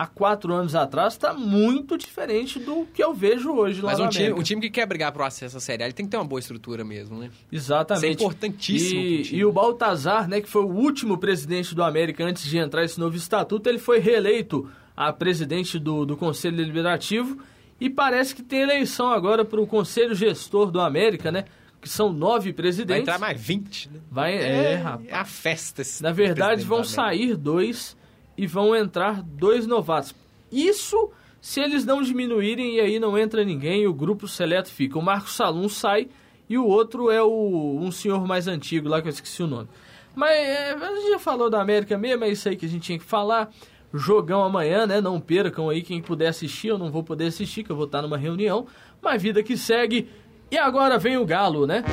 há 0.02 0.06
quatro 0.06 0.52
anos 0.52 0.74
atrás 0.74 1.16
tá 1.16 1.32
muito 1.32 1.96
diferente 1.96 2.58
do 2.58 2.86
que 2.92 3.02
eu 3.02 3.14
vejo 3.14 3.52
hoje 3.52 3.80
lá 3.80 3.92
Mas 3.92 4.00
um 4.00 4.08
time, 4.08 4.32
um 4.32 4.42
time 4.42 4.60
que 4.60 4.70
quer 4.70 4.86
brigar 4.86 5.12
pro 5.12 5.22
acesso 5.24 5.56
à 5.56 5.60
Série 5.60 5.82
A, 5.82 5.86
ele 5.86 5.92
tem 5.92 6.04
que 6.04 6.10
ter 6.10 6.16
uma 6.16 6.24
boa 6.24 6.40
estrutura 6.40 6.84
mesmo, 6.84 7.18
né? 7.18 7.30
Exatamente. 7.50 8.04
Isso 8.06 8.06
é 8.06 8.24
importantíssimo 8.24 9.00
E, 9.00 9.34
e 9.36 9.44
o 9.44 9.52
Baltazar, 9.52 10.28
né, 10.28 10.40
que 10.40 10.48
foi 10.48 10.62
o 10.62 10.68
último 10.68 11.18
presidente 11.18 11.74
do 11.74 11.82
América 11.82 12.24
antes 12.24 12.44
de 12.44 12.58
entrar 12.58 12.84
esse 12.84 12.98
novo 12.98 13.16
estatuto, 13.16 13.68
ele 13.68 13.78
foi 13.78 13.98
reeleito 13.98 14.68
a 14.96 15.12
presidente 15.12 15.78
do, 15.78 16.04
do 16.04 16.16
Conselho 16.16 16.56
Deliberativo 16.56 17.38
e 17.80 17.88
parece 17.88 18.34
que 18.34 18.42
tem 18.42 18.60
eleição 18.60 19.10
agora 19.10 19.44
para 19.44 19.60
o 19.60 19.66
Conselho 19.66 20.14
Gestor 20.14 20.70
do 20.70 20.80
América, 20.80 21.30
né? 21.32 21.44
Que 21.80 21.88
são 21.88 22.12
nove 22.12 22.50
Vai 22.50 22.52
presidentes. 22.52 23.02
entrar 23.02 23.18
mais 23.18 23.40
20, 23.40 23.90
né? 23.90 24.00
Vai- 24.10 24.36
é, 24.36 24.74
rapaz. 24.76 25.08
É 25.08 25.14
a 25.14 25.24
festa. 25.24 25.82
esse 25.82 26.02
Na 26.02 26.12
verdade, 26.12 26.64
vão 26.64 26.84
sair 26.84 27.36
dois 27.36 27.96
e 28.36 28.46
vão 28.46 28.74
entrar 28.74 29.22
dois 29.22 29.66
novatos. 29.66 30.14
Isso 30.50 31.10
se 31.40 31.60
eles 31.60 31.84
não 31.84 32.02
diminuírem 32.02 32.76
e 32.76 32.80
aí 32.80 32.98
não 33.00 33.18
entra 33.18 33.44
ninguém 33.44 33.86
o 33.86 33.92
grupo 33.92 34.28
seleto 34.28 34.70
fica. 34.70 34.98
O 34.98 35.02
Marcos 35.02 35.32
Salum 35.32 35.68
sai 35.68 36.08
e 36.48 36.56
o 36.56 36.66
outro 36.66 37.10
é 37.10 37.22
o, 37.22 37.78
um 37.80 37.90
senhor 37.90 38.26
mais 38.26 38.46
antigo 38.46 38.88
lá 38.88 39.02
que 39.02 39.08
eu 39.08 39.12
esqueci 39.12 39.42
o 39.42 39.46
nome. 39.46 39.68
Mas 40.14 40.36
é, 40.36 40.72
a 40.72 40.94
gente 40.94 41.10
já 41.10 41.18
falou 41.18 41.50
da 41.50 41.60
América 41.60 41.96
mesmo, 41.98 42.24
é 42.24 42.28
isso 42.28 42.48
aí 42.48 42.56
que 42.56 42.66
a 42.66 42.68
gente 42.68 42.82
tinha 42.82 42.98
que 42.98 43.04
falar. 43.04 43.50
Jogão 43.94 44.42
amanhã, 44.42 44.86
né? 44.86 45.00
Não 45.00 45.20
percam 45.20 45.68
aí 45.68 45.82
quem 45.82 46.00
puder 46.00 46.28
assistir. 46.28 46.68
Eu 46.68 46.78
não 46.78 46.90
vou 46.90 47.02
poder 47.02 47.26
assistir, 47.26 47.62
que 47.62 47.70
eu 47.70 47.76
vou 47.76 47.84
estar 47.84 48.00
numa 48.00 48.16
reunião. 48.16 48.66
Mas 49.02 49.20
vida 49.20 49.42
que 49.42 49.56
segue. 49.56 50.08
E 50.50 50.56
agora 50.56 50.98
vem 50.98 51.18
o 51.18 51.26
Galo, 51.26 51.66
né? 51.66 51.84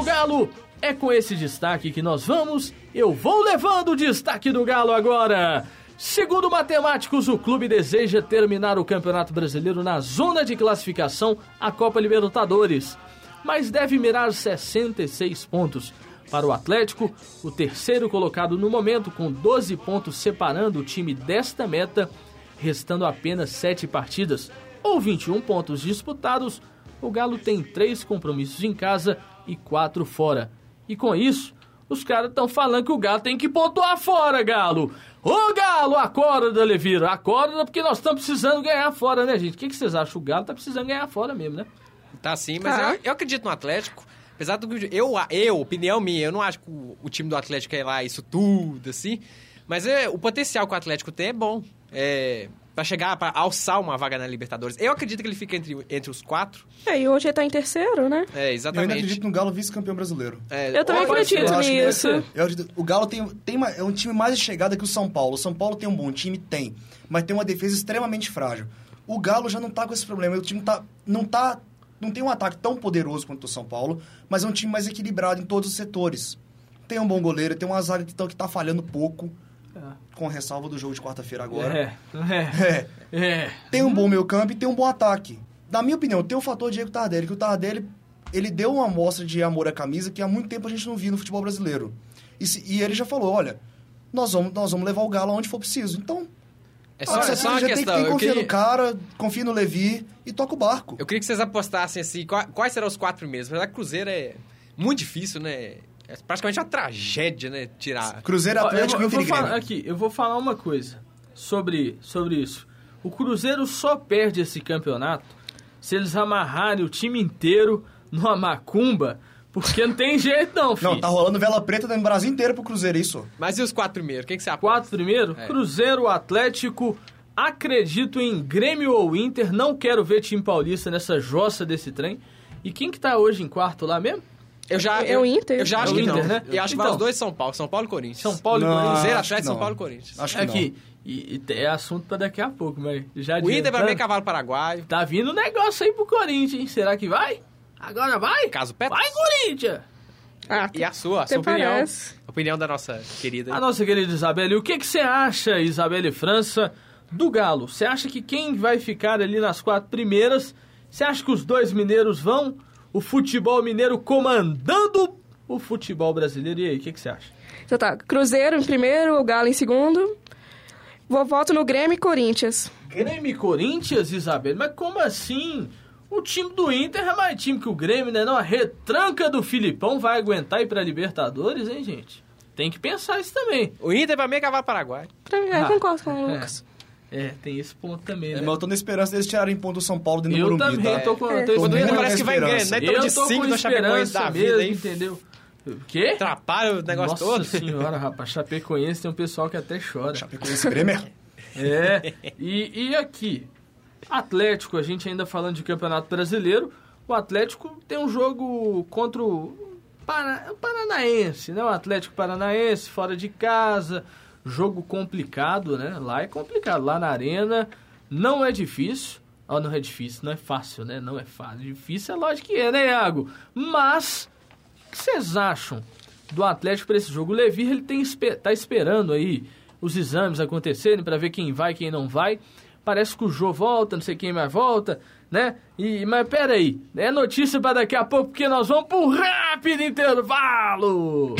O 0.00 0.02
Galo 0.02 0.48
é 0.80 0.94
com 0.94 1.12
esse 1.12 1.36
destaque 1.36 1.90
que 1.90 2.00
nós 2.00 2.26
vamos. 2.26 2.72
Eu 2.94 3.12
vou 3.12 3.44
levando 3.44 3.90
o 3.90 3.96
destaque 3.96 4.50
do 4.50 4.64
Galo 4.64 4.92
agora. 4.92 5.66
Segundo 5.98 6.48
matemáticos, 6.48 7.28
o 7.28 7.36
clube 7.36 7.68
deseja 7.68 8.22
terminar 8.22 8.78
o 8.78 8.84
Campeonato 8.84 9.34
Brasileiro 9.34 9.82
na 9.82 10.00
zona 10.00 10.42
de 10.42 10.56
classificação 10.56 11.36
à 11.60 11.70
Copa 11.70 12.00
Libertadores, 12.00 12.96
mas 13.44 13.70
deve 13.70 13.98
mirar 13.98 14.32
66 14.32 15.44
pontos. 15.44 15.92
Para 16.30 16.46
o 16.46 16.52
Atlético, 16.52 17.14
o 17.44 17.50
terceiro 17.50 18.08
colocado 18.08 18.56
no 18.56 18.70
momento, 18.70 19.10
com 19.10 19.30
12 19.30 19.76
pontos 19.76 20.16
separando 20.16 20.78
o 20.78 20.84
time 20.84 21.12
desta 21.12 21.68
meta, 21.68 22.08
restando 22.58 23.04
apenas 23.04 23.50
7 23.50 23.86
partidas 23.86 24.50
ou 24.82 24.98
21 24.98 25.42
pontos 25.42 25.82
disputados, 25.82 26.62
o 27.02 27.10
Galo 27.10 27.36
tem 27.36 27.62
3 27.62 28.02
compromissos 28.04 28.64
em 28.64 28.72
casa 28.72 29.18
e 29.46 29.56
4 29.56 30.04
fora. 30.04 30.50
E 30.88 30.96
com 30.96 31.14
isso, 31.14 31.54
os 31.88 32.02
caras 32.04 32.30
estão 32.30 32.48
falando 32.48 32.84
que 32.84 32.92
o 32.92 32.98
Galo 32.98 33.20
tem 33.20 33.36
que 33.38 33.48
pontuar 33.48 33.96
fora, 33.98 34.42
Galo! 34.42 34.92
Ô 35.22 35.52
Galo, 35.54 35.96
acorda, 35.96 36.64
Levira, 36.64 37.10
acorda 37.10 37.64
porque 37.64 37.82
nós 37.82 37.98
estamos 37.98 38.24
precisando 38.24 38.62
ganhar 38.62 38.90
fora, 38.92 39.24
né, 39.26 39.38
gente? 39.38 39.54
O 39.54 39.58
que, 39.58 39.68
que 39.68 39.76
vocês 39.76 39.94
acham? 39.94 40.20
O 40.20 40.24
Galo 40.24 40.44
tá 40.46 40.54
precisando 40.54 40.86
ganhar 40.86 41.06
fora 41.08 41.34
mesmo, 41.34 41.56
né? 41.58 41.66
Tá 42.22 42.34
sim, 42.36 42.58
mas 42.62 42.76
Tá. 42.76 42.94
eu, 42.94 43.00
eu 43.04 43.12
acredito 43.12 43.44
no 43.44 43.50
Atlético. 43.50 44.04
Apesar 44.34 44.56
do 44.56 44.66
que 44.68 44.88
eu, 44.90 45.12
eu, 45.30 45.60
opinião 45.60 46.00
minha, 46.00 46.24
eu 46.24 46.32
não 46.32 46.40
acho 46.40 46.58
que 46.60 46.70
o, 46.70 46.96
o 47.02 47.10
time 47.10 47.28
do 47.28 47.36
Atlético 47.36 47.76
é 47.76 47.84
lá 47.84 48.02
isso 48.02 48.22
tudo, 48.22 48.88
assim. 48.88 49.20
Mas 49.68 49.86
é, 49.86 50.08
o 50.08 50.18
potencial 50.18 50.66
que 50.66 50.72
o 50.72 50.76
Atlético 50.76 51.12
tem 51.12 51.28
é 51.28 51.32
bom. 51.34 51.62
É, 51.92 52.48
pra 52.74 52.84
chegar, 52.84 53.16
pra 53.16 53.30
alçar 53.34 53.80
uma 53.80 53.96
vaga 53.96 54.16
na 54.18 54.26
Libertadores. 54.26 54.76
Eu 54.78 54.92
acredito 54.92 55.20
que 55.20 55.28
ele 55.28 55.34
fica 55.34 55.56
entre, 55.56 55.76
entre 55.88 56.10
os 56.10 56.22
quatro. 56.22 56.64
É, 56.86 56.98
e 57.00 57.08
hoje 57.08 57.26
ele 57.28 57.32
tá 57.34 57.44
em 57.44 57.50
terceiro, 57.50 58.08
né? 58.08 58.24
É, 58.34 58.38
Eu 58.38 58.40
ainda 58.40 58.52
exatamente. 58.54 58.92
acredito 58.92 59.22
no 59.24 59.30
Galo 59.30 59.50
vice-campeão 59.52 59.94
brasileiro. 59.94 60.40
É, 60.48 60.78
Eu 60.78 60.84
também 60.84 61.04
acredito 61.04 61.52
nisso. 61.58 62.00
ser. 62.00 62.24
Eu 62.34 62.42
acredito- 62.44 62.70
o 62.76 62.82
Galo 62.84 63.06
tem, 63.06 63.26
tem 63.44 63.56
uma- 63.56 63.70
é 63.70 63.82
um 63.82 63.92
time 63.92 64.14
mais 64.14 64.36
de 64.38 64.42
chegada 64.44 64.76
que 64.76 64.84
o 64.84 64.86
São 64.86 65.08
Paulo. 65.08 65.34
O 65.34 65.38
São 65.38 65.52
Paulo 65.54 65.76
tem 65.76 65.88
um 65.88 65.94
bom 65.94 66.10
time? 66.12 66.38
Tem. 66.38 66.74
Mas 67.08 67.24
tem 67.24 67.34
uma 67.34 67.44
defesa 67.44 67.74
extremamente 67.74 68.30
frágil. 68.30 68.66
O 69.06 69.18
Galo 69.18 69.48
já 69.48 69.58
não 69.58 69.68
tá 69.70 69.86
com 69.86 69.92
esse 69.92 70.06
problema. 70.06 70.36
O 70.36 70.40
time 70.40 70.60
tá, 70.62 70.82
não 71.06 71.24
tá. 71.24 71.58
Não 72.00 72.10
tem 72.10 72.22
um 72.22 72.30
ataque 72.30 72.56
tão 72.56 72.76
poderoso 72.76 73.26
quanto 73.26 73.44
o 73.44 73.48
São 73.48 73.62
Paulo, 73.64 74.00
mas 74.28 74.42
é 74.42 74.46
um 74.46 74.52
time 74.52 74.72
mais 74.72 74.86
equilibrado 74.86 75.42
em 75.42 75.44
todos 75.44 75.68
os 75.68 75.74
setores. 75.76 76.38
Tem 76.88 76.98
um 76.98 77.06
bom 77.06 77.20
goleiro, 77.20 77.54
tem 77.54 77.68
uma 77.68 77.82
zaga 77.82 78.04
que 78.04 78.14
tá, 78.14 78.26
que 78.26 78.34
tá 78.34 78.48
falhando 78.48 78.82
pouco, 78.82 79.30
com 80.14 80.26
ressalva 80.26 80.68
do 80.68 80.76
jogo 80.78 80.94
de 80.94 81.00
quarta-feira 81.00 81.44
agora. 81.44 81.78
É, 81.78 81.92
é, 82.34 82.86
É. 83.12 83.18
é. 83.44 83.50
Tem 83.70 83.82
um 83.82 83.92
bom 83.92 84.08
meio 84.08 84.24
campo 84.24 84.52
e 84.52 84.56
tem 84.56 84.68
um 84.68 84.74
bom 84.74 84.84
ataque. 84.86 85.38
Na 85.70 85.82
minha 85.82 85.96
opinião, 85.96 86.22
tem 86.22 86.36
o 86.36 86.40
fator 86.40 86.70
Diego 86.70 86.90
Tardelli, 86.90 87.26
que 87.26 87.32
o 87.32 87.36
Tardelli, 87.36 87.88
ele 88.32 88.50
deu 88.50 88.74
uma 88.74 88.86
amostra 88.86 89.24
de 89.24 89.42
amor 89.42 89.68
à 89.68 89.72
camisa 89.72 90.10
que 90.10 90.20
há 90.20 90.26
muito 90.28 90.48
tempo 90.48 90.66
a 90.66 90.70
gente 90.70 90.86
não 90.86 90.96
via 90.96 91.10
no 91.10 91.18
futebol 91.18 91.40
brasileiro. 91.42 91.94
E, 92.38 92.46
se- 92.46 92.64
e 92.66 92.82
ele 92.82 92.94
já 92.94 93.04
falou, 93.04 93.32
olha, 93.32 93.58
nós 94.12 94.32
vamos, 94.32 94.52
nós 94.52 94.72
vamos 94.72 94.84
levar 94.86 95.02
o 95.02 95.08
Galo 95.08 95.30
aonde 95.32 95.48
for 95.48 95.58
preciso. 95.60 95.98
Então, 95.98 96.26
É 96.98 97.06
só, 97.06 97.20
é 97.20 97.36
só 97.36 97.50
uma 97.50 97.60
já 97.60 97.66
tem, 97.68 97.76
questão. 97.76 97.94
tem 97.94 98.04
que 98.04 98.08
eu, 98.08 98.12
confiar 98.12 98.28
queria, 98.30 98.42
no 98.42 98.48
cara, 98.48 98.98
confia 99.16 99.44
no 99.44 99.52
Levi 99.52 100.04
e 100.26 100.32
toca 100.32 100.54
o 100.54 100.56
barco. 100.56 100.96
eu 100.98 101.06
queria 101.06 101.20
que 101.20 101.26
vocês 101.26 101.38
apostassem 101.40 102.00
assim, 102.02 102.26
qua- 102.26 102.44
quais 102.46 102.72
serão 102.72 102.88
os 102.88 102.96
quatro 102.96 103.18
primeiros. 103.20 103.48
Na 103.48 103.54
verdade, 103.58 103.72
Cruzeiro 103.72 104.10
é 104.10 104.34
muito 104.76 104.98
difícil, 104.98 105.40
né? 105.40 105.76
É 106.12 106.16
praticamente 106.26 106.58
uma 106.58 106.64
tragédia, 106.66 107.48
né? 107.50 107.68
Tirar. 107.78 108.20
Cruzeiro, 108.22 108.58
Ó, 108.60 108.62
eu, 108.62 108.66
Atlético, 108.68 108.92
vou- 108.94 109.02
eu 109.02 109.06
Inter 109.08 109.18
vou 109.18 109.36
falar 109.36 109.54
aqui, 109.56 109.82
eu 109.86 109.96
vou 109.96 110.10
falar 110.10 110.36
uma 110.36 110.56
coisa 110.56 110.98
sobre, 111.34 111.96
sobre 112.00 112.36
isso. 112.36 112.66
O 113.02 113.10
Cruzeiro 113.10 113.66
só 113.66 113.96
perde 113.96 114.40
esse 114.40 114.60
campeonato 114.60 115.24
se 115.80 115.96
eles 115.96 116.14
amarrarem 116.16 116.84
o 116.84 116.88
time 116.88 117.20
inteiro 117.20 117.84
numa 118.10 118.36
macumba, 118.36 119.18
porque 119.52 119.86
não 119.86 119.94
tem 119.94 120.18
jeito 120.18 120.54
não, 120.54 120.76
filho. 120.76 120.90
Não, 120.90 121.00
tá 121.00 121.08
rolando 121.08 121.38
vela 121.38 121.60
preta 121.60 121.86
no 121.88 122.02
Brasil 122.02 122.30
inteiro 122.30 122.54
pro 122.54 122.62
Cruzeiro, 122.62 122.98
isso. 122.98 123.26
Mas 123.38 123.58
e 123.58 123.62
os 123.62 123.72
quatro 123.72 123.94
primeiros? 123.94 124.26
Quem 124.26 124.36
que 124.36 124.42
você 124.42 124.50
aposta? 124.50 124.80
Quatro 124.80 124.90
primeiro, 124.90 125.34
É. 125.38 125.46
Cruzeiro, 125.46 126.06
Atlético, 126.08 126.98
acredito 127.34 128.20
em 128.20 128.42
Grêmio 128.42 128.92
ou 128.92 129.16
Inter, 129.16 129.52
não 129.52 129.74
quero 129.76 130.04
ver 130.04 130.20
time 130.20 130.42
paulista 130.42 130.90
nessa 130.90 131.18
jossa 131.18 131.64
desse 131.64 131.90
trem. 131.90 132.18
E 132.62 132.70
quem 132.70 132.90
que 132.90 133.00
tá 133.00 133.16
hoje 133.16 133.42
em 133.42 133.48
quarto 133.48 133.86
lá 133.86 133.98
mesmo? 133.98 134.22
Eu 134.70 134.78
já, 134.80 135.02
É 135.04 135.18
o 135.18 135.26
Inter? 135.26 135.58
Eu 135.60 135.66
já 135.66 135.80
acho 135.80 135.88
É 135.88 135.92
o 135.92 135.96
que 135.96 136.02
Inter, 136.10 136.26
né? 136.28 136.42
Eu 136.48 136.62
acho 136.62 136.72
que 136.74 136.76
vai 136.78 136.86
Então. 136.86 136.92
os 136.92 136.98
dois 136.98 137.16
São 137.16 137.32
Paulo. 137.32 137.52
São 137.54 137.66
Paulo 137.68 137.86
e 137.86 137.90
Corinthians. 137.90 138.18
São 138.20 138.38
Paulo 138.38 138.62
e 138.62 138.64
Não. 138.64 138.72
Corinthians. 138.74 139.02
Que 139.02 139.12
Atlético, 139.12 139.46
São. 139.46 139.58
Paulo 139.58 139.74
e 139.74 139.78
Corinthians. 139.78 140.18
Acho 140.20 140.36
que 140.36 140.42
Aqui, 140.42 140.74
e, 141.04 141.42
e 141.48 141.52
é 141.52 141.66
assunto 141.66 142.06
pra 142.06 142.16
daqui 142.16 142.40
a 142.40 142.48
pouco, 142.48 142.80
mas 142.80 143.04
já 143.16 143.36
O 143.38 143.50
Inter 143.50 143.62
pra 143.62 143.70
mim 143.70 143.76
é 143.76 143.78
adiantando, 143.78 143.96
cavalo 143.98 144.22
paraguaio. 144.22 144.84
Tá 144.84 145.04
vindo 145.04 145.30
um 145.30 145.34
negócio 145.34 145.84
aí 145.84 145.92
pro 145.92 146.06
Corinthians, 146.06 146.54
hein? 146.60 146.66
Será 146.68 146.96
que 146.96 147.08
vai? 147.08 147.42
Agora 147.78 148.18
vai? 148.18 148.48
Caso 148.48 148.74
Petros. 148.74 148.98
Vai, 148.98 149.10
Corinthians! 149.10 149.80
Ah, 150.48 150.68
E 150.74 150.82
a 150.84 150.92
sua, 150.92 151.22
a 151.22 151.26
sua 151.26 151.38
opinião. 151.38 151.72
parece. 151.72 152.14
A 152.26 152.30
opinião 152.30 152.58
da 152.58 152.66
nossa 152.68 153.00
querida. 153.20 153.54
A 153.54 153.60
nossa 153.60 153.84
querida 153.84 154.12
Isabelle, 154.12 154.54
o 154.56 154.62
que, 154.62 154.78
que 154.78 154.86
você 154.86 154.98
acha, 155.00 155.58
Isabelle 155.60 156.10
França, 156.12 156.72
do 157.10 157.30
Galo? 157.30 157.68
Você 157.68 157.84
acha 157.84 158.08
que 158.08 158.20
quem 158.20 158.54
vai 158.54 158.78
ficar 158.78 159.20
ali 159.20 159.38
nas 159.40 159.60
quatro 159.62 159.88
primeiras? 159.88 160.54
Você 160.90 161.04
acha 161.04 161.24
que 161.24 161.30
os 161.30 161.44
dois 161.44 161.72
mineiros 161.72 162.18
vão? 162.20 162.56
O 162.92 163.00
futebol 163.00 163.62
mineiro 163.62 163.98
comandando 163.98 165.14
o 165.46 165.58
futebol 165.58 166.12
brasileiro. 166.14 166.60
E 166.60 166.68
aí, 166.70 166.76
o 166.76 166.80
que, 166.80 166.92
que 166.92 167.00
você 167.00 167.08
acha? 167.08 167.32
Então 167.64 167.78
tá, 167.78 167.96
Cruzeiro 167.96 168.56
em 168.56 168.62
primeiro, 168.64 169.18
o 169.20 169.24
Galo 169.24 169.48
em 169.48 169.52
segundo. 169.52 170.16
Vou 171.08 171.24
voto 171.24 171.52
no 171.52 171.64
Grêmio 171.64 171.94
e 171.94 171.98
Corinthians. 171.98 172.70
Grêmio 172.88 173.26
e 173.30 173.34
Corinthians, 173.34 174.12
Isabelle? 174.12 174.56
Mas 174.58 174.72
como 174.74 174.98
assim? 175.00 175.68
O 176.08 176.20
time 176.22 176.50
do 176.54 176.72
Inter 176.72 177.02
é 177.02 177.14
mais 177.14 177.40
time 177.40 177.58
que 177.60 177.68
o 177.68 177.74
Grêmio, 177.74 178.12
né? 178.12 178.24
Não, 178.24 178.36
a 178.36 178.42
retranca 178.42 179.28
do 179.30 179.42
Filipão 179.42 179.98
vai 180.00 180.18
aguentar 180.18 180.60
ir 180.60 180.66
pra 180.66 180.82
Libertadores, 180.82 181.68
hein, 181.68 181.84
gente? 181.84 182.24
Tem 182.56 182.70
que 182.70 182.78
pensar 182.80 183.20
isso 183.20 183.32
também. 183.32 183.72
O 183.80 183.92
Inter 183.92 184.16
pra 184.16 184.26
mim 184.28 184.36
é 184.36 184.40
cavalo 184.40 184.64
paraguaio. 184.64 185.08
Pra 185.24 185.40
mim, 185.40 185.48
Ah, 185.52 185.60
eu 185.60 185.66
concordo 185.68 186.02
com 186.02 186.12
o 186.12 186.30
é. 186.30 186.34
Lucas. 186.34 186.64
É, 187.12 187.32
tem 187.42 187.58
esse 187.58 187.74
ponto 187.74 188.02
também, 188.04 188.30
É, 188.32 188.34
né? 188.36 188.40
mas 188.42 188.50
eu 188.50 188.56
tô 188.58 188.66
na 188.68 188.74
esperança 188.74 189.12
deles 189.12 189.26
tirarem 189.26 189.56
ponto 189.56 189.74
do 189.74 189.80
São 189.80 189.98
Paulo 189.98 190.22
dentro 190.22 190.38
do 190.38 190.44
Eu 190.44 190.50
Morumbi, 190.58 190.76
também 190.76 190.94
tá? 190.94 191.00
tô 191.00 191.16
com... 191.16 191.28
É. 191.30 191.42
tô 191.44 191.68
parece 191.94 192.16
que 192.18 192.22
vai 192.22 192.38
ganhar. 192.40 192.56
é 192.56 192.64
tão 192.80 192.94
Eu 192.94 193.00
de 193.00 193.14
tô 193.14 193.26
5 193.26 193.48
com 193.48 193.54
esperança 193.54 194.12
da 194.20 194.30
vida 194.30 194.46
mesmo, 194.46 194.60
aí. 194.60 194.70
entendeu? 194.70 195.20
O 195.66 195.76
quê? 195.88 196.12
Atrapalha 196.14 196.72
o 196.78 196.82
negócio 196.82 197.10
Nossa 197.10 197.24
todo. 197.24 197.44
senhora, 197.44 197.96
rapaz, 197.98 198.30
Chapecoense 198.30 199.02
tem 199.02 199.10
um 199.10 199.14
pessoal 199.14 199.50
que 199.50 199.56
até 199.56 199.78
chora. 199.80 200.14
Chapecoense 200.14 200.68
Bremer. 200.70 201.02
É, 201.56 202.14
e, 202.38 202.90
e 202.90 202.94
aqui, 202.94 203.44
Atlético, 204.08 204.76
a 204.76 204.82
gente 204.84 205.08
ainda 205.08 205.26
falando 205.26 205.56
de 205.56 205.64
Campeonato 205.64 206.08
Brasileiro, 206.08 206.72
o 207.08 207.12
Atlético 207.12 207.76
tem 207.88 207.98
um 207.98 208.08
jogo 208.08 208.84
contra 208.88 209.20
o 209.20 209.76
Paranaense, 210.60 211.52
né? 211.52 211.62
O 211.64 211.68
Atlético 211.68 212.14
Paranaense, 212.14 212.88
fora 212.88 213.16
de 213.16 213.28
casa, 213.28 214.04
jogo 214.44 214.82
complicado, 214.82 215.76
né? 215.76 215.98
Lá 215.98 216.22
é 216.22 216.26
complicado, 216.26 216.84
lá 216.84 216.98
na 216.98 217.08
arena 217.08 217.68
não 218.10 218.44
é 218.44 218.50
difícil. 218.50 219.20
Ó, 219.48 219.58
não 219.58 219.72
é 219.72 219.80
difícil, 219.80 220.20
não 220.24 220.32
é 220.32 220.36
fácil, 220.36 220.84
né? 220.84 221.00
Não 221.00 221.18
é 221.18 221.24
fácil. 221.24 221.58
Difícil 221.58 222.14
é 222.14 222.18
lógico 222.18 222.48
que 222.48 222.54
é, 222.54 222.70
né, 222.70 222.88
Iago? 222.88 223.28
Mas, 223.52 224.30
o 224.86 224.90
que 224.92 224.98
vocês 224.98 225.36
acham 225.36 225.82
do 226.32 226.44
Atlético 226.44 226.86
para 226.86 226.96
esse 226.96 227.12
jogo? 227.12 227.32
O 227.32 227.36
Levi, 227.36 227.68
ele 227.68 227.82
tem, 227.82 228.02
tá 228.40 228.52
esperando 228.52 229.12
aí 229.12 229.44
os 229.80 229.96
exames 229.96 230.38
acontecerem 230.38 231.02
para 231.02 231.16
ver 231.16 231.30
quem 231.30 231.52
vai, 231.52 231.74
quem 231.74 231.90
não 231.90 232.06
vai. 232.06 232.38
Parece 232.84 233.16
que 233.16 233.24
o 233.24 233.28
Jô 233.28 233.52
volta, 233.52 233.96
não 233.96 234.02
sei 234.02 234.14
quem 234.14 234.32
mais 234.32 234.52
volta, 234.52 235.00
né? 235.30 235.56
E, 235.76 236.06
mas 236.06 236.28
peraí, 236.28 236.80
é 236.96 237.10
notícia 237.10 237.60
para 237.60 237.80
daqui 237.80 237.96
a 237.96 238.04
pouco, 238.04 238.30
porque 238.30 238.48
nós 238.48 238.68
vamos 238.68 238.86
para 238.86 238.98
um 238.98 239.08
rápido 239.08 239.82
intervalo! 239.82 241.34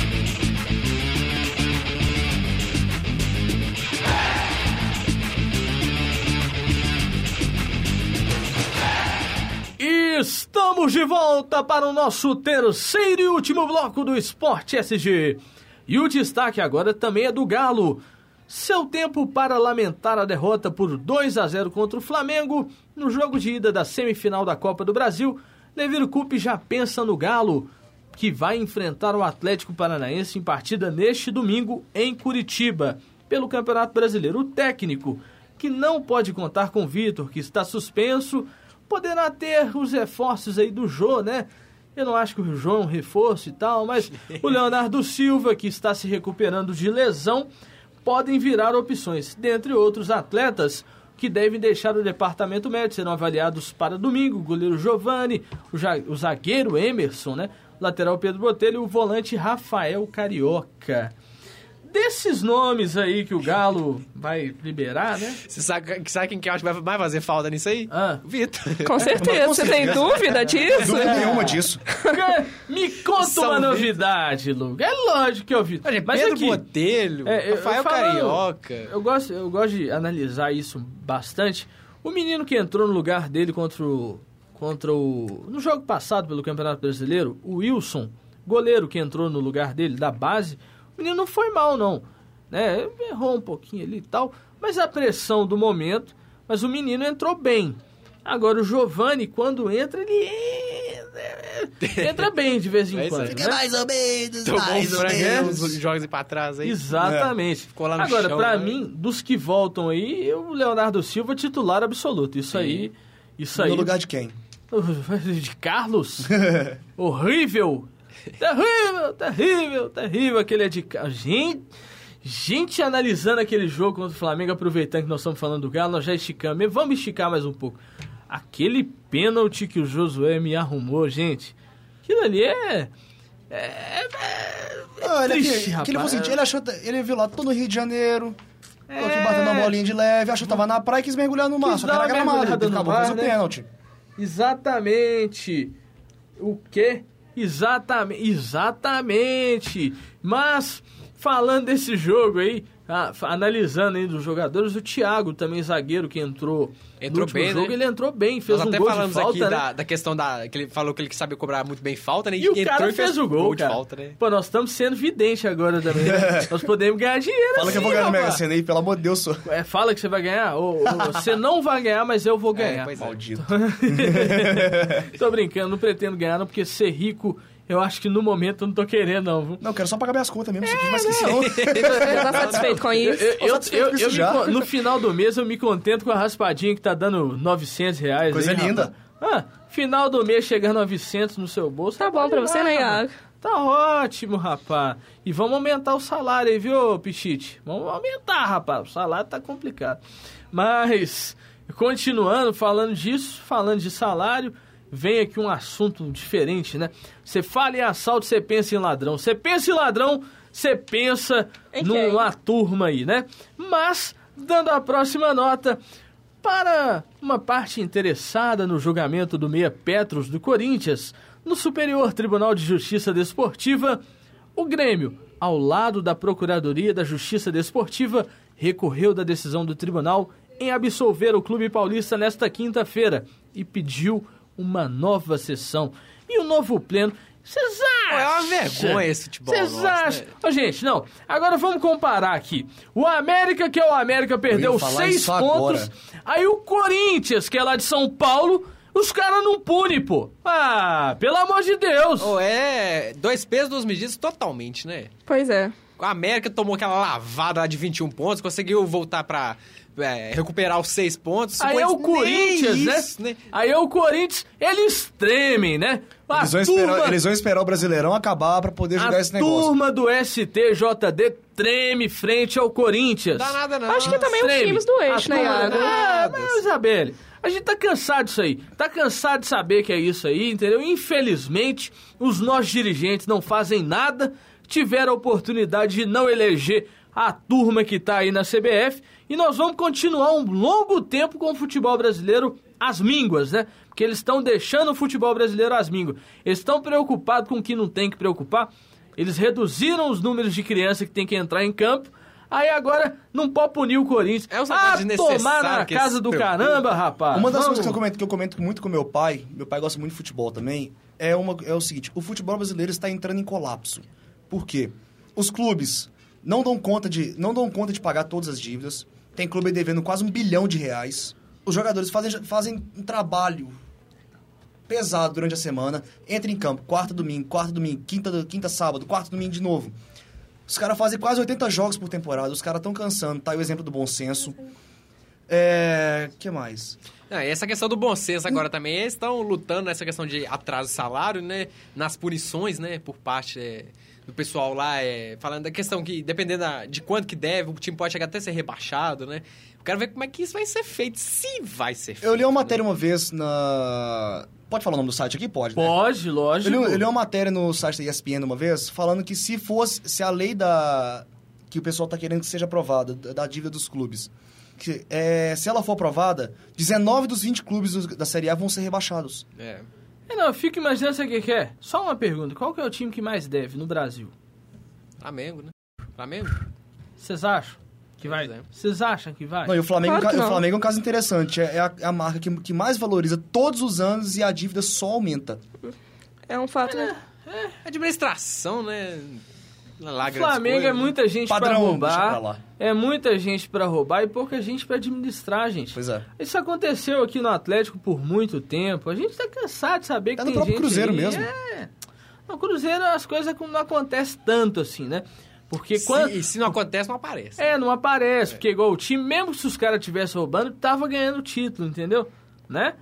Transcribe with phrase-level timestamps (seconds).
[10.21, 15.39] Estamos de volta para o nosso terceiro e último bloco do Esporte SG.
[15.89, 18.03] E o destaque agora também é do Galo.
[18.47, 23.39] Seu tempo para lamentar a derrota por 2 a 0 contra o Flamengo no jogo
[23.39, 25.41] de ida da semifinal da Copa do Brasil,
[25.75, 27.71] Leviro Cup já pensa no Galo,
[28.15, 34.41] que vai enfrentar o Atlético Paranaense em partida neste domingo em Curitiba, pelo Campeonato Brasileiro.
[34.41, 35.19] O técnico,
[35.57, 38.47] que não pode contar com o Vitor, que está suspenso,
[38.91, 41.47] poderá ter os reforços aí do Jô, né?
[41.97, 44.11] Eu não acho que o Jô é um reforço e tal, mas
[44.43, 47.47] o Leonardo Silva, que está se recuperando de lesão,
[48.05, 49.35] podem virar opções.
[49.37, 50.85] Dentre outros atletas
[51.17, 55.99] que devem deixar o departamento médico serão avaliados para domingo, o goleiro Giovani, o, ja-
[56.09, 57.51] o zagueiro Emerson, né?
[57.81, 61.13] O lateral Pedro Botelho e o volante Rafael Carioca.
[61.93, 65.35] Desses nomes aí que o Galo vai liberar, né?
[65.49, 67.89] Você sabe, sabe quem que eu acho que vai mais fazer falta nisso aí?
[67.91, 68.19] Ah.
[68.25, 68.63] Vitor.
[68.87, 69.47] Com certeza.
[69.49, 70.87] Você tem dúvida disso?
[70.93, 71.81] Dúvida nenhuma disso.
[72.69, 73.71] Me conta São uma Vitor.
[73.71, 74.83] novidade, Luke.
[74.83, 75.81] É lógico que eu vi.
[75.85, 78.75] Olha, Mas Pedro aqui, Botelho, É, eu- Rafael falando- Carioca.
[78.75, 81.67] Eu gosto, eu gosto de analisar isso bastante.
[82.05, 84.21] O menino que entrou no lugar dele contra o.
[84.55, 85.47] Contra o.
[85.49, 88.11] No jogo passado pelo Campeonato Brasileiro, o Wilson,
[88.47, 90.59] goleiro que entrou no lugar dele, da base,
[91.01, 92.03] menino não foi mal, não.
[92.51, 92.89] Né?
[93.11, 94.33] Errou um pouquinho ali e tal.
[94.61, 96.15] Mas a pressão do momento.
[96.49, 97.77] Mas o menino entrou bem.
[98.25, 100.31] Agora o Giovani, quando entra, ele.
[102.09, 103.23] Entra bem de vez em É quando.
[103.29, 103.35] aí.
[103.35, 103.49] né?
[103.49, 105.43] mais ou menos, Tomou um frango é.
[105.43, 106.69] uns jogos pra trás aí.
[106.71, 107.67] Exatamente.
[107.67, 108.65] Ficou lá no Agora, chão, pra né?
[108.65, 112.39] mim, dos que voltam aí, o Leonardo Silva titular absoluto.
[112.39, 112.93] Isso aí.
[113.39, 113.71] Isso aí.
[113.71, 114.31] No lugar de quem?
[115.41, 116.27] de Carlos?
[116.97, 117.89] Horrível!
[118.39, 121.15] Terrível, terrível, terrível aquele é de Carlos.
[121.15, 121.63] Gente,
[122.23, 126.05] gente analisando aquele jogo contra o Flamengo, aproveitando que nós estamos falando do Galo, nós
[126.05, 126.73] já esticamos.
[126.73, 127.79] Vamos esticar mais um pouco.
[128.29, 131.55] Aquele pênalti que o Josué me arrumou, gente.
[132.03, 132.89] Aquilo ali é.
[133.51, 133.57] É.
[133.57, 134.09] é,
[135.03, 136.15] Ah, ele, triste, que rapaz.
[136.15, 138.35] assim, ele achou, ele viu lá, tô no Rio de Janeiro,
[138.89, 139.25] É.
[139.25, 141.73] batendo uma bolinha de leve, achou que tava na praia e quis mergulhar no mar,
[141.73, 143.23] Quis só que era gramado, acabou mar, fez o né?
[143.29, 143.65] pênalti.
[144.17, 145.73] Exatamente.
[146.39, 147.05] O quê?
[147.37, 148.29] Exatamente.
[148.29, 149.95] Exatamente.
[150.23, 150.83] Mas,
[151.17, 156.73] falando desse jogo aí, ah, analisando aí dos jogadores, o Thiago também, zagueiro que entrou,
[157.01, 157.75] Entrou no bem, jogo, né?
[157.75, 159.49] ele entrou bem, fez Nós um até gol de falamos falta, aqui né?
[159.49, 160.49] da, da questão da.
[160.49, 162.37] que ele falou que ele sabe cobrar muito bem falta, né?
[162.37, 163.73] E o entrou cara e fez o gol, de cara.
[163.73, 164.11] falta, né?
[164.19, 166.47] Pô, nós estamos sendo vidente agora também, né?
[166.51, 168.33] nós podemos ganhar dinheiro Fala que eu assim, vou ganhar no Mega.
[168.33, 169.37] Sena aí, pelo amor de Deus, sou.
[169.49, 170.57] É, fala que você vai ganhar?
[170.57, 172.83] Ou, ou você não vai ganhar, mas eu vou ganhar.
[172.83, 173.05] É, pois é.
[173.05, 173.43] Maldito.
[175.19, 177.39] tô brincando, não pretendo ganhar, não, porque ser rico,
[177.71, 179.59] eu acho que no momento eu não tô querendo, não, viu?
[179.61, 181.43] Não, quero só pagar minhas contas mesmo, É, mais que não.
[181.43, 181.65] Você
[182.23, 183.25] tá satisfeito com Eu, isso?
[183.25, 184.33] eu, eu, eu- eu me já.
[184.33, 188.01] con- no final do mês eu me contento com a raspadinha que tá dando 900
[188.01, 188.33] reais.
[188.33, 188.93] Coisa aí, linda.
[189.21, 191.97] Ah, Final do mês chegando a 900 no seu bolso.
[191.99, 193.11] Tá bom pra você, né, Iago?
[193.41, 194.97] Tá ótimo, rapaz.
[195.25, 197.61] E vamos aumentar o salário aí, viu, Pichite?
[197.65, 198.89] Vamos aumentar, rapaz.
[198.89, 200.01] O salário tá complicado.
[200.51, 201.37] Mas,
[201.77, 204.53] continuando, falando disso, falando de salário,
[204.91, 206.91] vem aqui um assunto diferente, né?
[207.25, 209.17] Você fala em assalto, você pensa em ladrão.
[209.17, 210.23] Você pensa em ladrão,
[210.53, 211.85] você pensa quem?
[211.85, 213.25] numa turma aí, né?
[213.57, 215.79] Mas, dando a próxima nota,
[216.43, 222.65] para uma parte interessada no julgamento do Meia Petros do Corinthians, no Superior Tribunal de
[222.65, 224.01] Justiça Desportiva,
[224.57, 228.27] o Grêmio, ao lado da Procuradoria da Justiça Desportiva,
[228.57, 233.25] recorreu da decisão do tribunal em absolver o Clube Paulista nesta quinta-feira
[233.55, 234.27] e pediu
[234.61, 235.93] uma nova sessão
[236.29, 237.13] e um novo pleno.
[237.43, 238.19] Vocês acham?
[238.19, 240.27] É uma vergonha esse futebol Vocês acham?
[240.27, 240.33] né?
[240.45, 241.05] Ô, gente, não.
[241.27, 242.67] Agora vamos comparar aqui.
[242.95, 245.83] O América, que é o América, perdeu seis pontos.
[245.83, 245.93] agora.
[246.25, 250.31] Aí o Corinthians, que é lá de São Paulo, os caras não punem, pô.
[250.45, 252.21] Ah, pelo amor de Deus.
[252.21, 255.07] Ou é dois pesos, duas medidas totalmente, né?
[255.25, 255.73] Pois é.
[255.99, 259.57] A América tomou aquela lavada lá de 21 pontos, conseguiu voltar pra
[259.99, 261.61] é, recuperar os seis pontos.
[261.61, 263.37] Aí é o Corinthians, isso, né?
[263.53, 266.03] Aí é o Corinthians, eles tremem, né?
[266.29, 269.21] A Eles vão, turma, esperar, eles vão esperar o Brasileirão acabar pra poder jogar a
[269.21, 269.67] esse negócio.
[269.67, 273.39] turma do STJD treme frente ao Corinthians.
[273.39, 273.91] Não dá nada não.
[273.91, 274.67] Acho que também os Treme.
[274.67, 275.77] times do eixo, A né, turma- Iago?
[275.81, 278.57] Ah, mas, Isabelle, a gente tá cansado disso aí.
[278.77, 280.81] Tá cansado de saber que é isso aí, entendeu?
[280.81, 284.33] Infelizmente, os nossos dirigentes não fazem nada,
[284.67, 289.57] tiveram a oportunidade de não eleger a turma que tá aí na CBF e nós
[289.57, 293.67] vamos continuar um longo tempo com o futebol brasileiro às mínguas, né?
[293.89, 296.17] Porque eles estão deixando o futebol brasileiro às mínguas.
[296.45, 298.71] Eles estão preocupados com o que não tem que preocupar.
[299.17, 302.11] Eles reduziram os números de criança que tem que entrar em campo.
[302.51, 304.49] Aí agora não pode punir o Corinthians.
[304.51, 307.39] É um ah, tomar na casa do caramba, rapaz.
[307.39, 309.67] Uma das Vamos- coisas que eu, comento, que eu comento muito com meu pai, meu
[309.67, 313.09] pai gosta muito de futebol também, é, uma, é o seguinte: o futebol brasileiro está
[313.09, 314.01] entrando em colapso.
[314.49, 314.91] Por quê?
[315.37, 316.11] Os clubes
[316.43, 319.07] não dão conta de, não dão conta de pagar todas as dívidas.
[319.35, 321.35] Tem clube devendo quase um bilhão de reais.
[321.65, 323.69] Os jogadores fazem, fazem um trabalho
[324.89, 329.31] pesado durante a semana, entra em campo, quarta domingo, quarta domingo, quinta, quinta sábado, quarta
[329.31, 329.93] domingo de novo.
[330.67, 333.61] Os caras fazem quase 80 jogos por temporada, os caras estão cansando, tá aí o
[333.61, 334.53] exemplo do bom senso.
[335.49, 336.31] É.
[336.39, 336.99] que mais?
[337.29, 340.89] Ah, essa questão do bom senso agora também, eles estão lutando nessa questão de atraso
[340.89, 341.69] salário, né?
[341.95, 342.99] Nas punições, né?
[342.99, 343.87] Por parte é,
[344.31, 347.75] do pessoal lá, é, falando da questão que, dependendo da- de quanto que deve, o
[347.75, 349.43] time pode chegar até a ser rebaixado, né?
[349.79, 352.25] Eu quero ver como é que isso vai ser feito, se vai ser feito.
[352.25, 352.55] Eu li uma né?
[352.55, 354.47] matéria uma vez na.
[354.69, 355.49] Pode falar o nome do site aqui?
[355.49, 355.75] Pode.
[355.77, 355.85] né?
[355.85, 356.71] Pode, Eu lógico.
[356.71, 360.01] li, eu li uma matéria no site da ESPN uma vez falando que se fosse.
[360.05, 361.27] Se a lei da.
[361.69, 364.31] que o pessoal tá querendo que seja aprovada, da da dívida dos clubes.
[364.79, 368.81] Que, é, se ela for aprovada, 19 dos 20 clubes da Série A vão ser
[368.81, 369.47] rebaixados.
[369.59, 369.81] É.
[370.31, 371.73] É, não, eu fico imaginando sabe o que é.
[371.81, 372.55] Só uma pergunta.
[372.55, 374.31] Qual que é o time que mais deve no Brasil?
[375.19, 375.71] Flamengo, né?
[376.15, 376.49] Flamengo?
[377.17, 377.77] Vocês acham
[378.17, 378.47] que vai?
[378.47, 378.61] É.
[378.71, 379.67] Vocês acham que vai?
[379.67, 380.47] Não, e o Flamengo, Claro que o.
[380.47, 381.61] Flamengo é um caso interessante.
[381.61, 384.53] É, é a, é a marca que, que mais valoriza todos os anos e a
[384.53, 385.59] dívida só aumenta.
[386.49, 387.17] É um fato, né?
[387.85, 389.19] Administração, né?
[390.01, 391.01] Lá, O grandes Flamengo é coisas, né?
[391.03, 392.43] muita gente pra pra roubar.
[392.43, 392.59] lá.
[392.79, 395.93] É muita gente pra roubar e pouca gente pra administrar, gente.
[395.93, 396.25] Pois é.
[396.39, 399.11] Isso aconteceu aqui no Atlético por muito tempo.
[399.11, 401.43] A gente tá cansado de saber que É no tem próprio gente Cruzeiro aí- mesmo.
[401.43, 401.89] É.
[402.49, 405.23] No Cruzeiro as coisas não acontecem tanto assim, né?
[405.69, 406.31] Porque Se, quando...
[406.31, 407.63] e se não acontece, não aparece.
[407.63, 411.39] É, não aparece, porque igual o time, mesmo se os caras estivessem roubando, tava ganhando
[411.39, 412.27] o título, entendeu?
[412.69, 412.95] Né?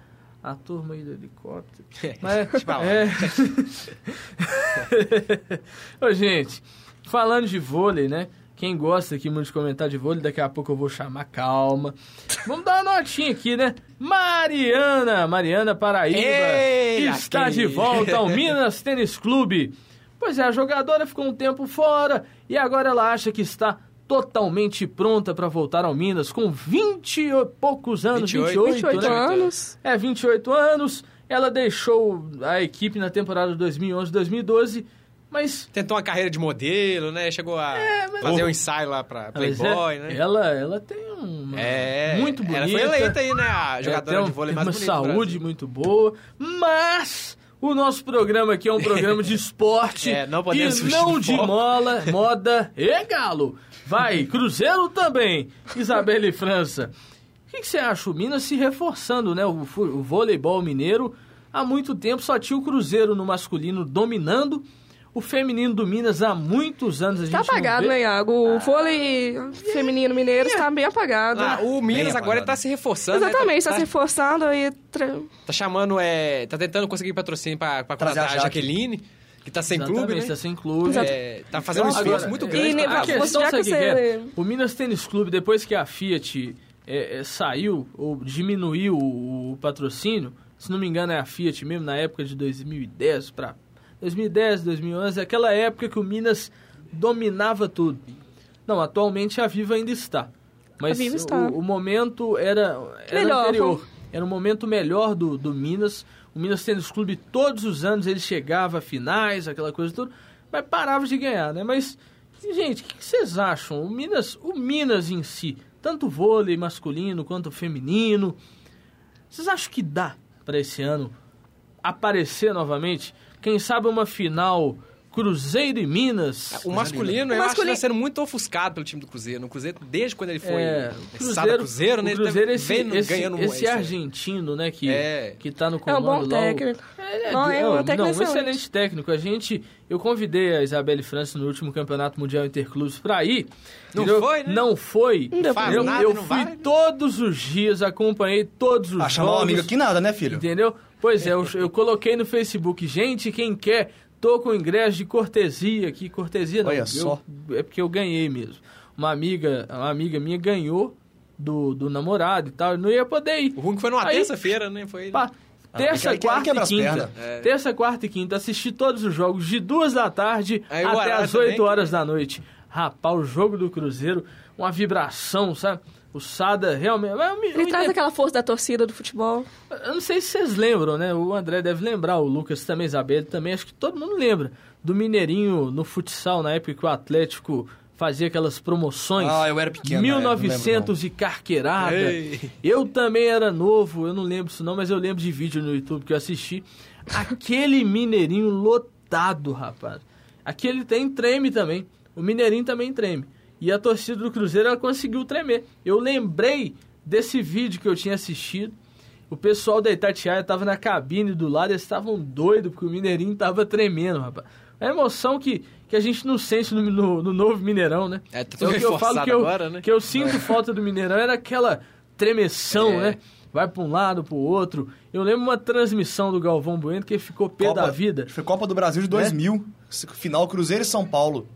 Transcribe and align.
A 0.43 0.55
turma 0.55 0.95
aí 0.95 1.03
do 1.03 1.13
helicóptero. 1.13 1.85
Mas, 2.21 2.49
Deixa 2.53 2.67
pra 2.67 2.79
lá. 2.79 2.85
é... 2.85 3.09
Ô, 6.01 6.13
gente, 6.13 6.63
falando 7.09 7.47
de 7.47 7.59
vôlei, 7.59 8.09
né? 8.09 8.29
Quem 8.55 8.77
gosta 8.77 9.15
aqui 9.15 9.31
muito 9.31 9.47
de 9.47 9.53
comentar 9.53 9.89
de 9.89 9.97
vôlei, 9.97 10.21
daqui 10.21 10.41
a 10.41 10.49
pouco 10.49 10.73
eu 10.73 10.77
vou 10.77 10.89
chamar, 10.89 11.25
calma. 11.27 11.95
Vamos 12.47 12.65
dar 12.65 12.83
uma 12.83 12.99
notinha 12.99 13.31
aqui, 13.31 13.57
né? 13.57 13.75
Mariana, 13.99 15.29
Mariana 15.29 15.75
Paraíba, 15.77 16.19
Ei, 16.19 17.09
está 17.09 17.47
aqui. 17.47 17.55
de 17.55 17.67
volta 17.67 18.17
ao 18.17 18.29
Minas 18.29 18.83
Tênis 18.83 19.17
Clube. 19.17 19.73
Pois 20.19 20.39
é, 20.39 20.43
a 20.43 20.51
jogadora 20.51 21.07
ficou 21.07 21.27
um 21.27 21.33
tempo 21.33 21.67
fora 21.69 22.25
e 22.49 22.57
agora 22.57 22.91
ela 22.91 23.13
acha 23.13 23.31
que 23.31 23.43
está 23.43 23.79
totalmente 24.09 24.87
pronta 24.87 25.35
para 25.35 25.47
voltar 25.47 25.85
ao 25.85 25.95
Minas 25.95 26.33
com 26.33 26.51
20 26.51 27.21
e 27.21 27.45
poucos 27.61 28.05
anos, 28.05 28.33
28, 28.33 28.65
28, 28.65 28.87
28 28.89 29.09
né? 29.09 29.17
anos. 29.17 29.79
É, 29.85 29.97
28 29.97 30.53
anos. 30.53 31.05
Ela 31.29 31.51
deixou 31.51 32.29
a 32.43 32.61
equipe 32.63 32.99
na 32.99 33.11
temporada 33.11 33.55
2011-2012, 33.55 34.87
mas 35.31 35.69
Tentou 35.73 35.97
uma 35.97 36.03
carreira 36.03 36.31
de 36.31 36.39
modelo, 36.39 37.13
né? 37.13 37.31
Chegou 37.31 37.59
a 37.59 37.75
mas- 38.13 38.23
fazer 38.23 38.45
um 38.45 38.49
ensaio 38.49 38.89
lá 38.91 39.05
pra 39.05 39.31
Playboy, 39.33 39.97
é- 39.97 39.99
né? 40.01 40.17
ela, 40.17 40.47
ela 40.49 40.81
tem 40.81 40.97
um 41.13 41.53
É, 41.57 42.17
muito 42.21 42.43
bonita. 42.43 42.61
Ela 42.65 42.69
foi 42.69 42.81
eleita 42.81 43.21
aí, 43.21 43.35
né? 43.35 43.43
A 43.49 43.81
É, 43.81 43.83
jogadora 43.83 44.17
tem 44.17 44.25
de 44.25 44.31
um- 44.31 44.35
vôlei 44.35 44.55
tem 44.55 44.65
mais 44.65 44.67
uma 44.69 44.73
bonita 44.97 45.09
do 45.09 45.13
saúde 45.15 45.39
muito 45.39 45.67
boa, 45.69 46.15
mas 46.39 47.37
o 47.61 47.75
nosso 47.75 48.05
programa 48.05 48.55
aqui 48.55 48.69
é 48.69 48.73
um 48.73 48.81
programa 48.81 49.23
de 49.23 49.35
esporte 49.35 50.11
É, 50.11 50.27
não 50.27 50.43
podemos 50.43 50.79
e 50.81 50.85
não 50.85 51.19
de 51.21 51.33
foco. 51.35 51.47
mola, 51.47 52.03
moda 52.11 52.73
e 52.77 53.05
galo. 53.05 53.59
Vai, 53.87 54.25
Cruzeiro 54.25 54.89
também. 54.91 55.49
Isabelle 55.77 56.31
França. 56.33 56.91
O 57.47 57.51
que, 57.51 57.61
que 57.61 57.67
você 57.67 57.79
acha? 57.79 58.11
O 58.11 58.15
Minas 58.15 58.43
se 58.43 58.55
reforçando, 58.57 59.35
né? 59.35 59.45
O, 59.47 59.51
o 59.77 60.03
voleibol 60.03 60.61
mineiro 60.63 61.15
há 61.51 61.65
muito 61.65 61.95
tempo 61.95 62.21
só 62.23 62.39
tinha 62.39 62.57
o 62.59 62.63
Cruzeiro 62.63 63.15
no 63.15 63.25
masculino 63.25 63.85
dominando. 63.87 64.63
O 65.19 65.21
feminino 65.21 65.75
do 65.75 65.87
Minas 65.87 66.23
há 66.23 66.35
muitos 66.35 67.03
anos 67.03 67.21
a 67.21 67.25
gente 67.25 67.33
Tá 67.33 67.41
apagado, 67.41 67.83
não 67.83 67.89
vê. 67.89 67.95
né, 67.97 68.01
Iago? 68.03 68.33
O 68.33 68.59
vôlei 68.61 69.37
feminino 69.73 70.15
mineiro 70.15 70.49
está 70.49 70.71
bem 70.71 70.85
apagado. 70.85 71.41
Ah, 71.43 71.59
o 71.63 71.83
Minas 71.83 72.05
Bem 72.05 72.11
agora 72.17 72.23
apagado. 72.41 72.47
tá 72.47 72.57
se 72.57 72.69
reforçando. 72.69 73.21
né? 73.21 73.29
Exatamente, 73.29 73.53
Tá, 73.55 73.59
está 73.59 73.73
se 73.75 73.81
reforçando 73.81 74.45
e... 74.53 74.71
tra- 74.91 75.19
tá 75.47 75.53
chamando, 75.53 75.99
é, 76.01 76.47
tá 76.47 76.57
tentando 76.57 76.87
conseguir 76.87 77.13
patrocínio 77.13 77.59
Trazer 77.59 77.85
contratar 77.85 78.19
a 78.19 78.25
a 78.25 78.29
Jaque. 78.29 78.43
Jaqueline, 78.43 79.03
que 79.45 79.51
tá 79.51 79.63
sem 79.63 79.77
Exatamente, 79.77 80.07
clube, 80.07 80.21
né? 80.21 80.27
tá 80.27 80.37
sem 80.37 80.55
clube. 80.55 80.99
É, 80.99 81.43
tá 81.51 81.61
fazendo 81.61 81.87
um 81.87 81.89
esforço 81.89 82.11
Agora, 82.15 82.29
muito 82.29 82.45
é, 82.47 82.49
grande. 82.49 82.69
e 82.69 82.85
pra 82.85 83.01
A 83.01 83.05
questão, 83.05 83.41
já 83.43 83.63
que 83.63 83.73
é? 83.75 84.21
O 84.37 84.45
Minas 84.45 84.75
Tênis 84.75 85.07
Clube, 85.07 85.31
depois 85.31 85.65
que 85.65 85.75
a 85.75 85.85
Fiat 85.87 86.55
é, 86.87 87.19
é, 87.19 87.25
saiu 87.25 87.89
ou 87.97 88.17
diminuiu 88.23 88.95
o, 88.97 89.53
o 89.53 89.57
patrocínio, 89.57 90.33
se 90.59 90.71
não 90.71 90.79
me 90.79 90.87
engano 90.87 91.13
é 91.13 91.19
a 91.19 91.25
Fiat 91.25 91.65
mesmo, 91.65 91.85
na 91.87 91.97
época 91.97 92.25
de 92.25 92.35
2010 92.37 93.31
para 93.31 93.55
2010, 94.01 94.63
2011, 94.65 95.21
aquela 95.21 95.53
época 95.53 95.89
que 95.89 95.99
o 95.99 96.03
Minas 96.05 96.51
dominava 96.93 97.69
tudo. 97.69 97.99
Não, 98.67 98.81
atualmente 98.81 99.41
a 99.41 99.47
Viva 99.47 99.75
ainda 99.75 99.91
está. 99.91 100.31
Mas 100.81 101.01
está. 101.01 101.37
O, 101.49 101.59
o 101.59 101.63
momento 101.63 102.39
era, 102.39 102.79
era 103.09 103.21
Melhor, 103.21 103.43
anterior. 103.49 103.77
vamos- 103.79 103.89
Era 104.13 104.25
um 104.25 104.29
momento 104.29 104.67
melhor 104.67 105.15
do, 105.15 105.37
do 105.37 105.53
Minas. 105.53 106.07
O 106.35 106.39
Minas 106.39 106.65
Tênis 106.65 106.91
Clube, 106.91 107.17
todos 107.17 107.65
os 107.65 107.85
anos, 107.85 108.07
ele 108.07 108.21
chegava 108.21 108.79
a 108.79 108.81
finais, 108.81 109.49
aquela 109.49 109.73
coisa 109.73 109.93
toda, 109.93 110.13
mas 110.53 110.65
parava 110.65 111.05
de 111.07 111.17
ganhar, 111.19 111.53
né? 111.53 111.65
Mas, 111.65 111.99
gente, 112.55 112.83
o 112.83 112.87
que 112.87 113.05
vocês 113.05 113.37
acham? 113.39 113.83
O 113.83 113.91
Minas, 113.91 114.39
o 114.41 114.55
Minas 114.57 115.11
em 115.11 115.23
si, 115.25 115.57
tanto 115.83 116.09
vôlei 116.09 116.57
masculino 116.57 117.25
quanto 117.25 117.51
feminino, 117.51 118.37
vocês 119.29 119.49
acham 119.49 119.73
que 119.73 119.83
dá 119.83 120.15
para 120.45 120.61
esse 120.61 120.81
ano 120.83 121.13
aparecer 121.83 122.55
novamente? 122.55 123.13
Quem 123.41 123.59
sabe 123.59 123.87
uma 123.89 124.05
final 124.07 124.77
Cruzeiro 125.11 125.81
e 125.81 125.87
Minas? 125.87 126.61
O 126.65 126.71
masculino, 126.71 127.33
O 127.33 127.35
eu 127.35 127.43
acho 127.43 127.55
que 127.55 127.61
masculino- 127.63 127.73
tá 127.75 127.81
sendo 127.81 127.95
muito 127.95 128.21
ofuscado 128.23 128.75
pelo 128.75 128.85
time 128.85 129.01
do 129.01 129.07
Cruzeiro. 129.09 129.41
No 129.41 129.49
Cruzeiro, 129.49 129.79
desde 129.91 130.15
quando 130.15 130.31
ele 130.31 130.39
foi 130.39 130.53
É, 130.63 130.93
é, 131.15 131.19
Sada 131.33 131.57
Cruzeiro, 131.57 132.03
né? 132.03 132.13
o 132.13 132.17
Cruzeiro 132.17 132.51
ele 132.51 132.55
esse, 132.57 132.69
tá 132.69 132.83
vendo, 132.83 132.95
esse, 132.95 133.09
ganhando 133.09 133.39
esse 133.41 133.55
esse- 133.65 133.67
argentino, 133.67 134.55
né, 134.55 134.71
que, 134.71 134.89
É. 134.89 135.35
que 135.39 135.51
tá 135.51 135.71
no 135.71 135.77
É 135.77 135.79
um 135.79 135.83
comando 135.83 136.03
bom 136.05 136.11
lá. 136.19 136.25
o- 136.25 136.29
técnico. 136.29 136.81
É, 136.99 137.33
Não, 137.33 137.51
é 137.51 137.69
um 137.69 137.75
não, 137.77 137.85
técnico 137.85 138.09
um 138.19 138.23
excelente. 138.23 138.71
técnico. 138.71 139.11
A 139.11 139.17
gente, 139.17 139.65
eu 139.91 139.99
convidei 139.99 140.55
a 140.57 140.63
Isabelle 140.63 141.03
França 141.03 141.37
no 141.39 141.47
último 141.47 141.73
Campeonato 141.73 142.21
Mundial 142.21 142.45
Interclubes 142.47 142.99
pra 143.01 143.25
ir. 143.25 143.47
Não 143.95 144.05
entendeu? 144.05 144.21
foi, 144.21 144.43
né? 144.45 144.53
Não 144.55 144.77
foi. 144.77 145.31
Não 145.33 145.39
ir. 145.39 145.83
Nada, 145.85 146.03
eu 146.05 146.15
não 146.15 146.23
fui 146.23 146.45
vai. 146.45 146.57
todos 146.59 147.19
os 147.21 147.37
dias, 147.39 147.83
acompanhei 147.83 148.45
todos 148.45 148.93
os 148.93 149.01
Ah, 149.01 149.09
chamar 149.09 149.29
um 149.29 149.33
jogos. 149.33 149.43
amigo 149.45 149.61
aqui 149.63 149.77
nada, 149.77 150.01
né, 150.01 150.13
filho? 150.13 150.37
Entendeu? 150.37 150.77
Pois 151.01 151.27
é, 151.27 151.33
eu, 151.33 151.47
eu 151.55 151.71
coloquei 151.71 152.17
no 152.17 152.25
Facebook, 152.27 152.87
gente, 152.87 153.31
quem 153.31 153.55
quer, 153.55 153.93
tô 154.21 154.41
com 154.41 154.55
ingresso 154.55 154.97
de 154.99 155.05
cortesia 155.05 155.89
aqui, 155.89 156.09
cortesia 156.09 156.63
não. 156.63 156.71
Olha 156.71 156.79
eu- 156.81 156.87
só. 156.87 157.21
É 157.51 157.63
porque 157.63 157.81
eu 157.81 157.89
ganhei 157.89 158.29
mesmo. 158.29 158.57
Uma 158.97 159.13
amiga, 159.13 159.67
uma 159.71 159.91
amiga 159.91 160.19
minha 160.19 160.37
ganhou 160.37 160.97
do, 161.39 161.73
do 161.75 161.89
namorado 161.89 162.49
e 162.49 162.53
tal, 162.53 162.73
eu 162.73 162.79
não 162.79 162.91
ia 162.91 163.05
poder 163.05 163.39
ir. 163.41 163.55
O 163.57 163.61
ruim 163.61 163.77
que 163.77 163.81
foi 163.81 163.91
numa 163.91 164.05
terça-feira, 164.07 164.69
né? 164.69 164.87
Foi... 164.89 165.11
Pá, 165.11 165.31
terça, 165.77 166.11
aí 166.11 166.19
que- 166.19 166.27
aí 166.29 166.43
quarta 166.43 166.51
e 166.65 166.67
quinta. 166.67 167.11
É. 167.17 167.41
Terça, 167.41 167.73
quarta 167.73 168.07
e 168.07 168.09
quinta, 168.09 168.35
assisti 168.37 168.73
todos 168.73 169.05
os 169.05 169.15
jogos 169.15 169.47
de 169.47 169.61
duas 169.61 169.93
da 169.93 170.11
tarde 170.11 170.65
Aí 170.69 170.85
até 170.85 171.13
as 171.13 171.33
8 171.33 171.51
também. 171.51 171.61
horas 171.61 171.91
da 171.93 172.05
noite. 172.05 172.43
Rapaz, 172.69 173.17
o 173.17 173.25
jogo 173.25 173.57
do 173.57 173.71
Cruzeiro, 173.71 174.25
uma 174.57 174.71
vibração, 174.71 175.55
sabe? 175.55 175.81
O 176.13 176.21
Sada 176.21 176.75
realmente. 176.77 177.15
Ele 177.55 177.67
traz 177.67 177.89
aquela 177.89 178.11
força 178.11 178.35
da 178.35 178.43
torcida 178.43 178.87
do 178.87 178.93
futebol. 178.93 179.45
eu 179.71 179.95
não 179.95 180.01
sei 180.01 180.21
se 180.21 180.29
vocês 180.29 180.57
lembram, 180.57 180.97
né? 180.99 181.15
O 181.15 181.35
André 181.35 181.63
deve 181.63 181.85
lembrar, 181.85 182.19
o 182.19 182.27
Lucas 182.27 182.65
também, 182.65 182.87
Isabel 182.87 183.25
também, 183.25 183.53
acho 183.53 183.67
que 183.67 183.75
todo 183.75 183.99
mundo 183.99 184.17
lembra 184.17 184.53
do 184.83 184.95
Mineirinho 184.95 185.71
no 185.71 185.85
futsal, 185.85 186.43
na 186.43 186.53
época 186.53 186.75
que 186.75 186.85
o 186.85 186.89
Atlético 186.89 187.69
fazia 187.97 188.29
aquelas 188.29 188.61
promoções. 188.61 189.29
Ah, 189.29 189.49
eu 189.49 189.59
era 189.59 189.71
pequeno, 189.71 190.01
né? 190.01 190.09
1900 190.09 191.05
e 191.05 191.11
carqueirada. 191.11 191.95
Ei. 191.97 192.51
Eu 192.63 192.87
também 192.87 193.27
era 193.27 193.51
novo, 193.51 194.07
eu 194.07 194.15
não 194.15 194.23
lembro 194.23 194.53
isso 194.53 194.63
não, 194.63 194.77
mas 194.77 194.89
eu 194.89 194.97
lembro 194.97 195.23
de 195.23 195.33
vídeo 195.33 195.61
no 195.63 195.75
YouTube 195.75 196.05
que 196.05 196.13
eu 196.13 196.17
assisti. 196.17 196.63
Aquele 197.13 197.85
Mineirinho 197.85 198.49
lotado, 198.49 199.53
rapaz. 199.53 200.01
Aquele 200.45 200.85
tem 200.85 201.11
treme 201.11 201.51
também. 201.51 201.87
O 202.19 202.23
Mineirinho 202.23 202.65
também 202.65 202.93
treme. 202.93 203.25
E 203.61 203.71
a 203.73 203.79
torcida 203.79 204.17
do 204.23 204.31
Cruzeiro 204.31 204.69
ela 204.69 204.77
conseguiu 204.77 205.25
tremer. 205.25 205.65
Eu 205.85 205.99
lembrei 205.99 206.75
desse 207.05 207.41
vídeo 207.43 207.81
que 207.81 207.89
eu 207.89 207.95
tinha 207.95 208.15
assistido. 208.15 208.73
O 209.31 209.37
pessoal 209.37 209.81
da 209.81 209.91
Itatiaia 209.91 210.43
tava 210.43 210.65
na 210.65 210.77
cabine 210.77 211.35
do 211.35 211.49
lado, 211.49 211.71
eles 211.73 211.83
estavam 211.83 212.19
doidos 212.19 212.73
porque 212.73 212.87
o 212.87 212.91
Mineirinho 212.91 213.35
tava 213.37 213.65
tremendo, 213.67 214.21
rapaz. 214.21 214.47
É 214.81 214.87
uma 214.87 215.01
emoção 215.03 215.39
que, 215.39 215.65
que 215.89 215.97
a 215.97 216.01
gente 216.01 216.27
não 216.27 216.39
sente 216.39 216.73
no, 216.75 216.83
no- 216.83 217.23
no 217.23 217.33
novo 217.33 217.63
Mineirão, 217.63 218.09
né? 218.09 218.21
É, 218.33 218.45
tá 218.45 218.57
tudo 218.59 218.71
o 218.71 218.75
que 218.79 218.85
eu 218.85 218.99
falo 218.99 219.23
que 219.25 219.31
eu, 219.33 219.41
agora, 219.41 219.69
né? 219.71 219.81
que 219.81 219.91
eu 219.91 220.01
sinto 220.01 220.39
falta 220.39 220.73
do 220.73 220.81
Mineirão 220.81 221.17
era 221.17 221.33
aquela 221.35 221.81
tremeção, 222.17 222.91
É. 222.93 223.01
né? 223.01 223.19
Vai 223.53 223.67
pra 223.67 223.83
um 223.83 223.91
lado, 223.91 224.23
pro 224.23 224.37
outro. 224.37 224.89
Eu 225.13 225.23
lembro 225.23 225.41
uma 225.43 225.57
transmissão 225.57 226.31
do 226.31 226.39
Galvão 226.39 226.79
Bueno 226.79 227.05
que 227.05 227.15
ele 227.15 227.23
ficou 227.23 227.49
pé 227.49 227.73
da 227.73 227.91
vida. 227.91 228.27
Foi 228.29 228.45
Copa 228.45 228.67
do 228.67 228.75
Brasil 228.75 229.03
de 229.03 229.09
2000. 229.09 229.65
Final 230.13 230.47
Cruzeiro 230.47 230.83
e 230.83 230.87
São 230.87 231.07
Paulo. 231.07 231.49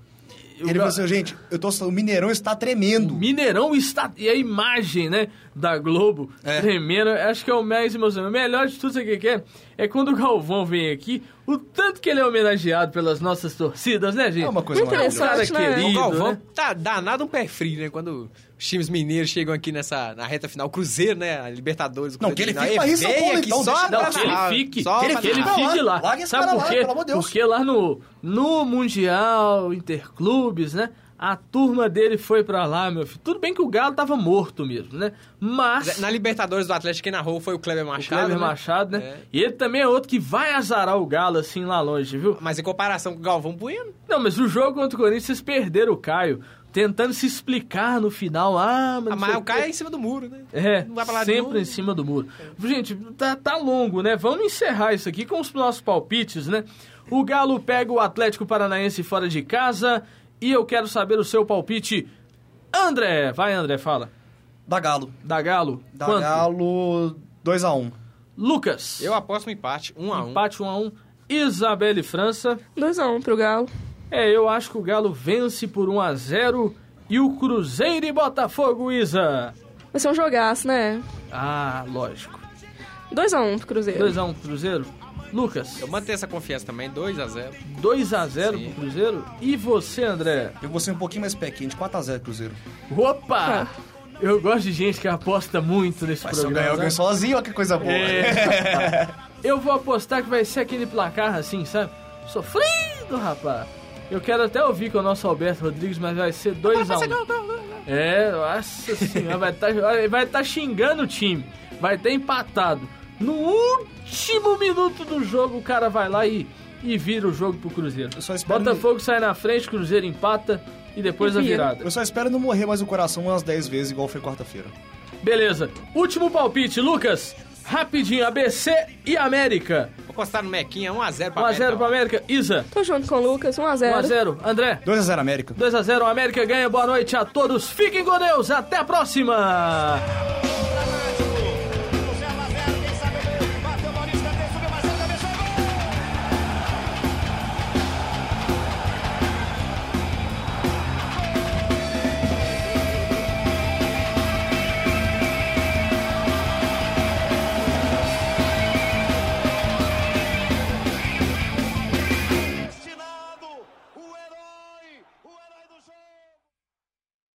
O 0.65 0.69
Ele 0.69 0.79
falou 0.79 0.89
assim, 0.89 1.07
gente, 1.07 1.37
eu 1.51 1.59
tô, 1.59 1.69
o 1.69 1.91
Mineirão 1.91 2.31
está 2.31 2.53
O 2.53 2.57
tremendo. 2.57 3.15
Mineirão 3.15 3.75
está. 3.75 4.11
E 4.17 4.29
a 4.29 4.35
imagem, 4.35 5.11
né? 5.11 5.29
Da 5.55 5.77
Globo 5.79 6.31
É. 6.43 6.61
tremendo. 6.61 7.11
Acho 7.11 7.45
que 7.45 7.51
é 7.51 7.55
o 7.55 7.63
mais 7.63 7.95
emocionante. 7.95 8.31
O 8.31 8.33
melhor 8.33 8.67
de 8.67 8.79
tudo, 8.79 8.93
sabe 8.93 9.05
o 9.07 9.09
que 9.09 9.19
que 9.19 9.29
é? 9.29 9.43
É 9.77 9.89
quando 9.89 10.09
o 10.11 10.17
Galvão 10.17 10.65
vem 10.67 10.91
aqui, 10.91 11.23
o 11.47 11.57
tanto 11.59 12.01
que 12.01 12.11
ele 12.11 12.21
é 12.21 12.25
homenageado 12.27 12.93
pelas 12.93 13.21
nossas 13.21 13.55
torcidas, 13.55 14.15
né, 14.15 14.31
gente? 14.31 14.45
É 14.45 14.49
uma 14.49 14.63
coisa 14.63 14.83
Muito 14.83 14.95
maravilhosa. 14.95 15.25
cara 15.27 15.43
interessante, 15.45 15.61
né? 15.61 15.75
querido. 15.75 15.89
O 15.99 16.01
Galvão 16.01 16.33
né? 16.33 16.39
tá 16.55 16.73
danado 16.73 17.25
um 17.25 17.27
pé 17.29 17.47
frio, 17.49 17.81
né? 17.81 17.91
Quando 17.91 18.31
os 18.59 18.67
times 18.69 18.89
mineiros 18.89 19.31
chegam 19.31 19.53
aqui 19.55 19.73
nessa 19.73 20.15
na 20.15 20.27
reta 20.27 20.49
final, 20.49 20.67
o 20.67 20.71
Cruzeiro, 20.71 21.19
né? 21.19 21.41
A 21.41 21.51
Libertadores. 21.51 22.15
o 22.17 22.19
Não, 22.21 22.33
que 22.35 22.43
ele 22.43 22.55
fique 22.55 22.75
pra 22.75 22.85
é 22.85 22.87
Rio 22.87 22.97
São 22.99 23.13
Paulo, 23.13 23.37
aqui 23.39 23.47
então, 23.47 23.65
só 23.65 23.89
pra 23.89 23.91
Não, 24.03 24.11
que 24.11 24.21
ele 24.21 24.37
fique, 24.65 24.83
só 24.83 24.99
que 25.01 25.05
pra 25.07 25.13
ele, 25.13 25.21
que 25.21 25.29
ele 25.29 25.43
pra 25.43 25.57
lá. 25.57 25.69
fique 25.71 25.83
lá. 25.83 26.19
Esse 26.19 26.27
Sabe 26.27 26.45
cara 26.45 26.57
por 26.57 26.63
lá, 26.65 26.71
quê? 26.71 26.77
pelo 26.81 26.93
amor 26.93 27.05
de 27.05 27.13
Deus. 27.13 27.25
Porque 27.25 27.45
lá 27.45 27.65
no, 27.65 28.01
no 28.23 28.65
Mundial 28.65 29.73
Interclubes, 29.73 30.75
né? 30.75 30.91
A 31.23 31.37
turma 31.37 31.89
dele 31.89 32.19
foi 32.19 32.43
pra 32.43 32.67
lá, 32.67 32.91
meu 32.91 33.07
filho. 33.07 33.21
Tudo 33.23 33.39
bem 33.39 33.55
que 33.55 33.63
o 33.63 33.69
Galo 33.69 33.95
tava 33.95 34.17
morto 34.17 34.67
mesmo, 34.67 34.99
né? 34.99 35.13
Mas... 35.39 36.01
Na 36.01 36.11
Libertadores 36.11 36.67
do 36.67 36.73
Atlético, 36.73 37.05
quem 37.05 37.13
narrou 37.13 37.41
foi 37.41 37.55
o 37.55 37.61
Kleber 37.61 37.85
O 37.85 37.87
Machado. 37.87 38.09
Kleber 38.09 38.41
né? 38.41 38.45
Machado, 38.45 38.99
né? 38.99 39.05
É. 39.05 39.17
E 39.33 39.41
ele 39.41 39.53
também 39.53 39.83
é 39.83 39.87
outro 39.87 40.09
que 40.09 40.19
vai 40.19 40.53
azarar 40.53 40.99
o 40.99 41.07
Galo, 41.07 41.39
assim, 41.39 41.65
lá 41.65 41.81
longe, 41.81 42.19
viu? 42.19 42.37
Mas 42.41 42.59
em 42.59 42.65
comparação 42.65 43.13
com 43.13 43.21
o 43.21 43.23
Galvão 43.23 43.55
Bueno, 43.55 43.93
Não, 44.09 44.19
mas 44.19 44.37
o 44.37 44.49
jogo 44.49 44.75
contra 44.75 44.97
o 44.97 45.01
Corinthians, 45.01 45.23
vocês 45.23 45.41
perderam 45.41 45.93
o 45.93 45.97
Caio. 45.97 46.41
Tentando 46.73 47.13
se 47.13 47.27
explicar 47.27 48.01
no 48.01 48.11
final. 48.11 48.59
Ah, 48.59 48.99
mas. 49.01 49.07
a 49.07 49.11
não 49.11 49.17
mas 49.17 49.37
o 49.37 49.43
Caio 49.43 49.63
é 49.63 49.69
em 49.69 49.73
cima 49.73 49.91
do 49.91 50.01
muro, 50.01 50.29
né? 50.29 50.41
É, 50.53 50.87
sempre 51.25 51.61
em 51.61 51.65
cima 51.65 51.95
do 51.95 52.05
muro. 52.05 52.27
Gente, 52.59 52.97
tá, 53.17 53.37
tá 53.37 53.57
longo, 53.59 54.03
né? 54.03 54.17
Vamos 54.17 54.47
encerrar 54.47 54.93
isso 54.93 55.09
aqui 55.09 55.25
com 55.25 55.39
os 55.39 55.53
nossos 55.53 55.81
palpites, 55.81 56.49
né? 56.49 56.65
O 57.11 57.23
Galo 57.25 57.61
pega 57.61 57.93
o 57.93 58.01
Atlético 58.01 58.47
Paranaense 58.47 59.03
fora 59.03 59.29
de 59.29 59.43
casa 59.43 60.03
e 60.43 60.51
eu 60.51 60.67
quero 60.67 60.89
saber 60.89 61.19
o 61.21 61.25
seu 61.25 61.47
palpite. 61.47 62.09
André, 62.75 63.33
vai 63.33 63.53
André, 63.53 63.79
fala. 63.79 64.11
Da 64.67 64.81
Galo. 64.81 65.13
Da 65.23 65.41
Galo. 65.41 65.85
Da 65.95 66.07
Quanto? 66.07 66.21
Galo 66.21 67.17
2x1. 67.45 67.93
Lucas. 68.37 69.01
Eu 69.01 69.15
aposto 69.15 69.47
um 69.47 69.51
empate, 69.51 69.95
um 69.97 70.13
a 70.13 70.25
um. 70.25 70.31
Empate 70.31 70.61
1 70.61 70.69
a 70.69 70.77
1 70.79 70.93
Isabelle 71.29 72.03
França. 72.03 72.59
2x1 72.77 73.23
pro 73.23 73.37
Galo. 73.37 73.69
É, 74.11 74.29
eu 74.35 74.49
acho 74.49 74.71
que 74.71 74.79
o 74.79 74.83
Galo 74.83 75.13
vence 75.13 75.69
por 75.69 75.89
1 75.89 76.01
a 76.01 76.15
0 76.15 76.75
e 77.09 77.21
o 77.21 77.37
Cruzeiro 77.37 78.05
e 78.05 78.13
Botafogo, 78.13 78.91
Isa. 78.91 79.55
Vai 79.93 80.01
ser 80.01 80.09
um 80.09 80.15
jogaço, 80.15 80.67
né? 80.67 81.01
Ah, 81.31 81.85
lógico. 81.89 82.39
2x1 83.15 83.59
pro 83.59 83.67
Cruzeiro. 83.69 84.01
2 84.01 84.19
a 84.19 84.25
1 84.25 84.35
pro 84.35 84.43
Cruzeiro. 84.49 84.87
Lucas, 85.33 85.81
Eu 85.81 85.89
mantenho 85.89 86.15
essa 86.15 86.27
confiança 86.27 86.67
também, 86.67 86.91
2 86.91 87.19
a 87.19 87.27
0 87.27 87.51
2 87.81 88.13
a 88.15 88.27
0 88.27 88.59
Sim. 88.59 88.65
pro 88.65 88.83
Cruzeiro. 88.83 89.25
E 89.41 89.57
você, 89.57 90.05
André? 90.05 90.53
Eu 90.63 90.69
vou 90.69 90.79
ser 90.79 90.93
um 90.93 90.97
pouquinho 90.99 91.23
mais 91.23 91.35
pé 91.35 91.51
quente, 91.51 91.75
4x0 91.77 92.21
Cruzeiro. 92.21 92.55
Opa! 92.97 93.67
Eu 94.21 94.41
gosto 94.41 94.63
de 94.63 94.73
gente 94.73 95.01
que 95.01 95.09
aposta 95.09 95.61
muito 95.61 96.07
nesse 96.07 96.23
Mas 96.25 96.37
se 96.37 96.41
eu 96.41 96.45
programa. 96.45 96.63
ganhar, 96.67 96.75
eu 96.75 96.79
ganho 96.79 96.91
sabe? 96.93 97.09
sozinho, 97.09 97.37
olha 97.37 97.45
que 97.45 97.53
coisa 97.53 97.77
boa. 97.77 97.91
É. 97.91 99.09
eu 99.43 99.59
vou 99.59 99.73
apostar 99.73 100.23
que 100.23 100.29
vai 100.29 100.45
ser 100.45 100.61
aquele 100.61 100.87
placar 100.87 101.35
assim, 101.35 101.65
sabe? 101.65 101.91
Sofrido, 102.29 103.17
rapaz. 103.17 103.67
Eu 104.11 104.21
quero 104.21 104.45
até 104.45 104.65
ouvir 104.65 104.93
com 104.93 104.99
o 104.99 105.03
nosso 105.03 105.27
Alberto 105.27 105.65
Rodrigues, 105.65 105.99
mas 105.99 106.17
vai 106.17 106.31
ser 106.33 106.55
2x1. 106.55 107.11
É, 107.87 108.31
nossa 108.31 108.95
senhora, 108.95 109.39
vai 109.39 109.51
estar 109.51 109.73
vai 110.09 110.27
tá 110.27 110.45
xingando 110.45 111.03
o 111.03 111.07
time. 111.07 111.45
Vai 111.81 111.99
ter 111.99 112.13
empatado. 112.13 112.89
No 113.23 113.33
último 113.33 114.59
minuto 114.59 115.05
do 115.05 115.23
jogo, 115.25 115.59
o 115.59 115.63
cara 115.63 115.89
vai 115.89 116.09
lá 116.09 116.27
e, 116.27 116.47
e 116.83 116.99
vira 116.99 117.27
o 117.29 117.33
jogo 117.33 117.57
pro 117.59 117.71
Cruzeiro. 117.71 118.11
Eu 118.17 118.23
só 118.23 118.35
espero 118.35 118.59
Botafogo 118.63 119.01
sai 119.01 119.21
na 119.21 119.35
frente, 119.35 119.69
Cruzeiro 119.69 120.05
empata 120.07 120.63
e 120.97 121.01
depois 121.03 121.35
E 121.35 121.39
a 121.39 121.41
vira. 121.41 121.57
virada. 121.57 121.85
Eu 121.85 121.91
só 121.91 122.03
espero 122.03 122.29
não 122.29 122.39
morrer 122.39 122.67
mais 122.67 122.83
o 122.83 122.87
coração 122.87 123.25
umas 123.25 123.43
10 123.43 123.69
vezes, 123.69 123.93
igual 123.93 124.09
foi 124.09 124.21
quarta-feira. 124.21 124.67
Beleza. 125.23 125.71
Último 125.95 126.31
palpite, 126.31 126.81
Lucas. 126.81 127.35
Rapidinho, 127.65 128.27
ABC 128.27 128.75
e 129.07 129.17
América. 129.17 129.89
apostar 130.09 130.43
no 130.43 130.51
Mequinha, 130.51 130.93
1x0 130.93 131.31
pra 131.31 131.45
1x0 131.45 131.77
pro 131.77 131.85
América. 131.87 132.23
Isa, 132.29 132.67
Tô 132.75 132.83
junto 132.83 133.07
com 133.07 133.15
o 133.15 133.21
Lucas, 133.33 133.57
1x0. 133.57 134.03
1x0. 134.03 134.37
André, 134.45 134.81
2x0 134.85 135.19
América. 135.21 135.55
2x0. 135.55 136.03
América 136.11 136.45
ganha. 136.45 136.69
Boa 136.69 136.89
noite 136.89 137.15
a 137.17 137.25
todos. 137.25 137.71
Fiquem 137.71 138.05
com 138.05 138.19
Deus. 138.19 138.51
Até 138.51 138.79
a 138.79 138.85
próxima. 138.85 140.01